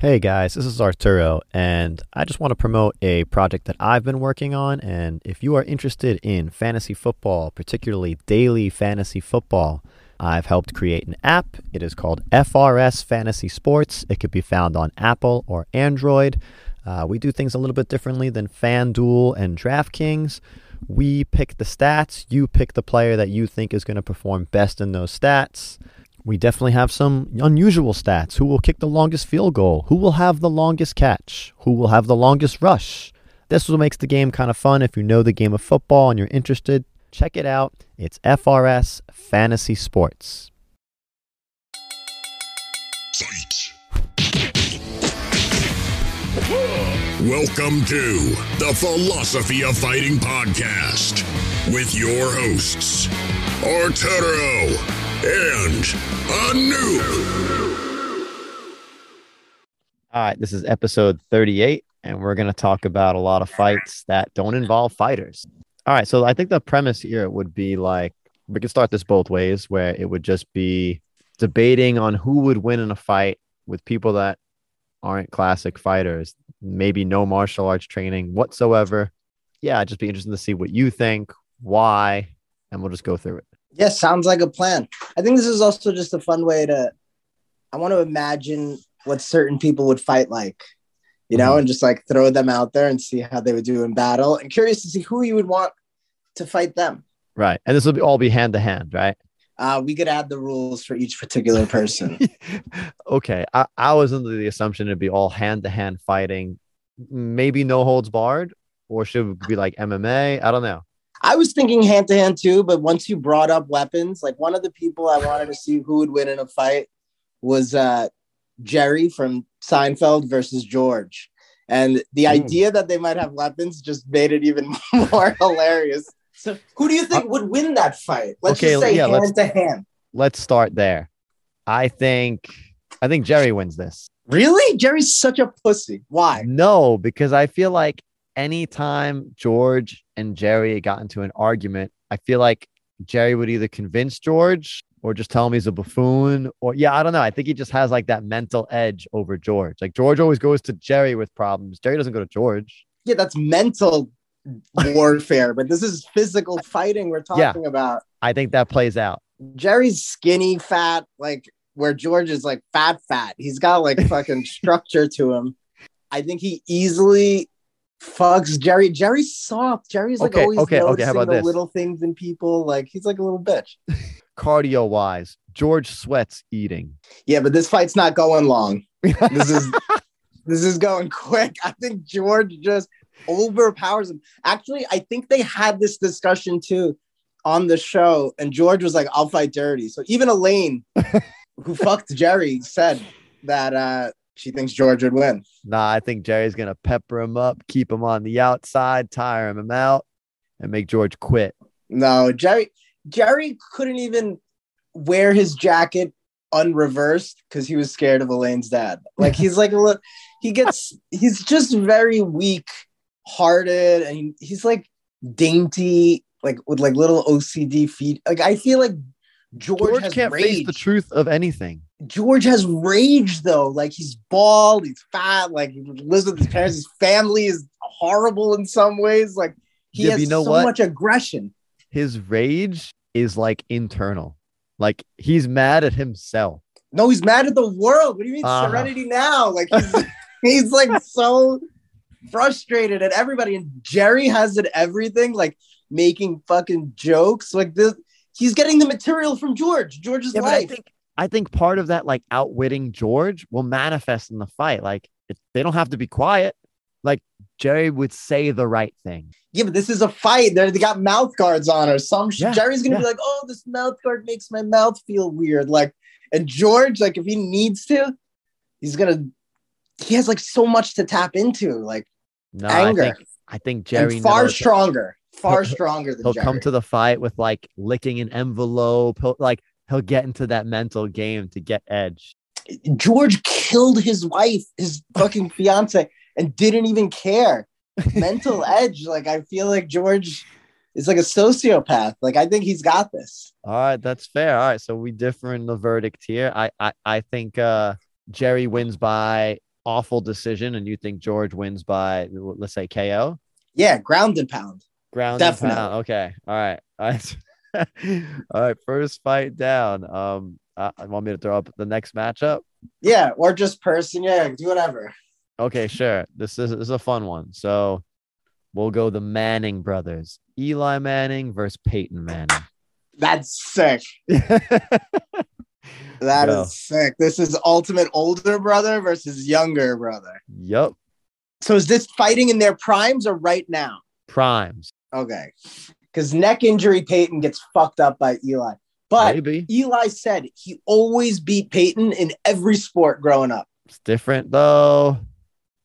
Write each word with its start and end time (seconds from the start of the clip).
Hey 0.00 0.18
guys, 0.18 0.54
this 0.54 0.64
is 0.64 0.80
Arturo, 0.80 1.42
and 1.52 2.00
I 2.14 2.24
just 2.24 2.40
want 2.40 2.52
to 2.52 2.54
promote 2.54 2.96
a 3.02 3.24
project 3.24 3.66
that 3.66 3.76
I've 3.78 4.02
been 4.02 4.18
working 4.18 4.54
on. 4.54 4.80
And 4.80 5.20
if 5.26 5.42
you 5.42 5.54
are 5.56 5.62
interested 5.62 6.18
in 6.22 6.48
fantasy 6.48 6.94
football, 6.94 7.50
particularly 7.50 8.16
daily 8.24 8.70
fantasy 8.70 9.20
football, 9.20 9.84
I've 10.18 10.46
helped 10.46 10.72
create 10.72 11.06
an 11.06 11.16
app. 11.22 11.58
It 11.74 11.82
is 11.82 11.94
called 11.94 12.22
FRS 12.30 13.04
Fantasy 13.04 13.46
Sports. 13.48 14.06
It 14.08 14.20
could 14.20 14.30
be 14.30 14.40
found 14.40 14.74
on 14.74 14.90
Apple 14.96 15.44
or 15.46 15.66
Android. 15.74 16.40
Uh, 16.86 17.04
we 17.06 17.18
do 17.18 17.30
things 17.30 17.54
a 17.54 17.58
little 17.58 17.74
bit 17.74 17.90
differently 17.90 18.30
than 18.30 18.48
FanDuel 18.48 19.36
and 19.36 19.58
DraftKings. 19.58 20.40
We 20.88 21.24
pick 21.24 21.58
the 21.58 21.66
stats, 21.66 22.24
you 22.30 22.46
pick 22.48 22.72
the 22.72 22.82
player 22.82 23.16
that 23.16 23.28
you 23.28 23.46
think 23.46 23.74
is 23.74 23.84
going 23.84 23.96
to 23.96 24.02
perform 24.02 24.44
best 24.50 24.80
in 24.80 24.92
those 24.92 25.18
stats. 25.18 25.76
We 26.22 26.36
definitely 26.36 26.72
have 26.72 26.92
some 26.92 27.30
unusual 27.40 27.94
stats. 27.94 28.36
Who 28.36 28.44
will 28.44 28.58
kick 28.58 28.78
the 28.78 28.86
longest 28.86 29.26
field 29.26 29.54
goal? 29.54 29.86
Who 29.88 29.96
will 29.96 30.12
have 30.12 30.40
the 30.40 30.50
longest 30.50 30.94
catch? 30.94 31.54
Who 31.60 31.72
will 31.72 31.88
have 31.88 32.06
the 32.06 32.16
longest 32.16 32.60
rush? 32.60 33.12
This 33.48 33.64
is 33.64 33.70
what 33.70 33.80
makes 33.80 33.96
the 33.96 34.06
game 34.06 34.30
kind 34.30 34.50
of 34.50 34.56
fun. 34.56 34.82
If 34.82 34.96
you 34.96 35.02
know 35.02 35.22
the 35.22 35.32
game 35.32 35.54
of 35.54 35.62
football 35.62 36.10
and 36.10 36.18
you're 36.18 36.28
interested, 36.30 36.84
check 37.10 37.36
it 37.38 37.46
out. 37.46 37.72
It's 37.96 38.18
FRS 38.18 39.00
Fantasy 39.10 39.74
Sports. 39.74 40.50
Welcome 47.22 47.84
to 47.86 48.34
the 48.58 48.72
Philosophy 48.74 49.62
of 49.62 49.76
Fighting 49.76 50.16
podcast 50.18 51.24
with 51.72 51.94
your 51.94 52.32
hosts, 52.32 53.08
Arturo 53.62 54.99
and 55.22 55.84
Anu. 56.30 57.00
All 60.12 60.22
right, 60.22 60.40
this 60.40 60.52
is 60.52 60.64
episode 60.64 61.20
38, 61.30 61.84
and 62.02 62.20
we're 62.20 62.34
going 62.34 62.46
to 62.46 62.54
talk 62.54 62.84
about 62.86 63.16
a 63.16 63.20
lot 63.20 63.42
of 63.42 63.50
fights 63.50 64.04
that 64.08 64.32
don't 64.34 64.54
involve 64.54 64.92
fighters. 64.92 65.46
All 65.86 65.94
right, 65.94 66.08
so 66.08 66.24
I 66.24 66.32
think 66.32 66.48
the 66.48 66.60
premise 66.60 67.00
here 67.00 67.28
would 67.28 67.54
be 67.54 67.76
like 67.76 68.14
we 68.48 68.60
could 68.60 68.70
start 68.70 68.90
this 68.90 69.04
both 69.04 69.28
ways, 69.28 69.68
where 69.68 69.94
it 69.94 70.08
would 70.08 70.22
just 70.22 70.50
be 70.52 71.02
debating 71.38 71.98
on 71.98 72.14
who 72.14 72.40
would 72.40 72.58
win 72.58 72.80
in 72.80 72.90
a 72.90 72.96
fight 72.96 73.38
with 73.66 73.84
people 73.84 74.14
that 74.14 74.38
aren't 75.02 75.30
classic 75.30 75.78
fighters, 75.78 76.34
maybe 76.62 77.04
no 77.04 77.26
martial 77.26 77.68
arts 77.68 77.86
training 77.86 78.34
whatsoever. 78.34 79.10
Yeah, 79.60 79.78
I'd 79.78 79.88
just 79.88 80.00
be 80.00 80.08
interested 80.08 80.30
to 80.30 80.38
see 80.38 80.54
what 80.54 80.70
you 80.70 80.90
think, 80.90 81.32
why, 81.60 82.30
and 82.72 82.80
we'll 82.80 82.90
just 82.90 83.04
go 83.04 83.18
through 83.18 83.38
it. 83.38 83.44
Yes, 83.72 83.98
sounds 84.00 84.26
like 84.26 84.40
a 84.40 84.46
plan. 84.50 84.88
I 85.16 85.22
think 85.22 85.36
this 85.36 85.46
is 85.46 85.60
also 85.60 85.92
just 85.92 86.14
a 86.14 86.20
fun 86.20 86.44
way 86.44 86.66
to. 86.66 86.92
I 87.72 87.76
want 87.76 87.92
to 87.92 88.00
imagine 88.00 88.78
what 89.04 89.20
certain 89.20 89.58
people 89.58 89.86
would 89.86 90.00
fight 90.00 90.28
like, 90.28 90.62
you 91.28 91.38
know, 91.38 91.52
Mhm. 91.52 91.58
and 91.60 91.66
just 91.68 91.82
like 91.82 92.04
throw 92.08 92.28
them 92.30 92.48
out 92.48 92.72
there 92.72 92.88
and 92.88 93.00
see 93.00 93.20
how 93.20 93.40
they 93.40 93.52
would 93.52 93.64
do 93.64 93.84
in 93.84 93.94
battle. 93.94 94.36
And 94.36 94.50
curious 94.50 94.82
to 94.82 94.88
see 94.88 95.00
who 95.02 95.22
you 95.22 95.36
would 95.36 95.46
want 95.46 95.72
to 96.34 96.46
fight 96.46 96.74
them. 96.74 97.04
Right. 97.36 97.60
And 97.64 97.76
this 97.76 97.84
will 97.84 97.92
be 97.92 98.00
all 98.00 98.18
be 98.18 98.28
hand 98.28 98.54
to 98.54 98.58
hand, 98.58 98.92
right? 98.92 99.16
Uh, 99.56 99.80
we 99.84 99.94
could 99.94 100.08
add 100.08 100.28
the 100.28 100.38
rules 100.38 100.84
for 100.84 100.96
each 100.96 101.20
particular 101.20 101.64
person. 101.66 102.18
okay. 103.06 103.44
I, 103.54 103.66
I 103.76 103.92
was 103.94 104.12
under 104.12 104.30
the 104.30 104.46
assumption 104.48 104.88
it'd 104.88 104.98
be 104.98 105.10
all 105.10 105.30
hand 105.30 105.62
to 105.62 105.68
hand 105.68 106.00
fighting, 106.00 106.58
maybe 107.10 107.62
no 107.62 107.84
holds 107.84 108.08
barred, 108.10 108.52
or 108.88 109.04
should 109.04 109.26
it 109.30 109.48
be 109.48 109.56
like 109.56 109.76
MMA? 109.76 110.42
I 110.42 110.50
don't 110.50 110.62
know. 110.62 110.82
I 111.22 111.36
was 111.36 111.52
thinking 111.52 111.82
hand 111.82 112.08
to 112.08 112.14
hand 112.14 112.38
too, 112.38 112.62
but 112.62 112.80
once 112.80 113.08
you 113.08 113.16
brought 113.16 113.50
up 113.50 113.68
weapons, 113.68 114.22
like 114.22 114.38
one 114.38 114.54
of 114.54 114.62
the 114.62 114.70
people 114.70 115.08
I 115.08 115.18
wanted 115.18 115.46
to 115.46 115.54
see 115.54 115.80
who 115.80 115.98
would 115.98 116.10
win 116.10 116.28
in 116.28 116.38
a 116.38 116.46
fight 116.46 116.88
was 117.42 117.74
uh, 117.74 118.08
Jerry 118.62 119.08
from 119.08 119.44
Seinfeld 119.62 120.28
versus 120.28 120.64
George. 120.64 121.30
And 121.68 122.02
the 122.12 122.24
Ooh. 122.24 122.30
idea 122.30 122.70
that 122.72 122.88
they 122.88 122.98
might 122.98 123.16
have 123.16 123.32
weapons 123.32 123.80
just 123.80 124.08
made 124.08 124.32
it 124.32 124.44
even 124.44 124.74
more 125.12 125.36
hilarious. 125.38 126.08
So, 126.32 126.58
who 126.76 126.88
do 126.88 126.94
you 126.94 127.04
think 127.04 127.28
would 127.30 127.48
win 127.50 127.74
that 127.74 127.98
fight? 127.98 128.36
Let's 128.42 128.58
Okay, 128.58 128.72
just 128.72 128.82
say 128.82 128.96
yeah, 128.96 129.06
let's- 129.06 129.26
hand 129.26 129.36
to 129.36 129.46
hand. 129.46 129.86
Let's 130.12 130.40
start 130.40 130.74
there. 130.74 131.08
I 131.66 131.86
think 131.88 132.48
I 133.00 133.06
think 133.08 133.24
Jerry 133.24 133.52
wins 133.52 133.76
this. 133.76 134.08
Really? 134.26 134.76
Jerry's 134.76 135.14
such 135.14 135.38
a 135.38 135.52
pussy. 135.62 136.02
Why? 136.08 136.42
No, 136.46 136.98
because 136.98 137.32
I 137.32 137.46
feel 137.46 137.70
like 137.70 138.02
anytime 138.36 139.32
George 139.36 140.04
and 140.16 140.36
Jerry 140.36 140.80
got 140.80 141.00
into 141.00 141.22
an 141.22 141.32
argument, 141.36 141.92
I 142.10 142.16
feel 142.18 142.38
like 142.40 142.68
Jerry 143.04 143.34
would 143.34 143.50
either 143.50 143.68
convince 143.68 144.18
George 144.18 144.84
or 145.02 145.14
just 145.14 145.30
tell 145.30 145.46
him 145.46 145.52
he's 145.54 145.66
a 145.66 145.72
buffoon. 145.72 146.50
Or 146.60 146.74
yeah, 146.74 146.94
I 146.94 147.02
don't 147.02 147.12
know. 147.12 147.22
I 147.22 147.30
think 147.30 147.48
he 147.48 147.54
just 147.54 147.70
has 147.70 147.90
like 147.90 148.06
that 148.08 148.24
mental 148.24 148.66
edge 148.70 149.06
over 149.12 149.38
George. 149.38 149.76
Like 149.80 149.94
George 149.94 150.20
always 150.20 150.38
goes 150.38 150.60
to 150.62 150.72
Jerry 150.74 151.14
with 151.14 151.34
problems. 151.34 151.78
Jerry 151.78 151.96
doesn't 151.96 152.12
go 152.12 152.20
to 152.20 152.26
George. 152.26 152.86
Yeah, 153.04 153.14
that's 153.14 153.36
mental 153.36 154.10
warfare, 154.84 155.54
but 155.54 155.68
this 155.68 155.82
is 155.82 156.06
physical 156.14 156.58
fighting 156.58 157.10
we're 157.10 157.22
Yeah. 157.36 157.46
talking 157.52 157.66
about. 157.66 158.02
I 158.22 158.32
think 158.32 158.52
that 158.52 158.68
plays 158.68 158.96
out. 158.96 159.22
Jerry's 159.56 160.02
skinny, 160.02 160.58
fat, 160.58 161.06
like 161.18 161.46
where 161.74 161.94
George 161.94 162.28
is 162.28 162.44
like 162.44 162.60
fat, 162.72 163.00
fat. 163.08 163.34
He's 163.38 163.58
got 163.58 163.78
like 163.78 163.98
fucking 164.08 164.44
structure 164.44 165.08
to 165.08 165.32
him. 165.32 165.56
I 166.10 166.22
think 166.22 166.40
he 166.40 166.62
easily 166.68 167.48
fucks 168.02 168.58
Jerry. 168.58 168.88
Jerry's 168.90 169.36
soft. 169.36 169.90
Jerry's 169.90 170.20
like 170.20 170.32
Okay, 170.32 170.42
always 170.42 170.58
okay, 170.60 170.76
okay, 170.80 170.86
noticing 170.86 171.06
how 171.06 171.12
about 171.12 171.26
the 171.28 171.36
this? 171.36 171.44
little 171.44 171.66
things 171.66 172.02
in 172.02 172.14
people. 172.14 172.64
Like 172.64 172.88
he's 172.90 173.04
like 173.04 173.18
a 173.18 173.22
little 173.22 173.42
bitch. 173.42 173.76
Cardio 174.36 174.88
wise, 174.88 175.36
George 175.52 175.90
sweats 175.90 176.44
eating. 176.50 176.94
Yeah, 177.26 177.40
but 177.40 177.52
this 177.52 177.68
fight's 177.68 177.96
not 177.96 178.14
going 178.14 178.46
long. 178.46 178.84
This 179.02 179.50
is 179.50 179.70
this 180.46 180.64
is 180.64 180.78
going 180.78 181.10
quick. 181.10 181.56
I 181.62 181.72
think 181.80 182.04
George 182.04 182.58
just 182.60 182.88
overpowers 183.28 184.10
him. 184.10 184.20
Actually, 184.44 184.86
I 184.90 185.00
think 185.10 185.28
they 185.28 185.42
had 185.42 185.78
this 185.78 185.98
discussion 185.98 186.60
too 186.64 186.96
on 187.44 187.66
the 187.66 187.76
show, 187.76 188.32
and 188.38 188.52
George 188.52 188.82
was 188.82 188.94
like, 188.94 189.08
"I'll 189.12 189.28
fight 189.28 189.52
dirty." 189.52 189.88
So 189.88 190.02
even 190.06 190.28
Elaine, 190.28 190.84
who 191.62 191.74
fucked 191.74 192.14
Jerry, 192.14 192.60
said 192.60 193.00
that 193.44 193.74
uh, 193.74 194.12
she 194.34 194.50
thinks 194.50 194.72
George 194.72 195.02
would 195.02 195.12
win. 195.12 195.44
Nah, 195.64 195.90
I 195.90 196.00
think 196.00 196.24
Jerry's 196.24 196.54
gonna 196.54 196.74
pepper 196.74 197.20
him 197.20 197.36
up, 197.36 197.62
keep 197.68 197.90
him 197.90 198.04
on 198.04 198.22
the 198.22 198.40
outside, 198.40 199.10
tire 199.10 199.50
him 199.50 199.70
out, 199.70 200.06
and 200.60 200.70
make 200.70 200.86
George 200.86 201.18
quit. 201.20 201.54
No, 201.88 202.32
Jerry. 202.32 202.70
Jerry 203.08 203.58
couldn't 203.72 203.96
even 203.96 204.38
wear 204.94 205.32
his 205.32 205.54
jacket 205.54 206.12
unreversed 206.52 207.42
because 207.48 207.66
he 207.66 207.76
was 207.76 207.90
scared 207.90 208.22
of 208.22 208.28
Elaine's 208.28 208.68
dad. 208.68 209.00
Like 209.18 209.34
he's 209.34 209.56
like 209.56 209.72
a 209.72 209.78
little, 209.78 210.00
he 210.42 210.52
gets 210.52 210.92
he's 211.10 211.42
just 211.44 211.76
very 211.76 212.20
weak 212.20 212.68
hearted 213.26 214.02
and 214.02 214.34
he's 214.40 214.64
like 214.64 214.88
dainty, 215.34 216.24
like 216.42 216.58
with 216.66 216.80
like 216.80 216.94
little 216.94 217.24
OCD 217.24 217.88
feet. 217.88 218.22
Like 218.26 218.40
I 218.40 218.56
feel 218.56 218.78
like 218.78 218.92
George, 219.56 219.78
George 219.78 220.02
has 220.02 220.14
can't 220.14 220.32
rage. 220.32 220.44
face 220.44 220.66
the 220.66 220.72
truth 220.72 221.10
of 221.12 221.28
anything. 221.28 221.82
George 222.06 222.44
has 222.44 222.64
rage 222.66 223.42
though. 223.42 223.68
Like 223.68 223.92
he's 223.92 224.16
bald, 224.30 224.86
he's 224.86 225.04
fat, 225.12 225.50
like 225.52 225.70
he 225.70 225.82
lives 225.82 226.26
with 226.26 226.38
his 226.38 226.46
parents. 226.48 226.76
His 226.76 226.88
family 226.98 227.46
is 227.46 227.66
horrible 227.80 228.54
in 228.54 228.66
some 228.66 229.00
ways. 229.00 229.36
Like 229.36 229.54
he 229.90 230.04
Yeah, 230.04 230.12
has 230.12 230.20
you 230.20 230.26
know 230.26 230.44
so 230.44 230.50
what? 230.50 230.64
much 230.64 230.80
aggression. 230.80 231.52
His 231.90 232.18
rage 232.18 232.90
is 233.14 233.36
like 233.36 233.64
internal. 233.68 234.36
Like 234.78 235.02
he's 235.18 235.46
mad 235.46 235.84
at 235.84 235.92
himself. 235.92 236.62
No, 236.92 237.08
he's 237.10 237.22
mad 237.24 237.46
at 237.46 237.54
the 237.54 237.68
world. 237.68 238.16
What 238.16 238.22
do 238.22 238.28
you 238.28 238.34
mean 238.36 238.44
Uh-huh. 238.44 238.68
serenity 238.70 239.04
now? 239.04 239.50
Like 239.50 239.68
he's, 239.70 240.04
he's 240.42 240.72
like 240.72 240.90
so 241.02 241.60
frustrated 242.30 243.02
at 243.02 243.12
everybody. 243.12 243.56
And 243.56 243.70
Jerry 243.82 244.26
has 244.28 244.56
it 244.56 244.66
everything, 244.74 245.32
like 245.32 245.56
making 245.90 246.42
fucking 246.46 246.92
jokes. 246.94 247.52
Like 247.54 247.74
this, 247.74 247.94
he's 248.36 248.54
getting 248.54 248.78
the 248.78 248.86
material 248.86 249.36
from 249.36 249.54
George. 249.54 250.00
George's 250.00 250.34
Yeah, 250.34 250.40
but 250.42 250.48
I 250.52 250.58
life. 250.60 250.68
think 250.68 250.86
I 251.20 251.26
think 251.26 251.52
part 251.52 251.78
of 251.78 251.88
that 251.88 252.06
like 252.06 252.22
outwitting 252.30 252.92
George 252.92 253.46
will 253.50 253.62
manifest 253.62 254.30
in 254.30 254.38
the 254.38 254.46
fight. 254.46 254.82
Like 254.82 255.06
it, 255.28 255.38
they 255.52 255.62
don't 255.62 255.74
have 255.74 255.90
to 255.90 255.98
be 255.98 256.06
quiet. 256.06 256.56
Like 257.04 257.20
Jerry 257.58 257.90
would 257.90 258.14
say 258.14 258.52
the 258.52 258.66
right 258.66 258.94
thing. 259.04 259.34
yeah, 259.52 259.64
but 259.64 259.74
this 259.74 259.90
is 259.90 260.00
a 260.00 260.08
fight. 260.08 260.54
They're, 260.54 260.70
they 260.70 260.78
got 260.78 260.98
mouth 260.98 261.36
guards 261.36 261.68
on 261.68 261.90
or 261.90 261.98
some 261.98 262.30
shit. 262.30 262.40
Yeah, 262.40 262.52
Jerry's 262.52 262.82
gonna 262.82 262.94
yeah. 262.94 263.00
be 263.00 263.04
like, 263.04 263.18
oh, 263.20 263.44
this 263.46 263.66
mouth 263.66 263.96
guard 264.02 264.24
makes 264.24 264.50
my 264.50 264.62
mouth 264.62 264.98
feel 265.06 265.30
weird. 265.30 265.68
Like, 265.68 265.94
and 266.32 266.46
George, 266.46 267.02
like, 267.02 267.18
if 267.18 267.26
he 267.26 267.36
needs 267.36 267.84
to, 267.86 268.14
he's 268.80 268.96
gonna. 268.96 269.26
He 269.98 270.14
has 270.14 270.26
like 270.26 270.38
so 270.38 270.64
much 270.66 270.94
to 270.94 271.04
tap 271.04 271.36
into, 271.36 271.74
like 271.74 272.06
No, 272.54 272.68
anger, 272.68 273.02
I 273.02 273.04
think 273.04 273.28
I 273.46 273.58
think 273.58 273.84
Jerry 273.84 274.14
and 274.14 274.22
far 274.22 274.48
stronger, 274.48 275.18
far 275.34 275.64
stronger 275.66 276.14
than 276.14 276.24
he'll 276.24 276.32
Jerry. 276.32 276.44
come 276.44 276.60
to 276.60 276.70
the 276.70 276.80
fight 276.80 277.20
with 277.20 277.38
like 277.38 277.68
licking 277.76 278.20
an 278.20 278.32
envelope. 278.32 279.18
He'll, 279.20 279.36
like 279.38 279.60
he'll 279.90 280.00
get 280.00 280.24
into 280.24 280.46
that 280.46 280.66
mental 280.66 281.06
game 281.06 281.48
to 281.48 281.60
get 281.60 281.82
edge. 281.88 282.36
George 282.96 283.42
killed 283.42 284.00
his 284.00 284.24
wife, 284.24 284.62
his 284.76 285.02
fucking 285.16 285.50
fiance, 285.56 286.08
and 286.36 286.56
didn't 286.56 286.86
even 286.86 287.10
care. 287.10 287.66
Mental 288.14 288.64
edge. 288.64 289.04
Like 289.04 289.26
I 289.26 289.42
feel 289.42 289.66
like 289.66 289.88
George 289.88 290.46
is 290.94 291.08
like 291.08 291.16
a 291.16 291.20
sociopath. 291.20 292.14
Like 292.22 292.36
I 292.36 292.46
think 292.46 292.64
he's 292.64 292.82
got 292.82 293.10
this. 293.12 293.52
All 293.64 293.74
right, 293.74 294.00
that's 294.00 294.26
fair. 294.26 294.58
All 294.58 294.68
right, 294.68 294.80
so 294.80 294.94
we 294.94 295.10
differ 295.10 295.54
in 295.54 295.66
the 295.66 295.76
verdict 295.76 296.24
here. 296.26 296.52
I 296.54 296.70
I, 296.78 296.92
I 297.04 297.20
think 297.20 297.58
uh 297.58 297.96
Jerry 298.30 298.68
wins 298.68 298.96
by 298.96 299.58
awful 299.84 300.20
decision 300.20 300.76
and 300.76 300.86
you 300.86 300.96
think 300.96 301.18
George 301.18 301.52
wins 301.52 301.82
by 301.82 302.28
let's 302.32 302.74
say 302.74 302.86
KO? 302.86 303.38
Yeah, 303.74 303.98
ground 303.98 304.38
and 304.38 304.48
pound. 304.48 304.84
Ground 305.12 305.40
Definitely. 305.40 305.70
and 305.70 305.76
pound. 305.76 305.94
Okay. 306.00 306.34
All 306.46 306.54
right. 306.54 306.80
All 306.98 307.10
right. 307.10 307.36
All 308.54 308.60
right. 308.62 308.76
First 308.84 309.22
fight 309.22 309.56
down. 309.56 310.08
Um, 310.08 310.58
uh, 310.76 310.90
want 311.00 311.26
me 311.26 311.32
to 311.32 311.38
throw 311.38 311.58
up 311.58 311.68
the 311.76 311.86
next 311.86 312.14
matchup? 312.14 312.60
Yeah, 313.02 313.30
or 313.36 313.52
just 313.52 313.82
person. 313.82 314.22
Yeah, 314.22 314.48
do 314.56 314.66
whatever. 314.66 315.12
Okay, 315.58 315.86
sure. 315.88 316.24
This 316.34 316.58
is 316.58 316.70
this 316.70 316.80
is 316.80 316.90
a 316.90 316.98
fun 316.98 317.26
one. 317.26 317.52
So 317.52 318.02
we'll 318.74 318.90
go 318.90 319.10
the 319.10 319.20
Manning 319.20 319.82
brothers. 319.82 320.38
Eli 320.58 320.98
Manning 320.98 321.52
versus 321.52 321.78
Peyton 321.86 322.24
Manning. 322.24 322.64
That's 323.18 323.62
sick. 323.72 324.02
That 326.20 326.50
is 326.50 326.74
sick. 326.78 327.14
This 327.18 327.38
is 327.38 327.56
ultimate 327.64 328.08
older 328.12 328.58
brother 328.58 329.00
versus 329.00 329.48
younger 329.48 329.96
brother. 329.96 330.42
Yup. 330.60 330.94
So 331.62 331.76
is 331.76 331.86
this 331.86 332.06
fighting 332.16 332.50
in 332.50 332.58
their 332.58 332.76
primes 332.76 333.26
or 333.26 333.34
right 333.34 333.64
now? 333.68 334.00
Primes. 334.28 334.92
Okay. 335.14 335.52
Because 336.12 336.34
neck 336.34 336.64
injury, 336.64 337.02
Peyton 337.02 337.40
gets 337.40 337.60
fucked 337.72 338.00
up 338.00 338.18
by 338.18 338.38
Eli. 338.44 338.74
But 339.08 339.34
Maybe. 339.36 339.66
Eli 339.70 340.08
said 340.08 340.46
he 340.54 340.80
always 340.86 341.40
beat 341.40 341.70
Peyton 341.70 342.12
in 342.12 342.32
every 342.44 342.76
sport 342.76 343.20
growing 343.20 343.50
up, 343.50 343.66
It's 343.86 343.98
different 344.00 344.50
though. 344.52 345.18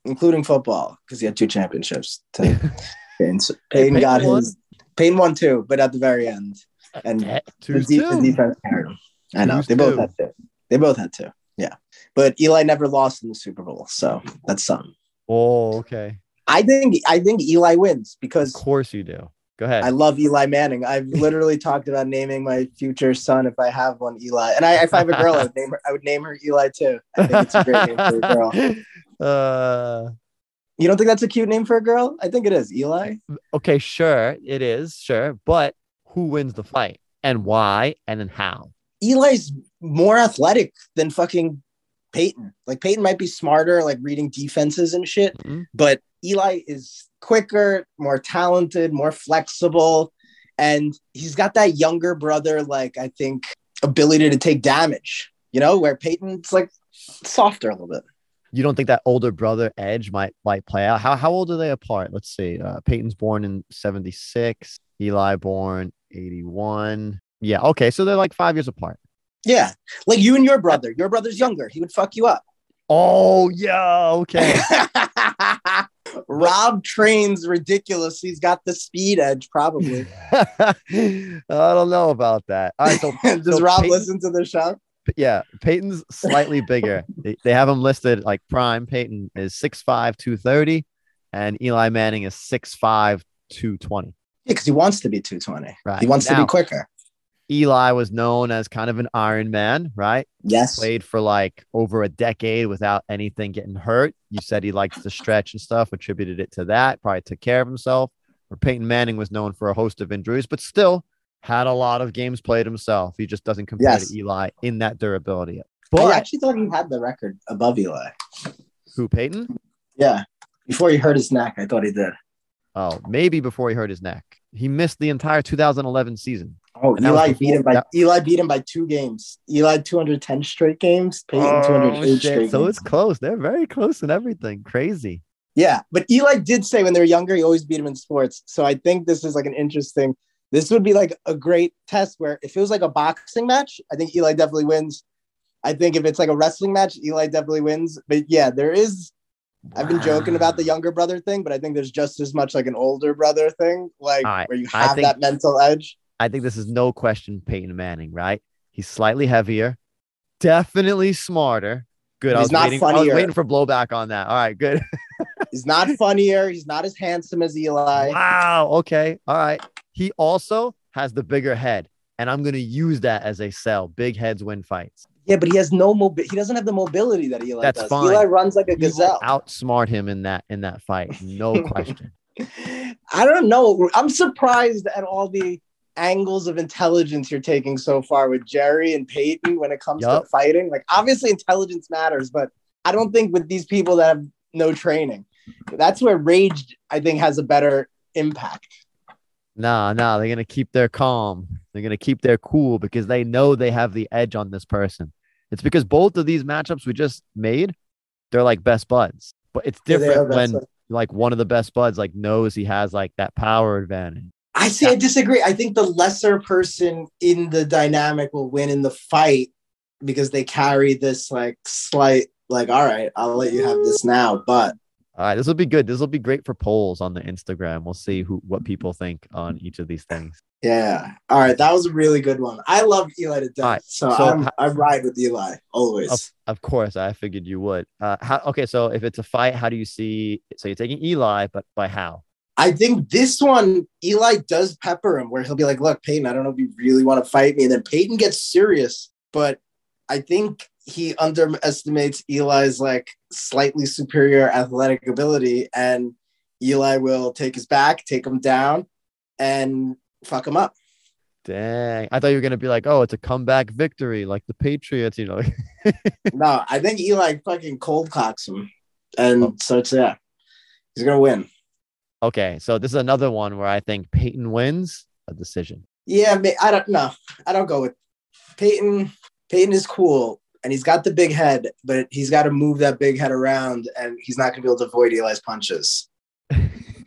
including 0.04 0.44
football, 0.44 0.98
because 1.06 1.20
he 1.20 1.26
had 1.26 1.36
two 1.36 1.48
championships. 1.48 2.24
To, 2.34 2.42
Peyton, 3.18 3.40
Peyton 3.72 3.96
Hey, 3.96 4.02
got 4.02 4.18
Peyton 4.20 4.30
won? 4.32 4.38
his. 4.44 4.58
Peyton 4.96 5.18
won 5.18 5.34
two, 5.36 5.66
but 5.68 5.80
at 5.80 5.92
the 5.92 5.98
very 6.00 6.28
end, 6.28 6.56
and 7.04 7.24
Eh, 7.24 7.40
the, 7.46 7.52
Two's 7.62 7.88
de- 7.88 7.98
the 7.98 8.22
defense 8.22 8.56
carried 8.64 8.86
him. 8.88 8.98
I 9.36 9.46
know 9.46 9.56
Two's 9.58 9.68
they 9.68 9.76
both 9.76 9.96
two. 9.96 10.00
had 10.02 10.14
two. 10.18 10.32
They 10.70 10.78
both 10.78 10.98
had 10.98 11.12
two. 11.14 11.30
Yeah, 11.58 11.76
but 12.16 12.40
Eli 12.40 12.64
never 12.64 12.88
lost 12.88 13.24
in 13.24 13.30
the 13.30 13.36
Super 13.36 13.64
Bowl, 13.64 13.88
so 13.90 14.22
that's 14.46 14.64
something. 14.64 14.94
Oh, 15.28 15.78
okay. 15.80 16.18
I 16.48 16.62
think 16.62 16.96
I 17.08 17.20
think 17.20 17.42
Eli 17.42 17.76
wins 17.76 18.18
because 18.22 18.54
Of 18.54 18.62
course 18.62 18.94
you 18.94 19.04
do. 19.04 19.30
Go 19.58 19.66
ahead. 19.66 19.84
I 19.86 19.90
love 19.90 20.20
Eli 20.20 20.48
Manning. 20.48 20.84
I've 20.84 21.08
literally 21.08 21.58
talked 21.58 21.88
about 21.88 22.08
naming 22.08 22.44
my 22.44 22.66
future 22.78 23.14
son 23.14 23.48
if 23.48 23.58
I 23.58 23.70
have 23.70 24.00
one 24.02 24.22
Eli. 24.22 24.52
And 24.54 24.66
I, 24.66 24.84
if 24.84 24.94
I 24.94 24.98
have 25.00 25.10
a 25.10 25.14
girl, 25.22 25.34
I 25.36 25.44
would 25.44 25.56
name 25.56 25.70
her. 25.70 25.80
I 25.88 25.92
would 25.94 26.04
name 26.04 26.24
her 26.24 26.38
Eli 26.46 26.70
too. 26.76 27.00
I 27.18 27.28
think 27.28 27.44
it's 27.46 27.56
a 27.56 27.64
great 27.64 27.88
name 27.88 27.98
for 27.98 28.18
a 28.18 28.20
girl. 28.22 28.52
Uh, 29.18 30.10
You 30.78 30.88
don't 30.90 30.98
think 30.98 31.08
that's 31.08 31.24
a 31.24 31.28
cute 31.30 31.48
name 31.48 31.64
for 31.66 31.78
a 31.78 31.82
girl? 31.84 32.18
I 32.22 32.28
think 32.28 32.46
it 32.46 32.52
is. 32.52 32.74
Eli. 32.74 33.16
okay, 33.54 33.78
sure, 33.78 34.36
it 34.46 34.62
is 34.62 34.96
sure, 34.98 35.40
but 35.46 35.74
who 36.10 36.26
wins 36.26 36.54
the 36.54 36.66
fight 36.66 37.00
and 37.24 37.46
why 37.46 37.96
and 38.08 38.20
then 38.20 38.28
how? 38.28 38.72
Eli's 39.02 39.54
more 39.82 40.18
athletic 40.18 40.74
than 40.98 41.10
fucking 41.12 41.62
Peyton. 42.12 42.54
Like 42.68 42.82
Peyton 42.82 43.02
might 43.04 43.18
be 43.18 43.28
smarter, 43.28 43.84
like 43.84 44.00
reading 44.02 44.30
defenses 44.30 44.94
and 44.94 45.08
shit, 45.08 45.38
Mhm. 45.38 45.66
but 45.74 46.02
Eli 46.26 46.60
is 46.68 47.08
quicker, 47.26 47.88
more 47.98 48.20
talented, 48.20 48.94
more 48.94 49.12
flexible, 49.12 50.14
and 50.60 50.94
he's 51.14 51.34
got 51.34 51.56
that 51.56 51.76
younger 51.76 52.14
brother, 52.14 52.62
like 52.62 53.00
I 53.00 53.08
think, 53.18 53.46
ability 53.82 54.30
to 54.30 54.38
take 54.38 54.62
damage. 54.62 55.32
You 55.52 55.60
know, 55.60 55.80
where 55.80 55.96
Peyton's 55.98 56.54
like 56.54 56.70
softer 56.92 57.70
a 57.70 57.74
little 57.74 57.88
bit. 57.88 58.04
You 58.52 58.62
don't 58.62 58.76
think 58.76 58.88
that 58.88 59.02
older 59.06 59.32
brother 59.32 59.72
edge 59.76 60.12
might 60.12 60.36
might 60.46 60.66
play 60.68 60.86
out? 60.86 61.02
How 61.02 61.16
how 61.16 61.32
old 61.32 61.50
are 61.50 61.58
they 61.58 61.72
apart? 61.72 62.14
Let's 62.14 62.30
see. 62.36 62.60
Uh, 62.60 62.80
Peyton's 62.86 63.16
born 63.16 63.44
in 63.44 63.64
seventy 63.72 64.12
six. 64.12 64.80
Eli 65.02 65.36
born 65.38 65.92
eighty 66.12 66.44
one. 66.44 67.22
Yeah. 67.42 67.62
Okay. 67.62 67.90
So 67.90 68.06
they're 68.06 68.16
like 68.16 68.34
five 68.34 68.56
years 68.56 68.68
apart. 68.68 69.00
Yeah, 69.46 69.72
like 70.06 70.20
you 70.20 70.36
and 70.36 70.46
your 70.46 70.60
brother. 70.60 70.94
Your 70.96 71.10
brother's 71.10 71.40
younger. 71.40 71.70
He 71.70 71.80
would 71.80 71.92
fuck 71.92 72.16
you 72.16 72.28
up. 72.28 72.44
Oh 72.90 73.50
yeah. 73.50 74.12
Okay. 74.12 74.60
Rob 76.28 76.84
trains 76.84 77.48
ridiculous. 77.48 78.20
He's 78.20 78.40
got 78.40 78.64
the 78.66 78.74
speed 78.74 79.20
edge, 79.20 79.50
probably. 79.50 80.06
I 80.32 80.76
don't 81.50 81.90
know 81.90 82.10
about 82.10 82.44
that. 82.48 82.74
All 82.80 82.88
right. 82.88 83.00
So 83.00 83.12
Does 83.24 83.58
so 83.58 83.60
Rob 83.60 83.82
Peyton- 83.82 83.92
listen 83.92 84.20
to 84.22 84.30
the 84.30 84.46
show? 84.46 84.80
yeah, 85.18 85.44
Peyton's 85.62 86.04
slightly 86.12 86.62
bigger. 86.62 87.04
they, 87.18 87.36
they 87.44 87.54
have 87.54 87.70
him 87.70 87.82
listed 87.82 88.24
like 88.24 88.42
prime. 88.50 88.88
Peyton 88.88 89.30
is 89.36 89.54
6'5, 89.54 90.16
230, 90.18 90.84
and 91.32 91.62
Eli 91.62 91.90
Manning 91.90 92.24
is 92.24 92.34
6'5, 92.34 93.22
220. 93.52 94.08
Yeah, 94.08 94.14
because 94.48 94.66
he 94.66 94.72
wants 94.72 95.02
to 95.02 95.10
be 95.10 95.22
220. 95.22 95.78
Right. 95.86 96.00
He 96.00 96.08
wants 96.08 96.26
to 96.28 96.36
be 96.36 96.46
quicker. 96.46 96.88
Eli 97.52 97.92
was 97.92 98.12
known 98.12 98.50
as 98.50 98.68
kind 98.68 98.90
of 98.90 98.98
an 98.98 99.08
Iron 99.14 99.52
Man, 99.52 99.92
right? 99.96 100.28
Yes. 100.44 100.78
Played 100.78 101.04
for 101.04 101.20
like 101.22 101.64
over 101.74 102.02
a 102.04 102.10
decade 102.10 102.68
without 102.68 103.04
anything 103.08 103.52
getting 103.52 103.76
hurt. 103.76 104.16
You 104.32 104.40
said 104.42 104.64
he 104.64 104.72
likes 104.72 105.02
to 105.04 105.10
stretch 105.10 105.54
and 105.54 105.62
stuff, 105.62 105.94
attributed 105.94 106.40
it 106.40 106.52
to 106.54 106.66
that, 106.66 107.02
probably 107.02 107.22
took 107.22 107.42
care 107.42 107.62
of 107.62 107.68
himself. 107.68 108.12
Or 108.50 108.58
Peyton 108.58 108.88
Manning 108.88 109.18
was 109.18 109.32
known 109.32 109.54
for 109.54 109.70
a 109.70 109.74
host 109.74 110.02
of 110.02 110.12
injuries, 110.12 110.46
but 110.48 110.60
still 110.60 111.06
had 111.42 111.68
a 111.68 111.74
lot 111.74 112.02
of 112.02 112.14
games 112.14 112.42
played 112.42 112.66
himself. 112.66 113.16
He 113.18 113.28
just 113.28 113.44
doesn't 113.44 113.68
compare 113.68 113.92
Yes. 113.92 114.10
to 114.10 114.18
Eli 114.18 114.50
in 114.64 114.80
that 114.80 114.98
durability. 114.98 115.62
But 115.92 116.02
I 116.12 116.18
actually 116.18 116.40
thought 116.40 116.58
he 116.58 116.68
had 116.72 116.90
the 116.90 117.00
record 117.00 117.38
above 117.48 117.78
Eli. 117.78 118.10
who, 118.96 119.08
Peyton? 119.08 119.58
Yeah. 119.96 120.24
Before 120.68 120.90
he 120.90 120.98
hurt 120.98 121.16
his 121.16 121.32
neck, 121.32 121.56
I 121.58 121.66
thought 121.68 121.84
he 121.84 121.92
did. 121.92 122.14
Oh, 122.74 123.00
maybe 123.08 123.40
before 123.40 123.70
he 123.70 123.76
hurt 123.76 123.90
his 123.92 124.02
neck. 124.02 124.24
He 124.52 124.68
missed 124.68 124.98
the 125.00 125.10
entire 125.10 125.42
2011 125.44 126.18
season. 126.18 126.58
Oh, 126.86 126.96
And 126.96 127.06
Eli 127.06 127.34
beat 127.34 127.54
him 127.56 127.62
by 127.64 127.74
that- 127.76 127.88
Eli 127.94 128.20
beat 128.20 128.40
him 128.40 128.48
by 128.48 128.60
two 128.60 128.86
games. 128.88 129.40
Eli 129.50 129.78
210 129.80 130.44
straight 130.44 130.80
games. 130.80 131.24
Peyton 131.28 131.64
208 131.64 131.98
Oh, 132.00 132.06
shit. 132.06 132.20
straight 132.22 132.52
So 132.52 132.60
games. 132.60 132.70
it's 132.70 132.80
close. 132.80 133.20
They're 133.20 133.38
very 133.38 133.66
close 133.68 134.02
in 134.04 134.10
everything. 134.12 134.64
Crazy. 134.64 135.22
Yeah, 135.56 135.82
but 135.92 136.06
Eli 136.12 136.36
did 136.40 136.66
say 136.66 136.84
when 136.84 136.94
they 136.94 137.00
were 137.00 137.06
younger, 137.06 137.34
he 137.36 137.44
always 137.44 137.64
beat 137.64 137.80
him 137.80 137.88
in 137.88 137.96
sports. 137.96 138.44
So 138.46 138.66
I 138.66 138.76
think 138.76 139.08
this 139.08 139.24
is 139.24 139.36
like 139.36 139.46
an 139.46 139.54
interesting. 139.54 140.16
This 140.52 140.70
would 140.70 140.84
be 140.84 140.94
like 140.94 141.18
a 141.26 141.34
great 141.36 141.74
test 141.88 142.16
where 142.20 142.40
if 142.42 142.56
it 142.56 142.60
was 142.60 142.70
like 142.70 142.82
a 142.82 142.90
boxing 142.90 143.48
match, 143.48 143.80
I 143.92 143.96
think 143.96 144.16
Eli 144.16 144.34
definitely 144.34 144.66
wins. 144.66 145.04
I 145.64 145.74
think 145.74 145.96
if 145.96 146.06
it's 146.06 146.20
like 146.20 146.30
a 146.30 146.36
wrestling 146.36 146.74
match, 146.74 146.98
Eli 147.04 147.28
definitely 147.28 147.62
wins. 147.62 147.98
But 148.08 148.26
yeah, 148.30 148.50
there 148.52 148.72
is. 148.72 149.12
I've 149.76 149.88
been 149.88 150.02
joking 150.02 150.36
about 150.36 150.58
the 150.58 150.64
younger 150.64 150.92
brother 150.92 151.20
thing, 151.20 151.42
but 151.42 151.52
I 151.52 151.58
think 151.58 151.74
there's 151.74 151.90
just 151.90 152.20
as 152.20 152.36
much 152.36 152.54
like 152.54 152.68
an 152.68 152.76
older 152.76 153.16
brother 153.16 153.50
thing, 153.50 153.90
like 154.00 154.24
All 154.24 154.32
right, 154.32 154.48
where 154.48 154.58
you 154.60 154.68
have 154.68 154.94
think- 154.94 155.08
that 155.08 155.20
mental 155.20 155.60
edge. 155.60 155.98
I 156.20 156.30
think 156.30 156.44
this 156.44 156.58
is 156.58 156.68
no 156.68 156.94
question 156.94 157.42
Peyton 157.46 157.76
Manning, 157.76 158.12
right? 158.14 158.42
He's 158.72 158.88
slightly 158.88 159.26
heavier, 159.28 159.78
definitely 160.40 161.14
smarter. 161.14 161.86
Good. 162.22 162.36
I 162.36 162.40
He's 162.40 162.46
was, 162.46 162.52
not 162.52 162.64
waiting, 162.70 162.84
I 162.84 162.94
was 162.94 163.08
waiting 163.14 163.34
for 163.34 163.44
blowback 163.44 163.92
on 163.94 164.10
that. 164.10 164.28
All 164.28 164.36
right, 164.36 164.58
good. 164.58 164.82
He's 165.52 165.66
not 165.66 165.90
funnier. 165.92 166.50
He's 166.50 166.66
not 166.66 166.86
as 166.86 166.98
handsome 166.98 167.42
as 167.42 167.58
Eli. 167.58 168.10
wow. 168.10 168.68
Okay. 168.74 169.18
All 169.28 169.36
right. 169.38 169.62
He 169.92 170.12
also 170.18 170.76
has 170.92 171.14
the 171.14 171.24
bigger 171.24 171.56
head, 171.56 171.88
and 172.18 172.30
I'm 172.30 172.42
going 172.44 172.54
to 172.54 172.60
use 172.60 173.02
that 173.02 173.24
as 173.24 173.42
a 173.42 173.52
sell. 173.52 173.88
Big 173.90 174.16
heads 174.18 174.44
win 174.44 174.64
fights. 174.64 175.06
Yeah, 175.26 175.38
but 175.38 175.50
he 175.52 175.58
has 175.58 175.72
no 175.72 175.94
mobi- 175.94 176.30
He 176.30 176.36
doesn't 176.36 176.56
have 176.56 176.66
the 176.66 176.74
mobility 176.74 177.28
that 177.30 177.44
Eli 177.44 177.62
That's 177.62 177.82
does. 177.82 177.90
fine. 177.90 178.06
Eli 178.14 178.26
runs 178.26 178.56
like 178.56 178.68
a 178.70 178.76
gazelle. 178.76 179.20
outsmart 179.24 179.88
him 179.90 180.08
in 180.08 180.24
that 180.24 180.44
in 180.50 180.62
that 180.62 180.82
fight. 180.84 181.22
No 181.22 181.64
question. 181.68 182.12
I 182.40 183.26
don't 183.26 183.48
know. 183.50 183.90
I'm 183.94 184.10
surprised 184.10 184.88
at 184.88 185.04
all 185.04 185.30
the 185.30 185.60
angles 185.98 186.48
of 186.48 186.58
intelligence 186.58 187.32
you're 187.32 187.40
taking 187.40 187.78
so 187.78 188.02
far 188.02 188.30
with 188.30 188.46
Jerry 188.46 188.94
and 188.94 189.08
Peyton 189.08 189.60
when 189.60 189.72
it 189.72 189.80
comes 189.80 190.02
Yup. 190.02 190.24
to 190.24 190.30
fighting. 190.30 190.70
Like, 190.70 190.86
obviously, 190.92 191.30
intelligence 191.30 191.90
matters, 191.90 192.30
but 192.30 192.50
I 192.84 192.92
don't 192.92 193.12
think 193.12 193.34
with 193.34 193.48
these 193.48 193.66
people 193.66 193.98
that 193.98 194.08
have 194.08 194.26
no 194.54 194.74
training, 194.74 195.26
that's 195.74 196.02
where 196.02 196.18
Rage, 196.18 196.78
I 196.90 197.00
think, 197.00 197.20
has 197.20 197.38
a 197.38 197.44
better 197.44 197.90
impact. 198.14 198.68
Nah, 199.56 199.94
nah, 199.94 200.18
they're 200.18 200.28
gonna 200.28 200.44
keep 200.44 200.72
their 200.72 200.90
calm. 200.90 201.48
They're 201.74 201.82
gonna 201.82 201.98
keep 201.98 202.22
their 202.22 202.38
cool 202.38 202.78
because 202.78 203.08
they 203.08 203.24
know 203.24 203.56
they 203.56 203.72
have 203.72 203.94
the 203.94 204.08
edge 204.12 204.36
on 204.36 204.52
this 204.52 204.66
person. 204.66 205.14
It's 205.52 205.62
because 205.62 205.86
both 205.86 206.18
of 206.18 206.26
these 206.26 206.44
matchups 206.44 206.86
we 206.86 206.94
just 206.94 207.24
made, 207.36 207.76
they're 208.32 208.44
like 208.44 208.64
best 208.64 208.88
buds. 208.88 209.34
But 209.54 209.66
it's 209.66 209.80
Yeah, 209.88 209.98
different 209.98 210.30
best 210.30 210.54
when 210.54 210.62
like 210.90 211.14
one 211.14 211.32
of 211.32 211.38
the 211.38 211.46
best 211.46 211.74
buds 211.74 211.98
like 211.98 212.14
knows 212.14 212.54
he 212.54 212.66
has 212.66 212.94
like 212.94 213.14
that 213.18 213.34
power 213.36 213.78
advantage. 213.78 214.26
I 214.66 214.70
see. 214.70 214.86
I 214.88 214.96
disagree. 214.96 215.42
I 215.44 215.54
think 215.54 215.76
the 215.76 215.84
lesser 215.84 216.40
person 216.40 217.08
in 217.22 217.50
the 217.50 217.66
dynamic 217.66 218.32
will 218.34 218.50
win 218.50 218.70
in 218.70 218.82
the 218.82 218.92
fight 218.92 219.50
because 220.04 220.30
they 220.32 220.44
carry 220.44 220.94
this 220.96 221.32
like 221.32 221.58
slight, 221.66 222.28
like, 222.50 222.70
all 222.70 222.86
right, 222.86 223.12
I'll 223.16 223.36
let 223.36 223.54
you 223.54 223.64
have 223.66 223.78
this 223.78 224.04
now, 224.04 224.44
but 224.46 224.76
All 225.18 225.26
right, 225.26 225.36
this 225.36 225.48
will 225.48 225.54
be 225.54 225.66
good. 225.66 225.88
This 225.88 226.00
will 226.00 226.08
be 226.08 226.20
great 226.20 226.46
for 226.46 226.54
polls 226.54 227.00
on 227.00 227.14
the 227.14 227.22
Instagram. 227.22 227.84
We'll 227.84 227.94
see 227.94 228.22
who 228.24 228.42
what 228.48 228.64
people 228.66 228.92
think 228.92 229.28
on 229.34 229.58
each 229.60 229.80
of 229.80 229.88
these 229.88 230.04
things. 230.04 230.42
Yeah. 230.62 231.12
All 231.30 231.40
right. 231.40 231.58
That 231.58 231.72
was 231.72 231.86
a 231.86 231.92
really 231.94 232.22
good 232.22 232.40
one. 232.40 232.60
I 232.68 232.82
love 232.82 233.12
Eli 233.20 233.40
to 233.42 233.50
death. 233.50 233.66
Right, 233.66 233.82
So, 233.86 234.10
so 234.10 234.30
I'm, 234.30 234.44
ho- 234.44 234.50
I 234.58 234.68
ride 234.70 235.04
with 235.04 235.18
Eli 235.18 235.58
always. 235.72 236.12
Of, 236.12 236.32
of 236.48 236.62
course, 236.62 236.96
I 236.96 237.14
figured 237.14 237.46
you 237.46 237.60
would. 237.60 237.86
Uh, 238.02 238.18
how, 238.20 238.42
okay, 238.48 238.66
so 238.66 238.88
if 238.88 239.04
it's 239.04 239.20
a 239.20 239.24
fight, 239.24 239.54
how 239.54 239.70
do 239.70 239.76
you 239.76 239.86
see? 239.86 240.42
So 240.58 240.68
you're 240.68 240.76
taking 240.76 241.04
Eli, 241.04 241.48
but 241.54 241.66
by 241.76 241.88
how? 241.88 242.24
I 242.58 242.72
think 242.72 243.10
this 243.10 243.42
one, 243.42 243.88
Eli 244.04 244.38
does 244.48 244.78
pepper 244.78 245.20
him 245.20 245.30
where 245.30 245.44
he'll 245.44 245.56
be 245.56 245.66
like, 245.66 245.82
look, 245.82 246.02
Peyton, 246.04 246.26
I 246.26 246.32
don't 246.34 246.44
know 246.44 246.52
if 246.52 246.58
you 246.58 246.72
really 246.78 247.04
want 247.04 247.24
to 247.24 247.30
fight 247.30 247.58
me. 247.58 247.64
And 247.64 247.72
then 247.74 247.84
Peyton 247.84 248.16
gets 248.18 248.42
serious, 248.42 249.12
but 249.34 249.60
I 250.08 250.20
think 250.22 250.68
he 250.86 251.16
underestimates 251.18 252.24
Eli's 252.30 252.80
like 252.80 253.10
slightly 253.32 253.86
superior 253.86 254.50
athletic 254.50 255.06
ability, 255.08 255.68
and 255.76 256.14
Eli 256.64 256.98
will 256.98 257.34
take 257.34 257.56
his 257.56 257.66
back, 257.66 258.06
take 258.06 258.26
him 258.26 258.40
down, 258.40 258.86
and 259.40 259.96
fuck 260.24 260.48
him 260.48 260.56
up. 260.56 260.74
Dang. 261.44 262.08
I 262.12 262.20
thought 262.20 262.30
you 262.30 262.36
were 262.36 262.42
gonna 262.42 262.58
be 262.58 262.68
like, 262.68 262.88
oh, 262.88 263.02
it's 263.02 263.14
a 263.14 263.18
comeback 263.18 263.70
victory, 263.72 264.26
like 264.26 264.44
the 264.48 264.54
Patriots, 264.54 265.18
you 265.18 265.26
know. 265.26 265.42
No, 266.34 266.64
I 266.68 266.80
think 266.80 267.00
Eli 267.00 267.38
fucking 267.46 267.78
cold 267.80 268.10
cocks 268.10 268.48
him, 268.48 268.72
and 269.18 269.44
Oh. 269.44 269.56
so 269.62 269.78
it's 269.80 269.92
yeah, 269.92 270.16
he's 270.96 271.04
gonna 271.04 271.20
win. 271.20 271.50
Okay, 272.26 272.58
so 272.60 272.78
this 272.78 272.92
is 272.92 272.96
another 272.96 273.32
one 273.32 273.58
where 273.58 273.68
I 273.68 273.80
think 273.80 274.12
Peyton 274.12 274.52
wins 274.52 275.06
a 275.28 275.34
decision. 275.34 275.86
Yeah, 276.06 276.40
I 276.62 276.72
don't 276.72 276.88
know. 276.88 277.12
I 277.48 277.54
don't 277.54 277.66
go 277.66 277.82
with 277.82 277.94
Peyton. 278.58 279.12
Peyton 279.50 279.74
is 279.74 279.88
cool, 279.88 280.40
and 280.64 280.72
he's 280.72 280.84
got 280.84 281.04
the 281.04 281.12
big 281.14 281.32
head, 281.32 281.68
but 281.84 282.08
he's 282.12 282.30
got 282.30 282.44
to 282.44 282.52
move 282.52 282.80
that 282.80 283.00
big 283.00 283.20
head 283.20 283.32
around, 283.32 283.90
and 283.98 284.18
he's 284.22 284.38
not 284.38 284.52
gonna 284.52 284.62
be 284.62 284.68
able 284.68 284.78
to 284.78 284.86
avoid 284.86 285.14
Eli's 285.14 285.42
punches. 285.42 286.08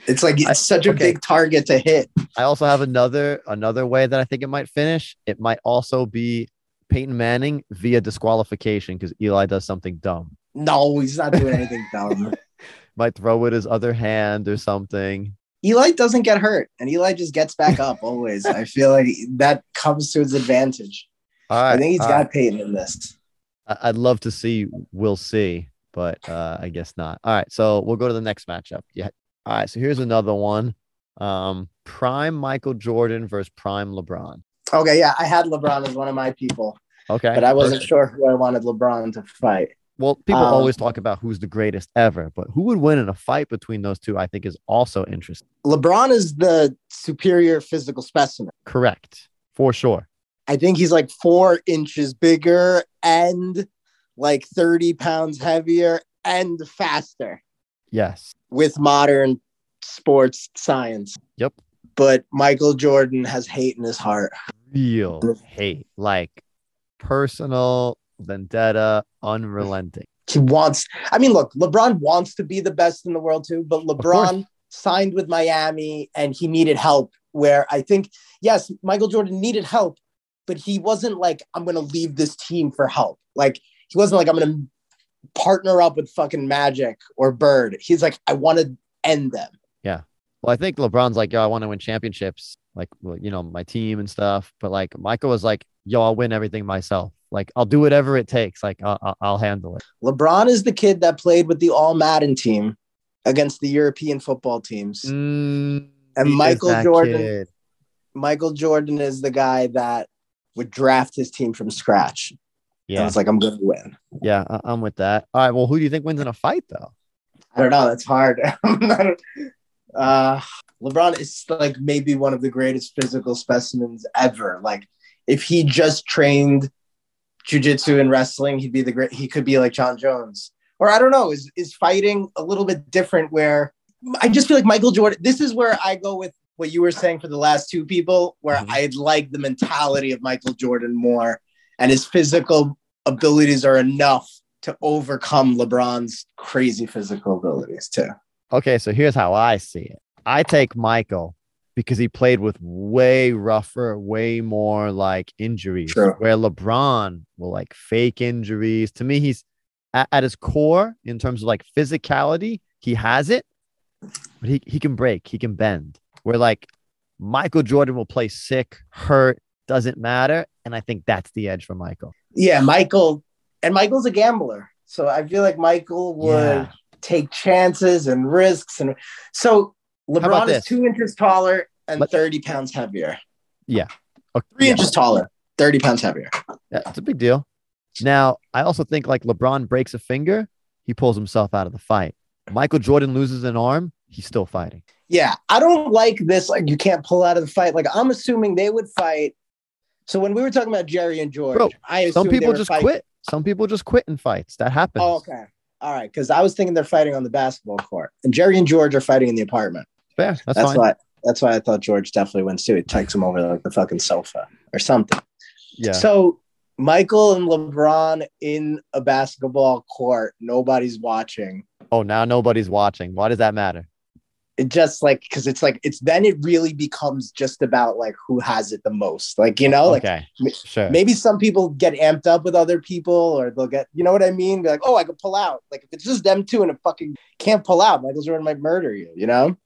It's 0.07 0.23
like 0.23 0.37
it's 0.41 0.49
I- 0.49 0.53
such 0.55 0.87
a 0.87 0.91
okay. 0.91 1.13
big 1.13 1.21
target 1.21 1.67
to 1.67 1.79
hit. 1.79 2.09
I 2.35 2.45
also 2.45 2.65
have 2.65 2.81
another 2.81 3.43
another 3.47 3.85
way 3.85 4.07
that 4.07 4.19
I 4.19 4.25
think 4.25 4.43
it 4.43 4.47
might 4.47 4.67
finish. 4.69 5.17
It 5.27 5.39
might 5.39 5.59
also 5.65 6.07
be 6.07 6.49
Peyton 6.89 7.15
Manning 7.15 7.63
via 7.71 8.01
disqualification 8.01 8.97
because 8.97 9.13
Eli 9.21 9.45
does 9.45 9.67
something 9.67 9.97
dumb. 9.97 10.37
No, 10.55 10.99
he's 11.01 11.19
not 11.19 11.33
doing 11.33 11.53
anything 11.53 11.87
dumb. 11.93 12.33
Might 12.99 13.15
throw 13.15 13.39
with 13.39 13.53
his 13.53 13.67
other 13.67 13.93
hand 13.93 14.49
or 14.49 14.57
something. 14.57 15.35
Eli 15.65 15.93
doesn't 15.93 16.23
get 16.23 16.39
hurt, 16.39 16.71
and 16.79 16.91
Eli 16.91 17.13
just 17.15 17.33
gets 17.33 17.55
back 17.55 17.81
up 17.81 17.99
always. 18.03 18.45
I 18.45 18.65
feel 18.65 18.91
like 18.91 19.07
that 19.37 19.63
comes 19.75 20.13
to 20.13 20.21
his 20.21 20.35
advantage. 20.35 21.09
Right. 21.51 21.73
I 21.73 21.77
think 21.79 21.93
he's 21.93 22.01
got 22.01 22.11
right. 22.11 22.31
Peyton 22.31 22.61
in 22.61 22.73
this. 22.73 23.17
I'd 23.67 23.97
love 23.97 24.21
to 24.21 24.31
see. 24.31 24.67
We'll 24.93 25.17
see, 25.17 25.69
but 25.93 26.27
uh, 26.29 26.59
I 26.61 26.69
guess 26.71 26.95
not. 26.97 27.21
All 27.25 27.35
right, 27.35 27.51
so 27.51 27.81
we'll 27.81 27.97
go 27.97 28.09
to 28.09 28.15
the 28.15 28.21
next 28.21 28.49
matchup. 28.49 28.81
Yeah. 28.95 29.09
All 29.47 29.57
right, 29.57 29.71
so 29.71 29.81
here's 29.81 29.99
another 29.99 30.35
one. 30.35 30.75
Um, 31.21 31.69
prime 31.85 32.35
Michael 32.35 32.75
Jordan 32.75 33.27
versus 33.27 33.51
prime 33.57 33.93
LeBron. 33.93 34.43
Okay, 34.73 34.99
yeah, 34.99 35.15
I 35.19 35.25
had 35.25 35.47
LeBron 35.47 35.89
as 35.89 35.95
one 35.95 36.09
of 36.09 36.15
my 36.15 36.33
people, 36.33 36.79
Okay, 37.11 37.33
but 37.35 37.45
I 37.45 37.53
wasn't 37.55 37.81
perfect. 37.81 37.89
sure 37.89 38.07
who 38.07 38.29
I 38.29 38.35
wanted 38.35 38.63
LeBron 38.63 39.13
to 39.15 39.23
fight. 39.23 39.71
Well, 39.99 40.15
people 40.15 40.43
Um, 40.43 40.55
always 40.55 40.77
talk 40.77 40.97
about 40.97 41.19
who's 41.19 41.41
the 41.41 41.47
greatest 41.49 41.91
ever, 41.97 42.31
but 42.35 42.47
who 42.55 42.63
would 42.63 42.79
win 42.79 42.99
in 42.99 43.09
a 43.09 43.15
fight 43.15 43.49
between 43.49 43.83
those 43.83 43.99
two? 43.99 44.17
I 44.17 44.27
think 44.29 44.47
is 44.47 44.57
also 44.67 45.05
interesting. 45.07 45.49
LeBron 45.67 46.11
is 46.11 46.37
the 46.37 46.77
superior 46.89 47.61
physical 47.61 48.03
specimen. 48.03 48.53
Correct, 48.65 49.29
for 49.55 49.73
sure. 49.73 50.09
I 50.47 50.57
think 50.57 50.79
he's 50.79 50.93
like 50.93 51.11
four 51.11 51.61
inches 51.67 52.15
bigger 52.15 52.85
and 53.03 53.67
like 54.17 54.47
30 54.47 54.95
pounds 54.95 55.39
heavier 55.43 56.01
and 56.25 56.61
faster 56.69 57.43
Yes. 57.91 58.35
with 58.51 58.79
modern 58.79 59.41
sports 59.83 60.49
science. 60.57 61.17
Yep. 61.37 61.55
But 61.97 62.25
Michael 62.33 62.75
Jordan 62.75 63.25
has 63.25 63.47
hate 63.49 63.77
in 63.77 63.83
his 63.85 63.99
heart. 63.99 64.33
Real 64.73 65.21
hate, 65.45 65.87
like 65.97 66.45
personal 66.99 67.99
vendetta, 68.21 69.05
unrelenting. 69.23 70.07
He 70.31 70.39
wants, 70.39 70.87
I 71.13 71.19
mean, 71.19 71.33
look, 71.33 71.53
LeBron 71.55 72.01
wants 72.01 72.35
to 72.35 72.45
be 72.45 72.61
the 72.61 72.71
best 72.71 73.07
in 73.07 73.13
the 73.13 73.21
world 73.21 73.45
too, 73.49 73.65
but. 73.67 73.85
LeBron 73.85 74.47
signed 74.69 75.15
with 75.15 75.29
Miami 75.29 76.11
and 76.15 76.35
he 76.35 76.47
needed 76.49 76.77
help. 76.77 77.13
Where 77.33 77.67
I 77.71 77.83
think, 77.83 78.11
yes, 78.41 78.73
Michael 78.83 79.07
Jordan 79.07 79.39
needed 79.39 79.63
help, 79.63 79.99
but 80.47 80.57
he 80.57 80.79
wasn't 80.79 81.19
like, 81.19 81.43
I'm 81.55 81.65
going 81.65 81.75
to 81.75 81.81
leave 81.81 82.17
this 82.17 82.35
team 82.35 82.73
for 82.73 82.89
help. 82.89 83.21
Like, 83.37 83.61
he 83.89 83.99
wasn't 83.99 84.19
like, 84.19 84.29
I'm 84.29 84.37
going 84.37 84.51
to 84.51 85.41
partner 85.41 85.81
up 85.83 85.97
with 85.97 86.11
fucking 86.11 86.49
Magic 86.49 86.99
or 87.17 87.31
Bird. 87.31 87.77
He's 87.81 88.03
like, 88.03 88.19
I 88.27 88.33
want 88.33 88.59
to 88.61 88.77
end 89.05 89.33
them. 89.33 89.51
Yeah. 89.85 90.01
Well, 90.43 90.55
I 90.55 90.57
think 90.57 90.79
LeBron's 90.79 91.19
like, 91.19 91.33
yo, 91.33 91.43
I 91.43 91.47
want 91.47 91.63
to 91.63 91.69
win 91.69 91.79
championships, 91.79 92.57
like, 92.75 92.89
well, 93.03 93.19
you 93.19 93.31
know, 93.31 93.43
my 93.43 93.63
team 93.63 94.01
and 94.01 94.09
stuff. 94.09 94.53
But 94.59 94.71
like, 94.73 94.99
Michael 94.99 95.31
was 95.31 95.45
like, 95.45 95.65
yo, 95.85 96.01
I'll 96.03 96.17
win 96.17 96.33
everything 96.33 96.65
myself. 96.65 97.13
Like, 97.31 97.53
I'll 97.57 97.67
do 97.67 97.81
whatever 97.81 98.17
it 98.17 98.27
takes. 98.29 98.63
Like, 98.63 98.79
I'll, 98.83 99.17
I'll- 99.21 99.39
handle 99.39 99.77
it. 99.77 99.85
LeBron 100.03 100.47
is 100.47 100.63
the 100.63 100.73
kid 100.73 101.01
that 101.03 101.19
played 101.19 101.47
with 101.47 101.61
the 101.61 101.71
All 101.71 101.95
Madden 101.95 102.35
team 102.35 102.77
against 103.25 103.61
the 103.61 103.69
European 103.69 104.21
football 104.21 104.61
teams. 104.61 105.03
Mm, 105.05 105.91
And 106.17 106.35
Michael 106.35 106.83
Jordan- 106.83 107.17
kid. 107.19 107.49
Michael 108.15 108.53
Jordan 108.53 109.01
is 109.01 109.21
the 109.21 109.31
guy 109.31 109.67
that 109.69 110.09
would 110.57 110.71
draft 110.71 111.15
his 111.15 111.31
team 111.31 111.53
from 111.53 111.71
scratch. 111.71 112.31
And 112.31 112.39
Yeah, 112.89 113.07
it's 113.07 113.15
like, 113.17 113.29
I'm 113.29 113.39
going 113.39 113.59
to 113.59 113.65
win. 113.65 113.97
yeah, 114.23 114.45
I- 114.49 114.61
I'm 114.65 114.81
with 114.81 114.97
that. 114.97 115.27
All 115.35 115.43
right, 115.43 115.51
well, 115.53 115.67
who 115.67 115.77
do 115.77 115.85
you 115.85 115.91
think 115.91 116.05
wins 116.07 116.21
in 116.21 116.27
a 116.27 116.33
fight 116.33 116.65
though? 116.69 116.93
I 117.55 117.61
don't 117.63 117.71
know. 117.71 117.87
That's 117.89 118.05
hard. 118.05 118.41
uh, 119.95 120.41
LeBron 120.83 121.19
is 121.21 121.45
like 121.49 121.77
maybe 121.81 122.15
one 122.15 122.33
of 122.35 122.41
the 122.41 122.51
greatest 122.51 122.95
physical 123.01 123.35
specimens 123.35 124.07
ever. 124.17 124.61
Like, 124.63 124.89
if 125.27 125.43
he 125.43 125.65
just 125.65 126.07
trained 126.07 126.71
jujitsu 127.49 128.01
and 128.01 128.11
wrestling, 128.11 128.59
he'd 128.59 128.73
be 128.73 128.83
the 128.83 128.93
great. 128.93 129.13
He 129.13 129.27
could 129.27 129.45
be 129.45 129.59
like 129.59 129.73
Jon 129.73 129.97
Jones, 129.97 130.53
or 130.79 130.91
I 130.91 130.99
don't 130.99 131.11
know. 131.11 131.33
Is 131.33 131.51
is 131.57 131.75
fighting 131.75 132.29
a 132.37 132.43
little 132.45 132.65
bit 132.65 132.91
different? 132.91 133.33
Where 133.33 133.73
I 134.21 134.29
just 134.29 134.47
feel 134.47 134.57
like 134.57 134.67
Michael 134.67 134.93
Jordan. 134.93 135.19
This 135.23 135.41
is 135.41 135.55
where 135.55 135.79
I 135.85 135.97
go 135.97 136.17
with 136.17 136.33
what 136.57 136.73
you 136.73 136.83
were 136.83 136.93
saying 136.93 137.21
for 137.21 137.29
the 137.29 137.39
last 137.39 137.71
two 137.71 137.85
people, 137.85 138.37
where 138.41 138.57
Mhm. 138.57 138.71
I'd 138.71 138.95
like 138.95 139.31
the 139.31 139.39
mentality 139.39 140.13
of 140.13 140.21
Michael 140.21 140.55
Jordan 140.55 140.95
more, 140.95 141.41
and 141.79 141.91
his 141.91 142.05
physical 142.05 142.77
abilities 143.07 143.65
are 143.65 143.79
enough 143.79 144.29
to 144.63 144.77
overcome 144.83 145.57
LeBron's 145.57 146.27
crazy 146.37 146.85
physical 146.85 147.39
abilities 147.39 147.89
too. 147.89 148.09
Okay, 148.53 148.77
so 148.79 148.93
here's 148.93 149.15
how 149.15 149.33
I 149.33 149.57
see 149.57 149.81
it. 149.83 149.99
I 150.27 150.43
take 150.43 150.77
Michael 150.77 151.37
because 151.79 151.97
he 151.97 152.09
played 152.09 152.41
with 152.41 152.59
way 152.61 153.31
rougher, 153.31 153.97
way 153.97 154.41
more 154.41 154.91
like 154.91 155.33
injuries. 155.39 155.95
Where 155.95 156.35
LeBron 156.35 157.23
will 157.37 157.53
like 157.53 157.73
fake 157.73 158.21
injuries. 158.21 158.91
To 158.95 159.05
me, 159.05 159.21
he's 159.21 159.45
at, 159.95 160.09
at 160.11 160.25
his 160.25 160.35
core 160.35 160.97
in 161.05 161.21
terms 161.21 161.45
of 161.45 161.47
like 161.47 161.63
physicality, 161.77 162.63
he 162.81 162.95
has 162.95 163.31
it, 163.31 163.45
but 164.01 164.51
he, 164.51 164.61
he 164.67 164.81
can 164.81 164.97
break, 164.97 165.29
he 165.29 165.39
can 165.39 165.55
bend. 165.55 166.01
Where 166.25 166.37
like 166.37 166.67
Michael 167.21 167.63
Jordan 167.63 167.95
will 167.95 168.07
play 168.07 168.27
sick, 168.27 168.79
hurt, 168.91 169.39
doesn't 169.69 169.99
matter. 169.99 170.47
And 170.65 170.75
I 170.75 170.81
think 170.81 171.05
that's 171.07 171.31
the 171.31 171.49
edge 171.49 171.65
for 171.65 171.77
Michael. 171.77 172.13
Yeah, 172.35 172.61
Michael, 172.61 173.23
and 173.63 173.73
Michael's 173.73 174.05
a 174.05 174.11
gambler, 174.11 174.69
so 174.85 175.07
I 175.07 175.25
feel 175.29 175.43
like 175.43 175.59
Michael 175.59 176.17
would 176.17 176.43
Yeah. 176.43 176.73
take 177.03 177.31
chances 177.31 178.09
and 178.09 178.29
risks, 178.29 178.81
and 178.81 178.97
so 179.33 179.77
LeBron 180.09 180.49
is 180.49 180.65
two 180.65 180.85
inches 180.87 181.15
taller 181.15 181.69
and 181.87 182.01
Let- 182.01 182.11
thirty 182.11 182.41
pounds 182.41 182.73
heavier. 182.75 183.19
Yeah. 183.67 183.87
Okay, 184.37 184.47
Three 184.57 184.67
yeah. 184.67 184.73
inches 184.73 184.91
taller, 184.91 185.31
thirty 185.57 185.79
pounds 185.79 186.03
heavier. 186.03 186.31
Yeah, 186.71 186.83
it's 186.87 186.99
a 186.99 187.03
big 187.03 187.19
deal. 187.19 187.47
Now, 188.01 188.39
I 188.55 188.63
also 188.63 188.85
think 188.85 189.07
like 189.07 189.23
LeBron 189.25 189.69
breaks 189.69 189.95
a 189.95 189.99
finger, 189.99 190.49
he 190.85 190.95
pulls 190.95 191.17
himself 191.17 191.53
out 191.55 191.67
of 191.67 191.73
the 191.73 191.79
fight. 191.79 192.15
Michael 192.51 192.79
Jordan 192.79 193.13
loses 193.15 193.45
an 193.45 193.57
arm, 193.57 193.93
he's 194.09 194.27
still 194.27 194.47
fighting. 194.47 194.83
Yeah, 195.09 195.35
I 195.49 195.59
don't 195.61 195.91
like 195.91 196.19
this. 196.19 196.49
Like, 196.49 196.69
you 196.69 196.77
can't 196.77 197.05
pull 197.05 197.23
out 197.23 197.37
of 197.39 197.45
the 197.45 197.51
fight. 197.51 197.75
Like, 197.75 197.87
I'm 197.95 198.11
assuming 198.11 198.55
they 198.55 198.69
would 198.71 198.89
fight. 198.91 199.35
So 200.07 200.21
when 200.21 200.33
we 200.35 200.43
were 200.43 200.51
talking 200.51 200.73
about 200.73 200.87
Jerry 200.87 201.21
and 201.21 201.33
George, 201.33 201.57
Bro, 201.57 201.71
I 201.89 202.11
Some 202.11 202.29
people 202.29 202.53
just 202.53 202.69
fighting- 202.69 202.83
quit. 202.87 203.05
Some 203.29 203.43
people 203.43 203.67
just 203.67 203.85
quit 203.85 204.05
in 204.07 204.17
fights. 204.17 204.57
That 204.57 204.71
happens. 204.73 205.03
Oh, 205.03 205.17
okay, 205.17 205.45
all 205.81 205.93
right, 205.95 206.11
because 206.11 206.31
I 206.31 206.41
was 206.41 206.55
thinking 206.55 206.73
they're 206.75 206.85
fighting 206.85 207.15
on 207.15 207.25
the 207.25 207.31
basketball 207.31 207.79
court, 207.79 208.13
and 208.23 208.33
Jerry 208.33 208.57
and 208.57 208.67
George 208.67 208.95
are 208.95 209.01
fighting 209.01 209.29
in 209.29 209.35
the 209.35 209.43
apartment. 209.43 209.87
That's, 210.19 210.43
That's 210.45 210.61
fine. 210.61 210.77
why. 210.77 210.95
That's 211.25 211.43
why 211.43 211.55
I 211.55 211.59
thought 211.61 211.81
George 211.81 212.13
definitely 212.13 212.45
wins 212.45 212.65
too. 212.65 212.77
He 212.77 212.83
takes 212.83 213.15
him 213.15 213.25
over 213.25 213.41
like 213.41 213.63
the 213.63 213.71
fucking 213.71 213.99
sofa 213.99 214.47
or 214.73 214.79
something. 214.79 215.19
Yeah. 215.77 215.93
So 215.93 216.39
Michael 216.79 217.35
and 217.35 217.49
LeBron 217.49 218.25
in 218.41 218.81
a 218.93 219.01
basketball 219.01 219.85
court, 219.91 220.35
nobody's 220.41 220.99
watching. 221.01 221.65
oh, 221.91 222.03
now 222.03 222.25
nobody's 222.25 222.71
watching. 222.71 223.15
Why 223.15 223.29
does 223.29 223.39
that 223.39 223.53
matter? 223.55 223.89
It 224.59 224.69
just 224.71 225.03
like 225.05 225.21
because 225.23 225.47
it's 225.47 225.63
like 225.63 225.79
it's 225.85 226.01
then 226.01 226.25
it 226.25 226.37
really 226.43 226.73
becomes 226.73 227.31
just 227.31 227.63
about 227.63 227.97
like 227.97 228.15
who 228.27 228.41
has 228.41 228.73
it 228.73 228.83
the 228.85 228.93
most. 228.93 229.39
Like 229.39 229.61
you 229.61 229.69
know, 229.69 229.89
like 229.89 230.05
okay. 230.05 230.27
m- 230.41 230.53
Sure. 230.53 230.91
maybe 230.91 231.13
some 231.15 231.39
people 231.39 231.69
get 231.71 231.95
amped 231.95 232.27
up 232.27 232.43
with 232.45 232.57
other 232.57 232.81
people, 232.81 233.15
or 233.15 233.51
they'll 233.51 233.69
get 233.69 233.87
you 233.95 234.03
know 234.03 234.13
what 234.13 234.23
I 234.23 234.31
mean. 234.33 234.63
Be 234.63 234.69
like, 234.69 234.81
oh, 234.85 234.97
I 234.97 235.05
could 235.05 235.19
pull 235.19 235.37
out. 235.37 235.63
Like 235.71 235.83
if 235.85 235.89
it's 235.93 236.05
just 236.05 236.25
them 236.25 236.45
two 236.45 236.63
and 236.63 236.71
it 236.73 236.79
fucking 236.83 237.17
can't 237.39 237.65
pull 237.65 237.81
out, 237.81 238.03
Michael 238.03 238.23
Jordan 238.23 238.45
might 238.45 238.59
murder 238.61 238.95
you. 238.95 239.13
You 239.17 239.27
know. 239.29 239.57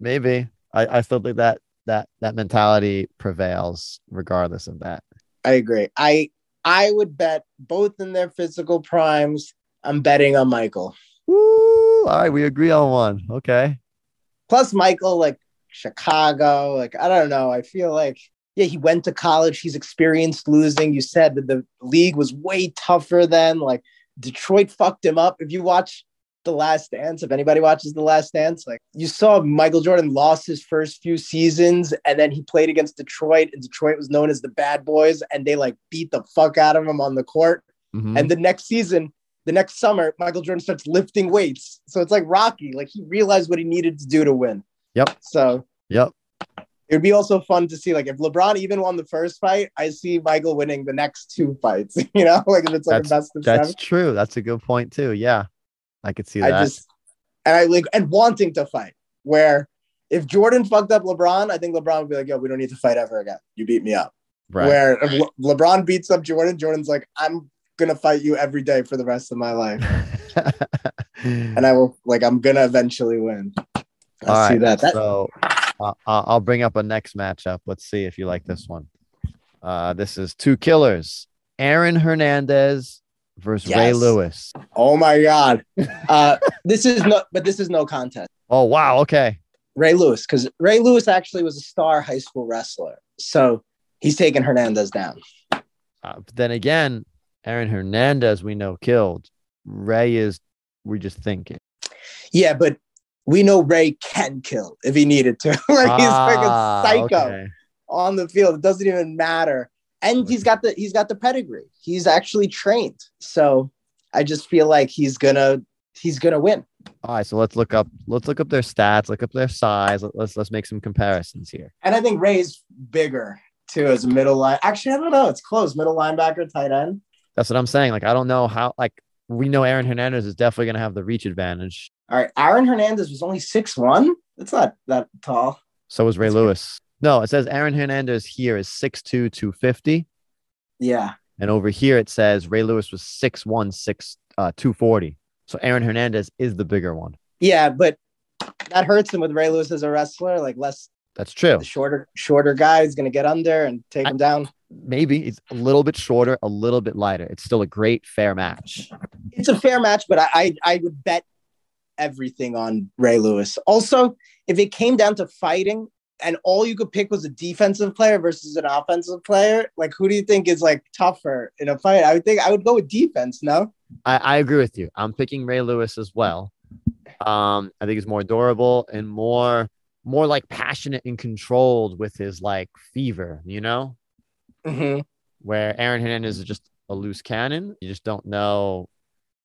Maybe. 0.00 0.48
I, 0.72 0.98
I 0.98 1.00
still 1.02 1.20
think 1.20 1.36
that 1.36 1.58
that 1.86 2.08
that 2.20 2.34
mentality 2.34 3.08
prevails 3.18 4.00
regardless 4.10 4.66
of 4.66 4.80
that. 4.80 5.02
I 5.44 5.52
agree. 5.52 5.88
I 5.96 6.30
I 6.64 6.90
would 6.92 7.16
bet 7.16 7.44
both 7.58 8.00
in 8.00 8.12
their 8.12 8.30
physical 8.30 8.80
primes. 8.80 9.54
I'm 9.82 10.00
betting 10.00 10.34
on 10.36 10.48
Michael. 10.48 10.94
Woo! 11.26 12.06
All 12.06 12.18
right, 12.18 12.30
we 12.30 12.44
agree 12.44 12.70
on 12.70 12.90
one. 12.90 13.22
Okay. 13.30 13.78
Plus 14.48 14.72
Michael, 14.72 15.18
like 15.18 15.38
Chicago, 15.68 16.74
like 16.74 16.94
I 16.98 17.08
don't 17.08 17.28
know. 17.28 17.50
I 17.50 17.62
feel 17.62 17.92
like 17.92 18.18
yeah, 18.56 18.66
he 18.66 18.78
went 18.78 19.04
to 19.04 19.12
college. 19.12 19.60
He's 19.60 19.74
experienced 19.74 20.48
losing. 20.48 20.94
You 20.94 21.00
said 21.00 21.34
that 21.34 21.48
the 21.48 21.64
league 21.80 22.16
was 22.16 22.32
way 22.32 22.72
tougher 22.76 23.26
then. 23.26 23.58
Like 23.58 23.82
Detroit 24.18 24.70
fucked 24.70 25.04
him 25.04 25.18
up. 25.18 25.36
If 25.40 25.50
you 25.50 25.62
watch 25.62 26.04
The 26.44 26.52
Last 26.52 26.90
Dance, 26.90 27.22
if 27.22 27.32
anybody 27.32 27.60
watches 27.60 27.92
The 27.94 28.02
Last 28.02 28.32
Dance, 28.32 28.66
like 28.66 28.80
you 28.94 29.06
saw 29.06 29.40
Michael 29.40 29.80
Jordan 29.80 30.12
lost 30.12 30.46
his 30.46 30.62
first 30.62 31.02
few 31.02 31.16
seasons 31.16 31.92
and 32.04 32.18
then 32.18 32.30
he 32.30 32.42
played 32.42 32.68
against 32.68 32.96
Detroit 32.96 33.48
and 33.52 33.62
Detroit 33.62 33.96
was 33.96 34.10
known 34.10 34.30
as 34.30 34.40
the 34.42 34.48
bad 34.48 34.84
boys 34.84 35.22
and 35.32 35.44
they 35.46 35.56
like 35.56 35.76
beat 35.90 36.10
the 36.10 36.22
fuck 36.34 36.58
out 36.58 36.76
of 36.76 36.86
him 36.86 37.00
on 37.00 37.14
the 37.14 37.24
court. 37.24 37.64
Mhm. 37.94 38.18
And 38.18 38.30
the 38.30 38.36
next 38.36 38.66
season, 38.66 39.12
the 39.46 39.52
next 39.52 39.78
summer, 39.78 40.14
Michael 40.18 40.42
Jordan 40.42 40.60
starts 40.60 40.86
lifting 40.86 41.30
weights. 41.30 41.80
So 41.88 42.00
it's 42.00 42.10
like 42.10 42.24
Rocky, 42.26 42.72
like 42.74 42.88
he 42.90 43.02
realized 43.06 43.50
what 43.50 43.58
he 43.58 43.64
needed 43.64 43.98
to 44.00 44.06
do 44.06 44.24
to 44.24 44.32
win. 44.32 44.62
Yep. 44.94 45.16
So 45.20 45.64
Yep. 45.90 46.10
it 46.88 46.94
would 46.96 47.02
be 47.02 47.12
also 47.12 47.40
fun 47.40 47.66
to 47.68 47.76
see 47.76 47.94
like 47.94 48.06
if 48.06 48.16
LeBron 48.18 48.56
even 48.56 48.80
won 48.80 48.96
the 48.96 49.04
first 49.06 49.40
fight, 49.40 49.70
I 49.76 49.90
see 49.90 50.18
Michael 50.18 50.56
winning 50.56 50.84
the 50.84 50.92
next 50.92 51.32
two 51.34 51.58
fights. 51.62 51.96
You 52.14 52.24
know, 52.24 52.42
like 52.46 52.64
if 52.68 52.74
it's 52.74 52.86
like 52.86 53.04
a 53.06 53.08
best 53.08 53.32
of 53.36 53.42
That's 53.42 53.68
seven. 53.68 53.74
true. 53.78 54.12
That's 54.14 54.36
a 54.36 54.42
good 54.42 54.62
point 54.62 54.92
too. 54.92 55.12
Yeah. 55.12 55.44
I 56.04 56.12
could 56.12 56.28
see 56.28 56.40
that. 56.40 56.52
I 56.52 56.64
just 56.64 56.86
and 57.44 57.56
I 57.56 57.64
like 57.64 57.86
and 57.92 58.10
wanting 58.10 58.52
to 58.54 58.66
fight. 58.66 58.92
Where 59.22 59.68
if 60.10 60.26
Jordan 60.26 60.64
fucked 60.64 60.92
up 60.92 61.02
LeBron, 61.02 61.50
I 61.50 61.58
think 61.58 61.74
LeBron 61.74 62.00
would 62.00 62.10
be 62.10 62.16
like, 62.16 62.28
"Yo, 62.28 62.36
we 62.36 62.48
don't 62.48 62.58
need 62.58 62.68
to 62.70 62.76
fight 62.76 62.96
ever 62.96 63.20
again. 63.20 63.38
You 63.56 63.66
beat 63.66 63.82
me 63.82 63.94
up." 63.94 64.12
right. 64.50 64.66
Where 64.66 64.98
Le- 65.02 65.54
LeBron 65.54 65.86
beats 65.86 66.10
up 66.10 66.22
Jordan, 66.22 66.58
Jordan's 66.58 66.88
like, 66.88 67.08
"I'm 67.16 67.50
gonna 67.78 67.96
fight 67.96 68.22
you 68.22 68.36
every 68.36 68.62
day 68.62 68.82
for 68.82 68.96
the 68.96 69.04
rest 69.04 69.32
of 69.32 69.38
my 69.38 69.52
life, 69.52 69.82
and 71.24 71.66
I 71.66 71.72
will 71.72 71.96
like 72.04 72.22
I'm 72.22 72.40
gonna 72.40 72.64
eventually 72.64 73.18
win." 73.18 73.54
I 73.56 74.26
All 74.26 74.48
see 74.48 74.54
right, 74.54 74.60
that. 74.60 74.80
that 74.80 74.92
so 74.92 75.28
uh, 75.42 75.94
I'll 76.06 76.24
I'll 76.26 76.40
bring 76.40 76.62
up 76.62 76.76
a 76.76 76.82
next 76.82 77.16
matchup. 77.16 77.60
Let's 77.66 77.84
see 77.84 78.04
if 78.04 78.18
you 78.18 78.26
like 78.26 78.44
this 78.44 78.68
one. 78.68 78.88
Uh, 79.62 79.94
this 79.94 80.18
is 80.18 80.34
two 80.34 80.56
killers: 80.56 81.26
Aaron 81.58 81.96
Hernandez 81.96 83.00
versus 83.38 83.74
Ray 83.74 83.92
Lewis. 83.92 84.52
oh 84.76 84.96
my 84.96 85.22
god, 85.22 85.64
uh, 86.08 86.36
this 86.64 86.86
is 86.86 87.04
no, 87.04 87.22
but 87.32 87.44
this 87.44 87.60
is 87.60 87.68
no 87.70 87.84
contest. 87.86 88.28
Oh 88.50 88.64
wow. 88.64 88.98
Okay. 89.00 89.38
Ray 89.76 89.94
Lewis, 89.94 90.24
because 90.24 90.48
Ray 90.60 90.78
Lewis 90.78 91.08
actually 91.08 91.42
was 91.42 91.56
a 91.56 91.60
star 91.60 92.00
high 92.00 92.18
school 92.18 92.46
wrestler, 92.46 92.98
so 93.18 93.62
he's 94.00 94.16
taking 94.16 94.42
Hernandez 94.42 94.90
down. 94.90 95.18
Uh, 95.52 95.60
but 96.02 96.36
then 96.36 96.50
again, 96.52 97.04
Aaron 97.44 97.68
Hernandez 97.68 98.44
we 98.44 98.54
know 98.54 98.76
killed. 98.76 99.28
Ray 99.64 100.14
is 100.16 100.38
we 100.84 100.98
just 100.98 101.16
thinking. 101.18 101.58
Yeah, 102.32 102.54
but 102.54 102.76
we 103.26 103.42
know 103.42 103.62
Ray 103.62 103.92
can 104.02 104.42
kill 104.42 104.76
if 104.84 104.94
he 104.94 105.04
needed 105.04 105.40
to. 105.40 105.48
like 105.68 106.00
he's 106.00 106.08
like 106.08 106.38
Ah, 106.38 106.82
a 106.82 106.86
psycho 106.86 107.16
okay. 107.26 107.46
on 107.88 108.16
the 108.16 108.28
field. 108.28 108.56
It 108.56 108.60
doesn't 108.60 108.86
even 108.86 109.16
matter. 109.16 109.70
And 110.04 110.28
he's 110.28 110.44
got 110.44 110.62
the 110.62 110.72
he's 110.76 110.92
got 110.92 111.08
the 111.08 111.14
pedigree. 111.16 111.64
He's 111.82 112.06
actually 112.06 112.48
trained. 112.48 113.00
So 113.20 113.70
I 114.12 114.22
just 114.22 114.48
feel 114.48 114.66
like 114.68 114.90
he's 114.90 115.18
gonna 115.18 115.62
he's 115.98 116.18
gonna 116.18 116.38
win. 116.38 116.64
All 117.02 117.14
right, 117.16 117.26
so 117.26 117.36
let's 117.36 117.56
look 117.56 117.72
up 117.74 117.88
let's 118.06 118.28
look 118.28 118.38
up 118.40 118.50
their 118.50 118.60
stats, 118.60 119.08
look 119.08 119.22
up 119.22 119.32
their 119.32 119.48
size. 119.48 120.02
Let- 120.02 120.14
Let's 120.14 120.36
let's 120.36 120.50
make 120.50 120.66
some 120.66 120.80
comparisons 120.80 121.50
here. 121.50 121.72
And 121.82 121.94
I 121.94 122.00
think 122.00 122.20
Ray's 122.20 122.62
bigger 122.90 123.40
too 123.68 123.86
as 123.86 124.04
a 124.04 124.08
middle 124.08 124.36
line. 124.36 124.58
Actually, 124.62 124.92
I 124.92 124.98
don't 124.98 125.10
know. 125.10 125.28
It's 125.28 125.40
close. 125.40 125.74
Middle 125.74 125.96
linebacker, 125.96 126.50
tight 126.52 126.70
end. 126.70 127.00
That's 127.34 127.48
what 127.50 127.56
I'm 127.56 127.66
saying. 127.66 127.90
Like 127.92 128.04
I 128.04 128.12
don't 128.12 128.28
know 128.28 128.46
how 128.46 128.74
like 128.78 128.92
we 129.28 129.48
know 129.48 129.62
Aaron 129.64 129.86
Hernandez 129.86 130.26
is 130.26 130.34
definitely 130.34 130.66
gonna 130.66 130.78
have 130.80 130.94
the 130.94 131.02
reach 131.02 131.24
advantage. 131.24 131.90
All 132.10 132.18
right. 132.18 132.30
Aaron 132.36 132.66
Hernandez 132.66 133.08
was 133.10 133.22
only 133.22 133.38
six 133.40 133.76
one. 133.76 134.14
That's 134.36 134.52
not 134.52 134.74
that 134.88 135.08
tall. 135.22 135.58
So 135.88 136.04
was 136.04 136.18
Ray 136.18 136.26
That's. 136.26 136.34
Lewis. 136.34 136.80
No, 137.04 137.20
it 137.20 137.28
says 137.28 137.46
Aaron 137.46 137.74
Hernandez 137.74 138.24
here 138.24 138.56
is 138.56 138.66
6'2, 138.66 139.30
250. 139.30 140.06
Yeah. 140.80 141.12
And 141.38 141.50
over 141.50 141.68
here 141.68 141.98
it 141.98 142.08
says 142.08 142.48
Ray 142.48 142.62
Lewis 142.62 142.90
was 142.90 143.02
6'1, 143.02 143.74
6, 143.74 144.16
uh, 144.38 144.52
240. 144.56 145.18
So 145.46 145.58
Aaron 145.60 145.82
Hernandez 145.82 146.30
is 146.38 146.56
the 146.56 146.64
bigger 146.64 146.94
one. 146.94 147.14
Yeah, 147.40 147.68
but 147.68 147.98
that 148.70 148.86
hurts 148.86 149.12
him 149.12 149.20
with 149.20 149.32
Ray 149.32 149.50
Lewis 149.50 149.70
as 149.70 149.82
a 149.82 149.90
wrestler. 149.90 150.40
Like 150.40 150.56
less 150.56 150.88
That's 151.14 151.34
true. 151.34 151.58
the 151.58 151.64
shorter 151.64 152.08
shorter 152.14 152.54
guy 152.54 152.80
is 152.80 152.94
gonna 152.94 153.10
get 153.10 153.26
under 153.26 153.66
and 153.66 153.84
take 153.90 154.06
I- 154.06 154.10
him 154.10 154.16
down. 154.16 154.48
Maybe 154.70 155.26
it's 155.26 155.38
a 155.50 155.54
little 155.54 155.84
bit 155.84 155.98
shorter, 155.98 156.38
a 156.42 156.48
little 156.48 156.80
bit 156.80 156.96
lighter. 156.96 157.24
It's 157.24 157.44
still 157.44 157.60
a 157.60 157.66
great 157.66 158.06
fair 158.06 158.34
match. 158.34 158.90
It's 159.32 159.48
a 159.48 159.60
fair 159.60 159.78
match, 159.78 160.04
but 160.08 160.18
I 160.18 160.28
I, 160.32 160.54
I 160.64 160.80
would 160.82 161.04
bet 161.04 161.24
everything 161.98 162.56
on 162.56 162.90
Ray 162.96 163.18
Lewis. 163.18 163.58
Also, 163.66 164.16
if 164.48 164.58
it 164.58 164.72
came 164.72 164.96
down 164.96 165.16
to 165.16 165.26
fighting 165.26 165.88
and 166.22 166.36
all 166.44 166.64
you 166.66 166.76
could 166.76 166.92
pick 166.92 167.10
was 167.10 167.24
a 167.24 167.28
defensive 167.28 167.94
player 167.94 168.18
versus 168.18 168.56
an 168.56 168.64
offensive 168.66 169.22
player, 169.24 169.70
like 169.76 169.92
who 169.96 170.08
do 170.08 170.14
you 170.14 170.22
think 170.22 170.48
is 170.48 170.62
like 170.62 170.84
tougher 170.96 171.52
in 171.58 171.68
a 171.68 171.78
fight? 171.78 172.04
I 172.04 172.14
would 172.14 172.24
think 172.24 172.40
I 172.40 172.50
would 172.50 172.64
go 172.64 172.74
with 172.74 172.88
defense, 172.88 173.42
no? 173.42 173.72
I, 174.04 174.16
I 174.18 174.36
agree 174.36 174.58
with 174.58 174.78
you. 174.78 174.90
I'm 174.94 175.12
picking 175.12 175.44
Ray 175.44 175.60
Lewis 175.60 175.98
as 175.98 176.12
well. 176.14 176.52
Um, 177.20 177.70
I 177.80 177.86
think 177.86 177.96
he's 177.96 178.06
more 178.06 178.22
durable 178.24 178.88
and 178.92 179.08
more 179.08 179.68
more 180.04 180.26
like 180.26 180.46
passionate 180.48 181.02
and 181.06 181.16
controlled 181.18 181.98
with 181.98 182.14
his 182.16 182.42
like 182.42 182.68
fever, 182.92 183.40
you 183.44 183.60
know? 183.60 183.96
Mm-hmm. 184.66 185.00
where 185.42 185.78
Aaron 185.78 186.00
Hernandez 186.00 186.38
is 186.38 186.44
just 186.44 186.62
a 186.88 186.94
loose 186.94 187.20
cannon. 187.20 187.76
You 187.82 187.88
just 187.88 188.02
don't 188.04 188.24
know 188.24 188.88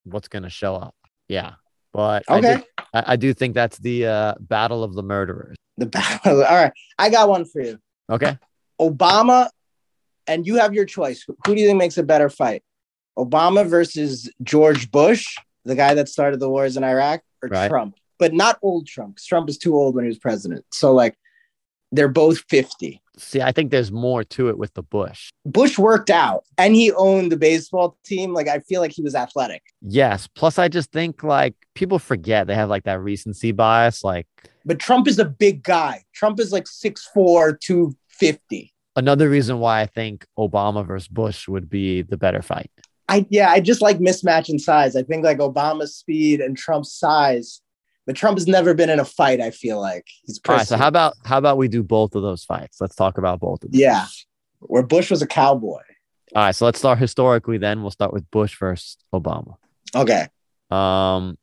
what's 0.05 0.29
going 0.29 0.43
to 0.43 0.49
show 0.49 0.75
up. 0.75 0.95
Yeah. 1.27 1.53
But 1.91 2.23
I, 2.29 2.38
Okay. 2.38 2.55
do, 2.58 2.63
I, 2.93 3.03
I 3.08 3.15
do 3.17 3.34
think 3.34 3.53
that's 3.53 3.77
the 3.79 4.05
uh, 4.08 4.34
battle 4.39 4.84
of 4.84 4.93
the 4.93 5.03
murderers. 5.03 5.58
The 5.79 5.85
battle. 5.85 6.43
All 6.43 6.55
right. 6.55 6.73
I 6.97 7.09
got 7.09 7.29
one 7.29 7.45
for 7.45 7.61
you. 7.61 7.79
Okay. 8.09 8.37
Obama, 8.79 9.49
and 10.27 10.45
you 10.45 10.55
have 10.57 10.73
your 10.73 10.85
choice. 10.85 11.25
Who 11.45 11.55
do 11.55 11.61
you 11.61 11.67
think 11.67 11.77
makes 11.79 11.97
a 11.97 12.03
better 12.03 12.29
fight? 12.29 12.63
Obama 13.17 13.67
versus 13.67 14.29
George 14.43 14.91
Bush, 14.91 15.35
the 15.65 15.75
guy 15.75 15.93
that 15.93 16.07
started 16.09 16.39
the 16.39 16.49
wars 16.49 16.77
in 16.77 16.83
Iraq, 16.83 17.21
or 17.41 17.49
Right. 17.49 17.69
Trump? 17.69 17.95
But 18.17 18.33
not 18.33 18.59
old 18.61 18.87
Trump. 18.87 19.17
Trump 19.17 19.49
is 19.49 19.57
too 19.57 19.75
old 19.75 19.95
when 19.95 20.03
he 20.05 20.09
was 20.09 20.17
president. 20.19 20.65
So, 20.71 20.93
like, 20.93 21.15
they're 21.91 22.07
both 22.09 22.39
50. 22.49 23.01
See, 23.19 23.41
I 23.41 23.51
think 23.51 23.69
there's 23.71 23.91
more 23.91 24.23
to 24.23 24.49
it 24.49 24.58
with 24.58 24.73
the 24.73 24.82
Bush. 24.84 25.29
Bush 25.45 25.77
worked 25.77 26.10
out 26.10 26.43
and 26.58 26.73
he 26.73 26.91
owned 26.93 27.32
the 27.32 27.38
baseball 27.38 27.97
team. 28.05 28.34
Like, 28.34 28.47
I 28.47 28.60
feel 28.60 28.82
like 28.82 28.91
he 28.91 29.01
was 29.01 29.13
athletic. 29.15 29.62
Yes. 29.82 30.27
Plus, 30.27 30.58
I 30.58 30.67
just 30.69 30.91
think 30.91 31.23
like 31.23 31.55
people 31.75 31.99
forget 31.99 32.47
they 32.47 32.55
have 32.55 32.69
like 32.69 32.84
that 32.86 32.99
recency 33.01 33.51
bias. 33.51 34.03
Like 34.03 34.27
But 34.65 34.79
Trump 34.79 35.08
is 35.08 35.19
a 35.19 35.25
big 35.25 35.63
guy. 35.63 36.03
Trump 36.13 36.39
is 36.39 36.51
like 36.51 36.65
6'4, 36.65 37.60
250. 37.60 38.73
another 38.95 39.29
reason 39.29 39.60
why 39.60 39.82
I 39.82 39.86
think 39.86 40.25
Obama 40.38 40.86
versus 40.86 41.08
Bush 41.08 41.47
would 41.47 41.69
be 41.69 42.01
the 42.01 42.17
better 42.17 42.41
fight. 42.41 42.71
I 43.08 43.25
yeah, 43.29 43.49
I 43.49 43.60
just 43.60 43.82
like 43.82 43.97
mismatch 43.99 44.49
in 44.49 44.60
size. 44.60 44.95
I 44.95 45.03
think 45.03 45.23
like 45.25 45.39
Obama's 45.39 45.95
speed 45.95 46.41
and 46.41 46.55
Trump's 46.55 46.93
size, 46.93 47.62
but 48.09 48.15
Trump 48.15 48.39
has 48.39 48.47
never 48.47 48.73
been 48.73 48.89
in 48.89 48.99
a 48.99 49.05
fight. 49.05 49.39
I 49.39 49.51
feel 49.51 49.79
like 49.79 50.07
he's 50.25 50.41
All 50.49 50.55
right. 50.55 50.67
So 50.67 50.77
how 50.77 50.87
about 50.87 51.13
how 51.25 51.37
about 51.37 51.57
we 51.57 51.67
do 51.67 51.83
both 51.83 52.15
of 52.15 52.23
those 52.23 52.43
fights? 52.43 52.81
Let's 52.81 52.95
talk 52.95 53.19
about 53.19 53.39
both 53.39 53.63
of 53.63 53.71
them. 53.71 53.79
yeah, 53.79 54.07
where 54.61 54.81
Bush 54.81 55.11
was 55.11 55.21
a 55.21 55.27
cowboy. 55.27 55.83
All 56.35 56.41
right. 56.41 56.55
So 56.55 56.65
let's 56.65 56.79
start 56.79 56.97
historically. 56.97 57.59
Then 57.59 57.83
we'll 57.83 57.91
start 57.91 58.11
with 58.11 58.27
Bush 58.31 58.57
versus 58.57 58.97
Obama. 59.13 59.57
Okay, 59.95 60.25
Um, 60.71 61.37